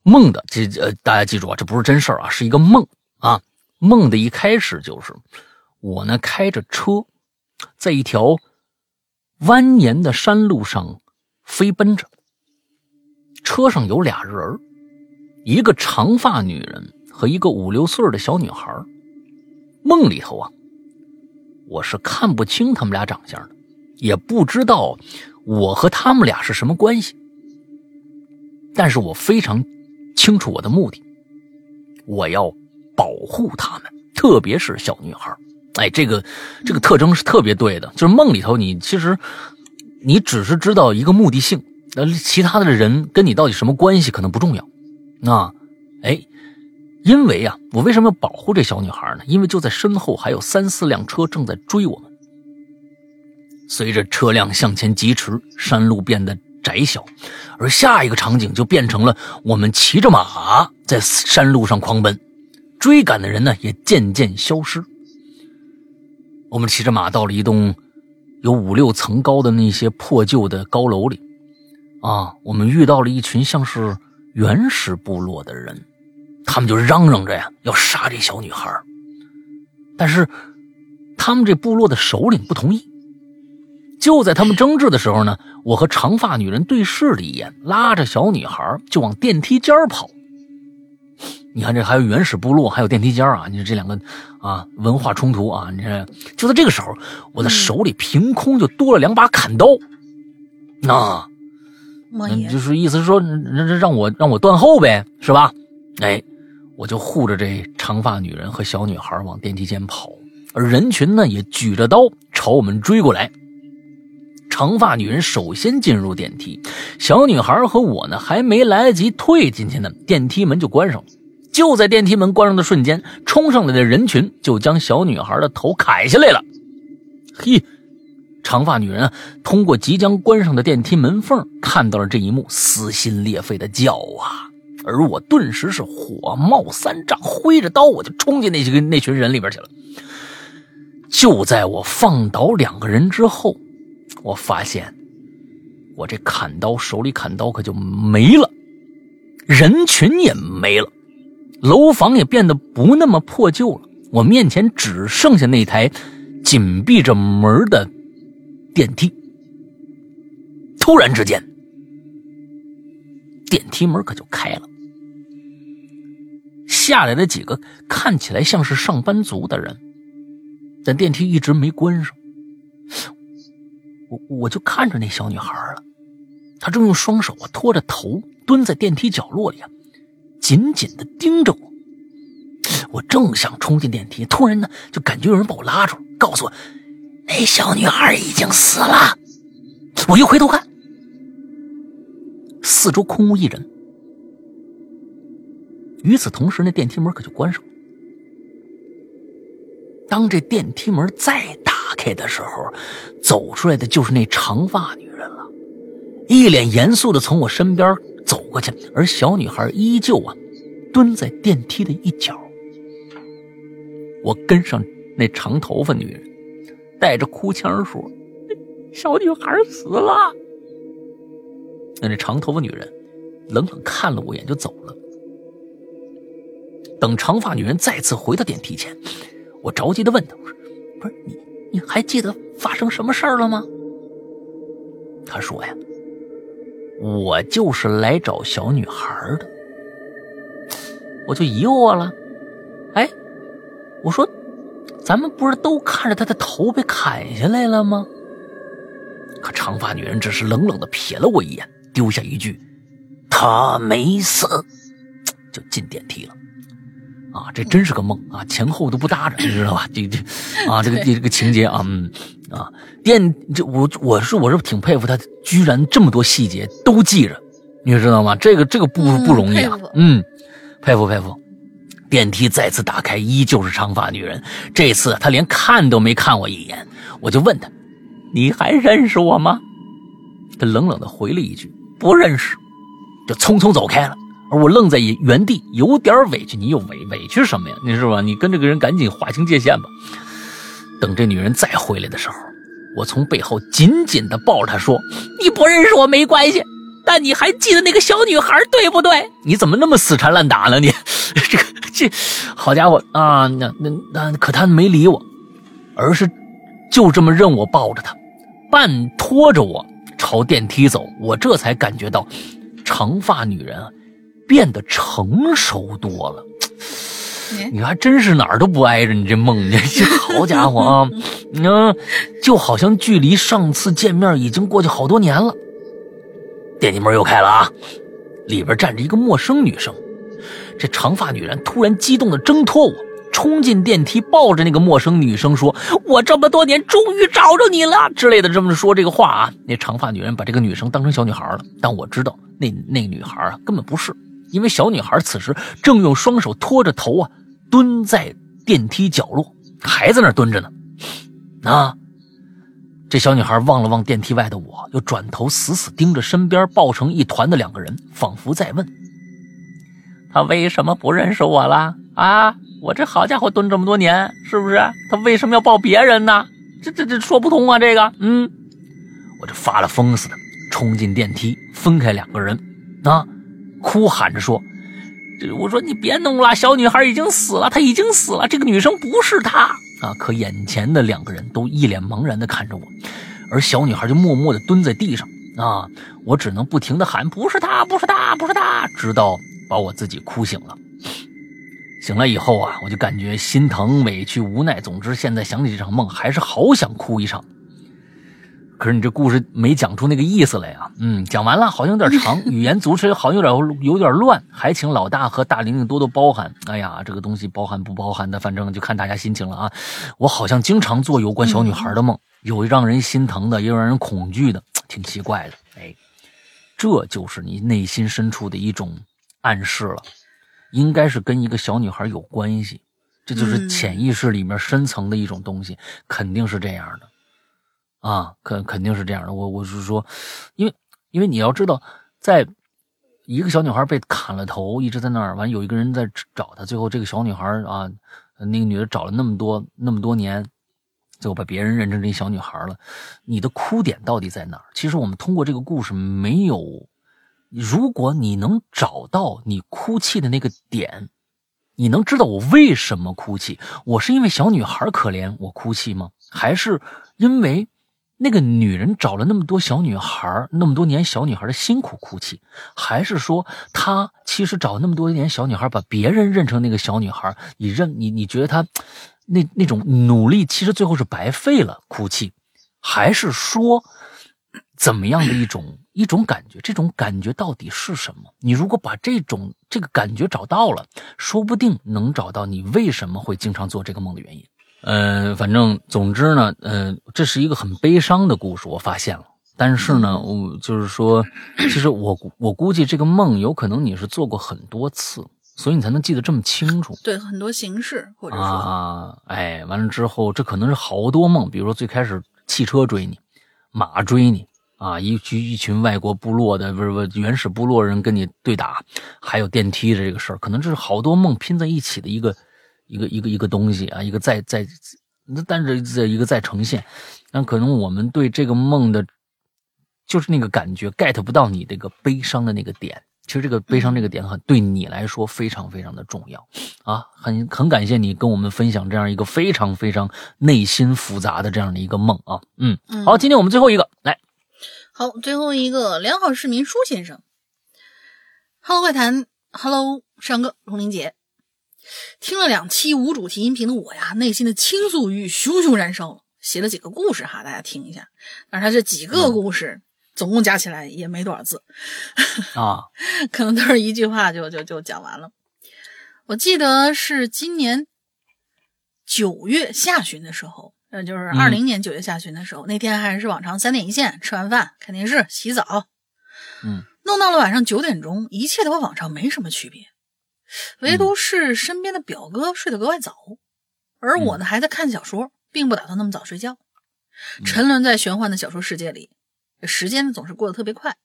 [0.01, 2.87] 梦的这呃，大家记住啊，这不是真事儿啊，是一个梦
[3.19, 3.41] 啊。
[3.79, 5.15] 梦的一开始就是
[5.79, 7.05] 我呢开着车，
[7.77, 8.35] 在一条
[9.39, 11.01] 蜿蜒的山路上
[11.43, 12.07] 飞奔着，
[13.43, 14.59] 车上有俩人。
[15.45, 18.71] 一个长发女人和一个五六岁的小女孩，
[19.83, 20.51] 梦里头啊，
[21.69, 23.55] 我是看不清他们俩长相的，
[23.95, 24.97] 也不知道
[25.45, 27.15] 我和他们俩是什么关系。
[28.75, 29.63] 但是我非常
[30.15, 31.01] 清楚我的目的，
[32.05, 32.53] 我要
[32.99, 35.33] 保护他们，特别是小女孩。
[35.75, 36.21] 哎，这个
[36.65, 39.17] 这个特征是特别对的，就是梦里头你其实
[40.03, 41.63] 你只是知道一个目的性，
[41.93, 44.67] 那其他的人跟你到底什么关系可能不重要。
[45.21, 45.53] 那，
[46.03, 46.19] 哎，
[47.05, 49.23] 因为啊，我为什么要保护这小女孩呢？
[49.27, 52.11] 因为就在身后还有三四辆车正在追我们。
[53.69, 57.05] 随着车辆向前疾驰，山路变得窄小，
[57.57, 62.19] 而下一个场景就变成了我们骑着马在山路上狂奔，
[62.79, 64.83] 追赶的人呢也渐渐消失。
[66.49, 67.75] 我们骑着马到了一栋
[68.41, 71.19] 有五六层高的那些破旧的高楼里，
[72.01, 73.97] 啊，我们遇到了一群像是。
[74.35, 75.81] 原始部落的人，
[76.45, 78.69] 他们就嚷嚷着呀，要杀这小女孩。
[79.97, 80.29] 但是，
[81.17, 82.87] 他们这部落的首领不同意。
[83.99, 90.07] 就在他们争执的时候呢，我和长发女人对视了一眼，拉着小女孩就往电梯间跑。
[91.53, 93.47] 你看，这还有原始部落，还有电梯间啊！
[93.49, 93.99] 你说这两个
[94.39, 95.69] 啊，文化冲突啊！
[95.71, 96.05] 你这
[96.37, 96.93] 就在这个时候，
[97.33, 99.65] 我的手里凭空就多了两把砍刀。
[100.81, 101.25] 那。
[102.11, 105.51] 嗯，就是意思是说，让让我让我断后呗，是吧？
[105.99, 106.21] 哎，
[106.75, 110.09] 我就护着这长发女人和小女孩往电梯间跑，
[110.53, 113.31] 而人群呢也举着刀朝我们追过来。
[114.49, 116.59] 长发女人首先进入电梯，
[116.97, 121.07] 小女孩和我呢还没来得及退进去呢，电梯门就关上了。
[121.59, 126.41] 就在电梯门关上的瞬间，冲上来的人群就将小女孩的头砍下来了。
[127.35, 127.61] 嘿。
[128.41, 129.13] 长发女人啊
[129.43, 134.47] 通过即将关上的电梯门缝看到了这一幕，撕心裂肺的叫啊！
[134.85, 139.67] 而我顿时是火冒三丈，挥着刀我就冲进那些个那群人里边去了。
[141.09, 143.57] 就在我放倒两个人之后，
[144.23, 144.95] 我发现
[145.97, 148.49] 我这砍刀手里砍刀可就没了，
[149.45, 150.89] 人群也没了，
[151.61, 155.91] 楼房也变得不那么破旧了，我面前只剩下那台
[156.43, 157.89] 紧闭着门的。
[158.73, 159.11] 电梯
[160.79, 161.43] 突然之间，
[163.47, 164.61] 电梯门可就开了，
[166.67, 167.59] 下来的几个
[167.89, 169.75] 看起来像是上班族的人，
[170.85, 172.15] 但电梯一直没关上。
[174.09, 175.83] 我我就看着那小女孩了，
[176.59, 179.57] 她正用双手啊托着头蹲在电梯角落里，
[180.39, 181.59] 紧紧的盯着我。
[182.91, 186.53] 我正想冲进电梯，突然呢，就感觉有人把我拉住，告诉我。
[187.27, 189.15] 那小女孩已经死了，
[190.07, 190.67] 我一回头看，
[192.63, 193.69] 四周空无一人。
[196.03, 197.67] 与此同时，那电梯门可就关上了。
[200.07, 202.73] 当这电梯门再打开的时候，
[203.21, 205.45] 走出来的就是那长发女人了，
[206.27, 207.95] 一脸严肃的从我身边
[208.25, 210.35] 走过去，而小女孩依旧啊，
[210.93, 212.39] 蹲在电梯的一角。
[214.23, 214.83] 我跟上
[215.17, 216.23] 那长头发女人。
[217.01, 218.11] 带着哭腔说
[218.91, 220.33] ：“小女孩死了。”
[222.01, 222.91] 那那长头发女人
[223.47, 224.93] 冷冷看了我一眼，就走了。
[226.99, 228.97] 等长发女人再次回到电梯前，
[229.61, 230.35] 我着急的问她：“，
[230.99, 231.37] 不是你，
[231.71, 233.63] 你还记得发生什么事儿了吗？”
[235.25, 235.73] 她说：“呀，
[236.99, 239.49] 我就是来找小女孩的。”
[241.27, 242.11] 我就疑惑了
[242.95, 243.09] ：“哎，
[244.03, 244.27] 我说。”
[245.01, 248.05] 咱们不是都看着她的头被砍下来了吗？
[249.41, 252.61] 可长发女人只是冷冷的瞥了我一眼，丢下一句
[253.27, 254.45] ：“她没死。”
[255.51, 256.35] 就进电梯了。
[257.31, 259.87] 啊，这真是个梦啊，前后都不搭着，你知道吧？
[259.93, 260.17] 这这
[260.71, 262.09] 啊，这个这个情节啊，嗯
[262.49, 262.67] 啊，
[263.03, 267.39] 电这我我是我是挺佩服他，居然这么多细节都记着，
[267.85, 268.35] 你知道吗？
[268.35, 270.23] 这个这个不不容易啊，嗯，
[270.81, 271.35] 佩服佩服。
[272.09, 274.41] 电梯再次打开，依旧是长发女人，
[274.73, 276.87] 这次她连看都没看我一眼，
[277.19, 277.69] 我就问她
[278.33, 279.59] ：“你还认识我吗？”
[280.57, 282.55] 她冷冷的回了一句：“不认识。”
[283.29, 284.15] 就匆匆走开了。
[284.51, 286.57] 而我愣在原地，有点委屈。
[286.57, 287.75] 你有委委屈什么呀？
[287.85, 288.21] 你是吧？
[288.21, 289.87] 你跟这个人赶紧划清界限吧。
[290.99, 292.35] 等这女人再回来的时候，
[292.97, 294.99] 我从背后紧紧地抱着她说
[295.41, 296.63] ：“你不认识我没关系，
[297.05, 299.29] 但你还记得那个小女孩对不对？
[299.43, 300.79] 你怎么那么死缠烂打呢？
[300.79, 300.91] 你
[301.49, 301.63] 这个
[301.93, 302.11] 这，
[302.55, 303.47] 好家伙啊！
[303.47, 305.21] 那那那，可她没理我，
[305.95, 306.29] 而是
[306.91, 308.15] 就这么任我抱着她，
[308.71, 309.85] 半拖着我
[310.17, 311.05] 朝电梯走。
[311.21, 312.27] 我这才感觉到，
[312.83, 313.87] 长发女人啊。
[314.49, 316.43] 变得成熟多了，
[317.71, 319.13] 你还真是哪儿都不挨着。
[319.13, 321.09] 你这梦，你这好家伙啊！
[321.53, 321.95] 嗯，
[322.41, 325.53] 就好像距离上次见面已经过去好多年了。
[326.79, 327.69] 电梯门又开了啊，
[328.47, 329.93] 里边站着一个陌生女生。
[330.79, 332.93] 这长发女人突然激动的挣脱我，
[333.31, 335.75] 冲进电梯，抱着那个陌生女生说
[336.07, 339.53] ：“我这么多年终于找着你了。”之类的这么说这个话啊。
[339.67, 344.11] 那长发女人把这个女生当成小女孩了，但我知道那那女孩啊根本不是。
[344.51, 347.29] 因为小女孩此时正用双手托着头啊，
[347.69, 348.33] 蹲在
[348.65, 350.69] 电梯角落，还在那蹲着呢。
[351.63, 351.95] 啊！
[353.09, 358.87] 这小女孩望了望电梯外的我，又转头死死盯着身边抱成一团的两个人，仿佛在问：
[360.31, 361.95] 他为什么不认识我了？
[362.13, 362.55] 啊！
[362.81, 364.79] 我这好家伙蹲这么多年，是不是？
[365.09, 366.45] 他为什么要抱别人呢？
[366.81, 367.79] 这这这说不通啊！
[367.79, 368.49] 这个，嗯，
[369.41, 370.35] 我这发了疯似的
[370.71, 372.57] 冲进电梯，分开两个人，
[373.03, 373.25] 啊！
[373.81, 374.61] 哭喊着说
[375.57, 382.81] ：“我说你别弄了，小女孩已经死了，她已经死了，这个女生不是她啊！”可眼前的两个人都一脸茫然地看着我，
[383.51, 385.27] 而小女孩就默默地蹲在地上
[385.57, 385.87] 啊！
[386.25, 389.39] 我只能不停地喊：“不是她，不是她，不是她！”直到
[389.69, 390.77] 把我自己哭醒了。
[392.01, 397.43] 醒了以后啊，我就感觉心疼、委屈、无奈，总之现在想起这场梦，还是好想哭一场。
[398.79, 400.89] 可是你这故事没讲出那个意思来呀？
[400.99, 406.53] 嗯，讲完了，好像有点长， 语言组织好像有点有点乱，还请老大和大玲玲多多包涵。
[406.65, 409.71] 哎呀，这个东西包含不包含的，反正就看大家心情了啊。
[410.17, 415.53] 我好像经常做有关小女孩的梦，有让人心疼的，也有让人恐惧的，挺奇怪的。
[415.77, 415.93] 哎，
[416.77, 418.97] 这就是你内心深处的一种
[419.41, 420.01] 暗示了，
[420.71, 422.79] 应该是跟一个小女孩有关系，
[423.25, 425.77] 这就是潜意识里面深层的一种东西，
[426.07, 427.08] 肯定是这样的。
[427.99, 429.33] 啊，肯肯定是这样的。
[429.33, 430.05] 我我是说，
[430.55, 430.73] 因为
[431.11, 431.81] 因为你要知道，
[432.19, 432.47] 在
[433.25, 437.91] 一个小女孩被砍了头，一直在那儿，完有一个人在找她，最后这个小女孩啊，
[438.37, 440.45] 那个女的找了那么多那么多年，
[441.19, 442.77] 最后把别人认成这小女孩了。
[443.25, 444.63] 你的哭点到底在哪儿？
[444.73, 446.87] 其实我们通过这个故事没有，
[447.49, 451.09] 如果你能找到你哭泣的那个点，
[451.75, 453.59] 你能知道我为什么哭泣？
[453.83, 456.11] 我是因为小女孩可怜我哭泣吗？
[456.31, 456.81] 还是
[457.17, 457.67] 因为？
[458.21, 462.41] 那个女人找了那么多小女孩，那么多年小女孩的辛苦哭泣，
[462.75, 467.37] 还是说她其实找那么多年小女孩，把别人认成那个小女孩？
[467.55, 468.67] 你认你你觉得她
[469.25, 471.81] 那那种努力其实最后是白费了？
[471.87, 472.33] 哭泣，
[472.81, 473.81] 还是说
[474.75, 476.59] 怎么样的一种一种感觉？
[476.61, 478.33] 这种感觉到底是什么？
[478.39, 480.85] 你如果把这种这个感觉找到了，
[481.17, 484.45] 说不定能找到你为什么会经常做这个梦的原因。
[484.81, 489.25] 呃，反正总之呢，呃，这是一个很悲伤的故事，我发现了。
[489.57, 491.21] 但是呢，我就是说，
[491.57, 495.21] 其实我我估计这个梦有可能你是做过很多次，
[495.57, 496.97] 所以你才能记得这么清楚。
[497.03, 503.19] 对，很多形式或者说啊，哎，完了之后，这可能是好多梦，比如说最开始汽车追你，
[503.73, 504.47] 马追你
[504.77, 508.81] 啊，一群一群外国部落的不是不原始部落人跟你对打，
[509.19, 512.33] 还有电梯的这个事儿，可能这是好多梦拼在一起的一个。
[512.89, 514.67] 一个一个一个东西啊，一个再再，
[515.25, 516.83] 那但是这一个再呈现，
[517.31, 519.05] 那可能我们对这个梦的，
[520.07, 523.01] 就是那个感觉 get 不到你这个悲伤的那个点。
[523.27, 526.47] 其实这个悲伤这个点很对你来说非常非常的重要。
[526.83, 530.09] 啊，很很感谢你跟我们分享这样一个非常非常
[530.39, 532.75] 内心复杂的这样的一个梦啊，嗯，
[533.05, 534.17] 好，今天我们最后一个来，
[534.91, 537.21] 好，最后一个良好市民舒先生
[538.61, 541.13] ，Hello 快谈，Hello 上哥龙玲姐。
[542.19, 548.09] 听了两期无主题音频的我呀，内心的倾诉欲熊熊燃烧，写了几个故事哈，大家听一下。
[548.49, 549.81] 但是他这几个故事
[550.15, 551.63] 总共加起来也没多少字
[552.55, 552.83] 啊，
[553.31, 555.31] 可能都是一句话就就就讲完了。
[556.25, 557.87] 我记得是今年
[559.05, 565.87] 九月下旬的时候，呃，就是二零年九月下旬的时候，那天还是往常三点一线，吃完饭看电视、洗澡，
[566.63, 569.87] 嗯，弄到了晚上九点钟，一切都和往常没什么区别，
[570.79, 573.15] 唯独是身边的表哥睡得格外早，
[573.99, 576.57] 而我呢还在看小说，并不打算那么早睡觉，
[577.45, 579.09] 沉沦在玄幻的小说世界里，
[579.63, 580.97] 时间总是过得特别快。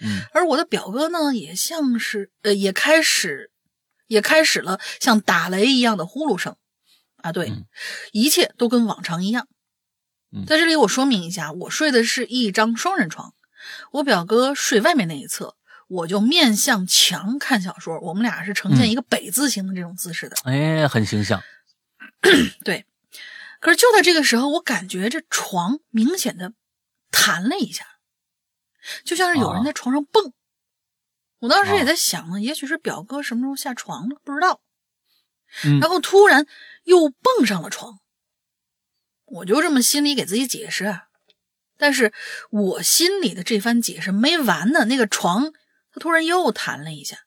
[0.00, 3.52] 嗯，而我的表哥呢，也像是呃，也开始，
[4.06, 6.56] 也开始了像打雷一样的呼噜声，
[7.16, 7.66] 啊，对，嗯。
[8.10, 9.46] 一切都跟往常一样。
[10.32, 10.44] 嗯。
[10.46, 13.34] 在这里我说明一下，我睡的是一张双人床，
[13.92, 15.56] 我表哥睡外面那一侧，
[15.92, 20.36] 我就面向墙看小说，我们俩是呈现一个北字形的这种姿势的。
[20.44, 21.42] 哎，很形象。
[22.64, 22.86] 对，
[23.60, 26.54] 可是就在这个时候，我感觉这床明显的
[27.10, 27.84] 弹了一下，
[29.04, 30.32] 就像是有人在床上蹦。
[31.40, 34.62] 我当时也在想呢，也许是表哥什么时候下床了，不知道。
[35.64, 36.46] 嗯然后突然
[36.84, 37.98] 又蹦上了床，
[39.26, 41.08] 我就这么心里给自己解释啊。
[41.76, 42.14] 但是
[42.50, 45.52] 我心里的这番解释没完呢，那个床
[45.92, 47.18] 它突然又弹了一下，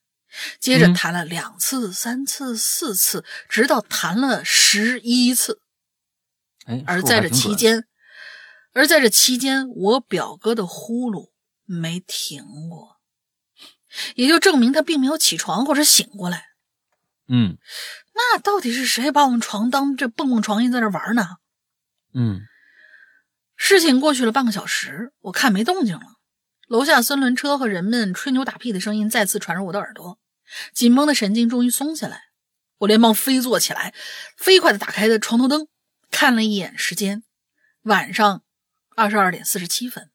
[0.60, 5.62] 接着嗯弹了两次、三次、四次，直到弹了十一次。
[6.66, 7.86] 哎，而在这期间，
[8.74, 11.32] 而在这期间，我表哥的呼噜
[11.64, 12.98] 没停过，
[14.16, 16.48] 也就证明他并没有起床或者醒过来。
[17.28, 17.58] 嗯
[18.14, 21.38] 那到底是谁把我们床当这蹦蹦床一在这玩呢？
[22.14, 22.42] 嗯
[23.56, 26.15] 事情过去了半个小时，我看没动静了，
[26.68, 30.20] 楼下三轮车和人们吹牛打屁的声音再次传入我的耳朵，
[30.74, 32.24] 紧绷的神经终于松下来，
[32.80, 33.94] 我连忙飞坐起来，
[34.36, 35.68] 飞快地打开的床头灯，
[36.10, 37.24] 看了一眼时间，
[37.84, 38.44] 晚上
[38.96, 40.10] 二十二点四十七分。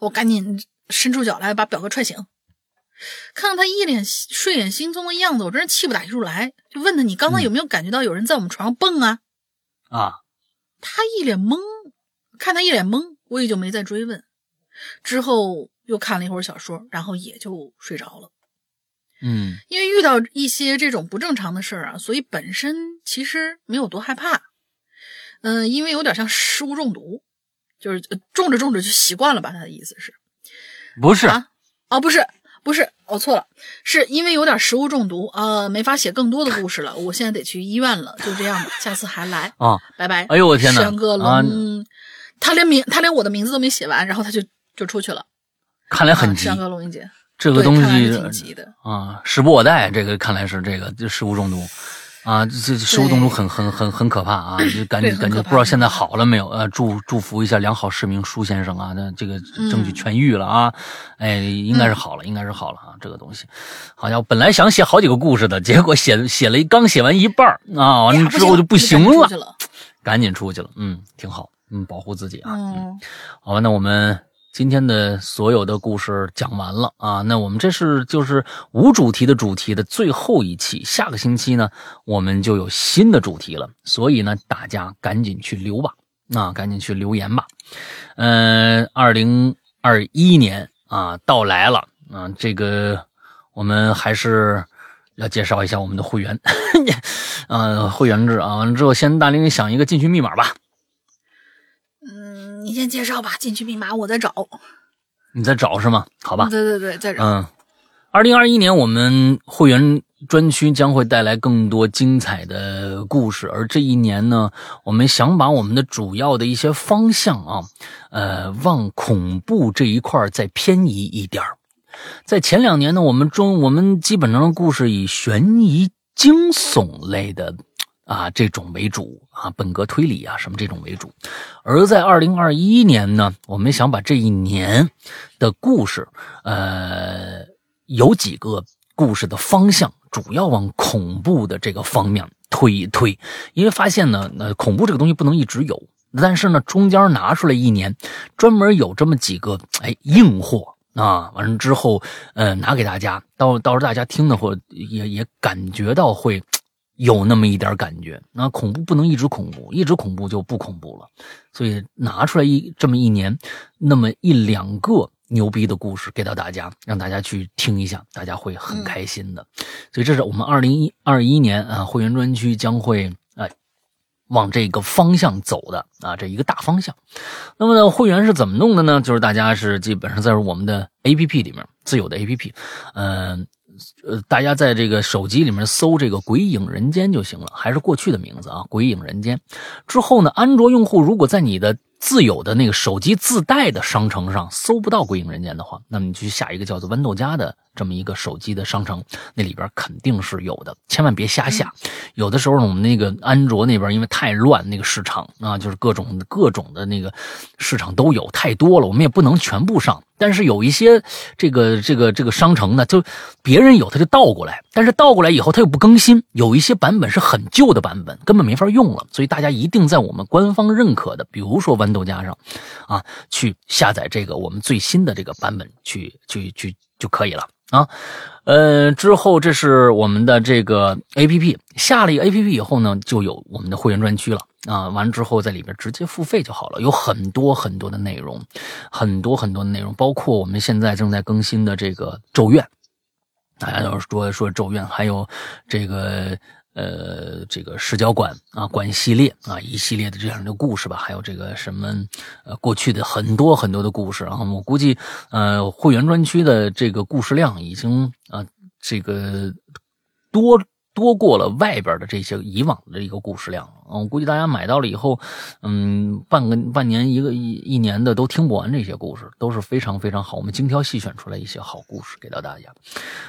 [0.00, 2.26] 我赶紧伸出脚来把表哥踹醒，
[3.34, 9.20] 看到他一脸睡眼惺忪的样子，我真是气不打一处来，就问他：“你刚才有没有感觉到有人在我们床上蹦啊？”
[9.88, 10.20] 啊，
[10.82, 11.58] 他一脸懵，
[12.38, 14.25] 看他一脸懵，我也就没再追问。
[15.02, 18.30] 之后又看了一会儿小说，然后也就睡着了。
[19.22, 24.42] 嗯因为遇到一些这种不正常的事儿啊，所以本身其实没有多害怕。
[25.42, 27.22] 嗯、因为有点像食物中毒，
[27.78, 29.52] 就是呃种着种着就习惯了吧。
[29.52, 30.12] 他的意思是
[31.00, 31.48] 不是，啊，
[31.88, 32.26] 哦，不是，
[32.64, 33.46] 不是，我错了，
[33.84, 36.96] 是因为有点食物中毒，呃，没法写更多的故事了。
[36.96, 39.52] 我现在得去医院了，就这样吧，下次还来。
[39.58, 40.24] 啊，拜拜。
[40.24, 41.42] 哎呦我天哪轩哥龙，啊
[42.40, 44.42] 他连名他连我的名字都没写完，然后他就
[44.76, 45.20] 就出去了。
[45.20, 45.24] 啊，
[45.90, 46.48] 看来很急，
[47.38, 48.66] 这个东西挺急的。
[48.82, 51.66] 啊，时不我待，这个看来是这个就食物中毒。
[52.24, 54.58] 啊，这这食物中毒很很很很可怕啊！
[54.74, 56.48] 就感觉感觉不知道现在好了没有？
[56.48, 59.38] 呃，祝祝福一下良好市民舒先生啊，那这个
[59.70, 60.74] 争取嗯痊愈了啊！
[61.18, 62.98] 哎，应该是好了，应该是好了啊！
[63.00, 63.46] 这个东西，
[63.94, 69.28] 好像本来想写好几个故事的，结果写写了一刚写完一半儿啊，完了之后就不行了。
[70.02, 70.68] 赶紧出去了。
[70.74, 72.50] 嗯，挺好，嗯，保护自己啊。
[72.54, 72.98] 嗯，
[73.40, 74.18] 好吧，那我们
[74.56, 77.20] 今天的所有的故事讲完了啊。
[77.20, 78.42] 那我们这是就是
[78.72, 81.68] 无主题的主题的最后一期，下个星期呢
[82.06, 85.92] 我们就有新的主题了，所以呢大家赶紧去留吧，
[86.34, 87.46] 啊，赶紧去留言吧。
[88.16, 93.04] 嗯、二零二一年啊到来了啊，这个
[93.52, 94.64] 我们还是。
[95.16, 96.38] 要介绍一下我们的会员，
[97.48, 98.56] 呃， 会员制啊。
[98.56, 100.54] 完了之后，先大林想一个进群密码吧。
[102.66, 104.34] 嗯，你先介绍吧，进去密码我再找。
[105.32, 106.04] 你在找是吗？
[106.22, 106.48] 好吧。
[106.50, 107.24] 对对对，在找。
[107.24, 107.46] 嗯，
[108.10, 114.50] 二零二一年我们会员专区将会带来更多精彩的故事，而这一年呢，
[114.84, 117.60] 我们想把我们的主要的一些方向啊，
[118.10, 121.58] 呃，往恐怖这一块再偏移一点儿。
[122.24, 127.54] 在前两年呢，我们中我们基本上的故事以悬疑惊悚类的
[128.06, 131.12] 啊这种为主啊，本格推理啊什么这种为主。
[131.62, 134.88] 而在二零二一年呢，我们想把这一年
[135.38, 136.08] 的故事，
[136.44, 137.44] 呃，
[137.86, 138.64] 有几个
[138.94, 143.18] 故事的方向，主要往恐怖的这个方面推一推，
[143.52, 145.82] 因为发现呢，呃，恐怖这个东西不能一直有，
[146.16, 147.94] 但是呢，中间拿出来一年，
[148.36, 150.72] 专门有这么几个哎硬货。
[150.94, 152.02] 啊，完了之后，
[152.32, 156.42] 呃，拿给大家，到到时候大家听的或也也感觉到会
[156.96, 158.20] 有那么一点感觉。
[158.32, 161.08] 那恐怖不能一直恐怖，一直恐怖就不恐怖了。
[161.52, 163.38] 所以拿出来一这么一年，
[163.78, 169.46] 那么一两个牛逼的故事给到大家，让大家去听一下，大家会很开心的。
[169.92, 173.48] 所以这是我们二零一二一年啊会员专区将会啊、
[174.28, 176.94] 往这个方向走的啊，这一个大方向。
[177.58, 179.00] 那么呢，会员是怎么弄的呢？
[179.00, 182.52] 就是大家是基本上在我们的 A P P 里面自有的 A P P，
[182.94, 183.46] 嗯、呃，
[184.04, 189.40] 呃大家在这个手机里面搜这个“鬼影人间”就行了，还是过去的名字啊，“鬼影人间”。
[189.86, 199.02] 之后呢，安卓用户如果在你的自有的那个手机自带的商城上搜不到《鬼影人间》的话，那么你去下一个叫做豌豆荚的这么一个手机的商城，
[199.34, 201.72] 那里边肯定是有的，千万别瞎下。
[202.14, 207.12] 有的时候呢，我们那个安卓那边因为太乱，那个市场啊，就是各种各种的那个
[207.58, 210.02] 市场都有太多了，我们也不能全部上。
[210.18, 211.02] 但是有一些
[211.36, 213.04] 这个这个这个商城呢，就
[213.42, 219.06] 别人有他就倒过来，但是倒过来以后他又不更新，有一些版本是很旧的版本，根本没法用了。
[219.12, 222.36] 所以大家一定在我们官方认可的，比如说豌豆荚上，
[222.86, 227.88] 啊，去下载这个我们最新的这个版本去去去就可以了啊。
[228.44, 234.88] 呃，之后这是我们的这个 A P P，下了一个 A P P 以后呢，就有我们的会员专区了啊。
[234.90, 238.40] 完了之后在里边直接付费就好了，有很多很多的内容，
[238.92, 242.62] 很多很多的内容，包括我们现在正在更新的这个《咒怨》，
[243.58, 245.26] 大家都是说说《咒怨》，还有
[245.66, 246.38] 这个
[246.76, 251.88] 呃这个视角馆啊馆系列啊一系列的这样的故事吧，还有这个什么
[252.44, 254.96] 呃过去的很多很多的故事，啊我估计
[255.30, 258.46] 呃会员专区的这个故事量已经啊
[258.78, 259.52] 这个
[260.30, 260.62] 多。
[260.96, 265.20] 多过了外边的这些以往的一个故事量，嗯，我估计大家买到了以后，
[265.60, 272.74] 嗯，半个半年一个一一年的都听不完这些故事，都是非常非常好，我们精挑细选出来一些好故事给到大家。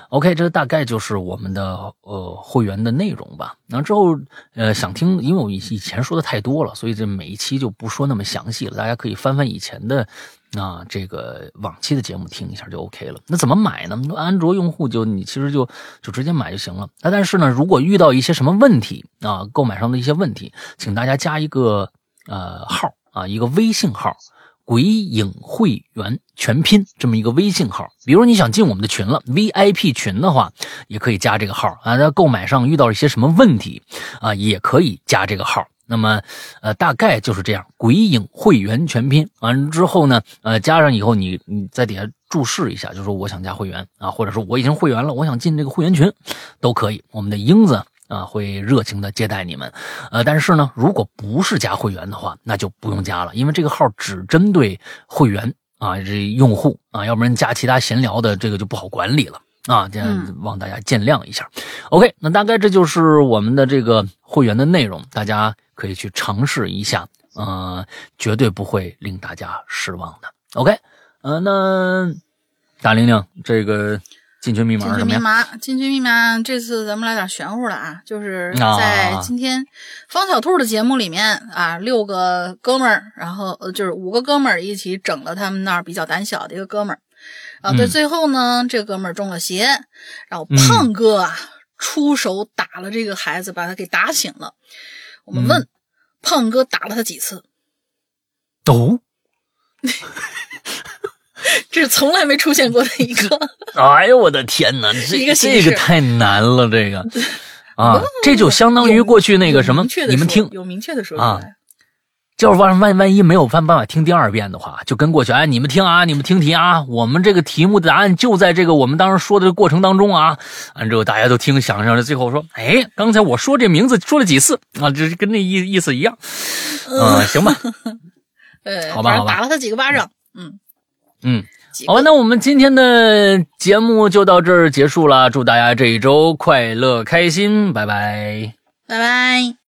[0.07, 3.53] OK，这大概就是我们的呃会员的内容吧。
[3.67, 4.17] 然后之后
[4.55, 10.07] 呃想听，因为我以前说的太多了，所以这每一期就不说那么详细了，大家可以翻翻以前的。
[10.53, 13.19] 那这个往期的节目听一下就 OK 了。
[13.27, 14.01] 那怎么买呢？
[14.15, 15.67] 安卓用户就你其实就
[16.01, 16.87] 就直接买就行了。
[17.01, 21.91] 那但是呢，如果遇到一些什么问题啊，购买上的一些问题，请大家加一个
[22.27, 24.15] 呃号啊，一个微信号
[24.63, 27.87] “鬼影会员全拼”这么一个微信号。
[28.05, 30.51] 比如你想进我们的群了，VIP 群的话，
[30.87, 31.97] 也可以加这个号啊。
[31.97, 33.81] 在购买上遇到一些什么问题
[34.21, 35.67] 啊，也可以加这个号。
[35.87, 36.21] 那么，
[36.61, 37.65] 呃，大概就是这样。
[37.77, 46.11] 鬼影会员全拼完了之后呢，呃，加上以后你你在底下注释一下，就说我想加会员啊，或者说我已经会员了，我想进这个会员群，
[46.59, 47.03] 都可以。
[47.11, 49.71] 我们的英子啊会热情的接待你们。
[50.11, 59.39] 呃，但是呢，如果不是加会员的话，那就不用加了，因为这个号只针对会员啊这用户啊，要不然加其他闲聊的这个就不好管理了。
[59.67, 61.49] 啊，这样望大家见谅一下。
[61.89, 67.85] OK，那大概这就是我们的这个会员的内容，大家可以去尝试一下，呃，
[68.17, 70.27] 绝对不会令大家失望的。
[70.55, 70.75] OK，
[71.21, 72.11] 呃，那
[72.81, 74.01] 大玲玲，这个
[74.41, 79.63] 进群密码进群密码，进群密码，这次咱们来点玄乎的啊，就是在今天
[80.09, 86.99] 方小兔的节目里面啊，六个哥们儿，然后呃，就是五个哥们儿一起整了他们那儿比较胆小的一个哥们儿。
[87.61, 89.65] 啊，对，最后呢，这哥们儿中了邪，
[90.27, 91.35] 然后胖哥啊
[91.77, 94.53] 出手打了这个孩子，把他给打醒了。
[95.27, 95.67] 我们问
[96.21, 97.43] 胖哥打了他几次？
[98.63, 98.99] 都，
[101.69, 103.39] 这是从来没出现过的一个。
[103.75, 107.05] 哎呦，我的天哪，这这个太难了，这个
[107.75, 111.56] 啊，这就相当于过去那个什么，你们听有明确的说出来。
[112.37, 120.37] 就是万万万一没有办办法听第二遍的话，就跟过去哎，你们听啊，你们听题啊，我们这个题目的答案就在这个我们当时说的过程当中啊。
[120.75, 124.91] 完之后大家都听，想象着最后说，哎，刚才我说这名字说了几次啊？
[124.91, 126.15] 就是跟那意意思一样。
[126.89, 127.55] 嗯，行吧。
[128.63, 130.11] 呃，好吧，好吧，打了他几个巴掌。
[130.37, 130.59] 嗯
[131.23, 131.43] 嗯，
[131.87, 135.31] 好吧，那我们今天的节目就到这儿结束了。
[135.31, 138.53] 祝大家这一周快乐开心，拜拜，
[138.87, 139.57] 拜拜。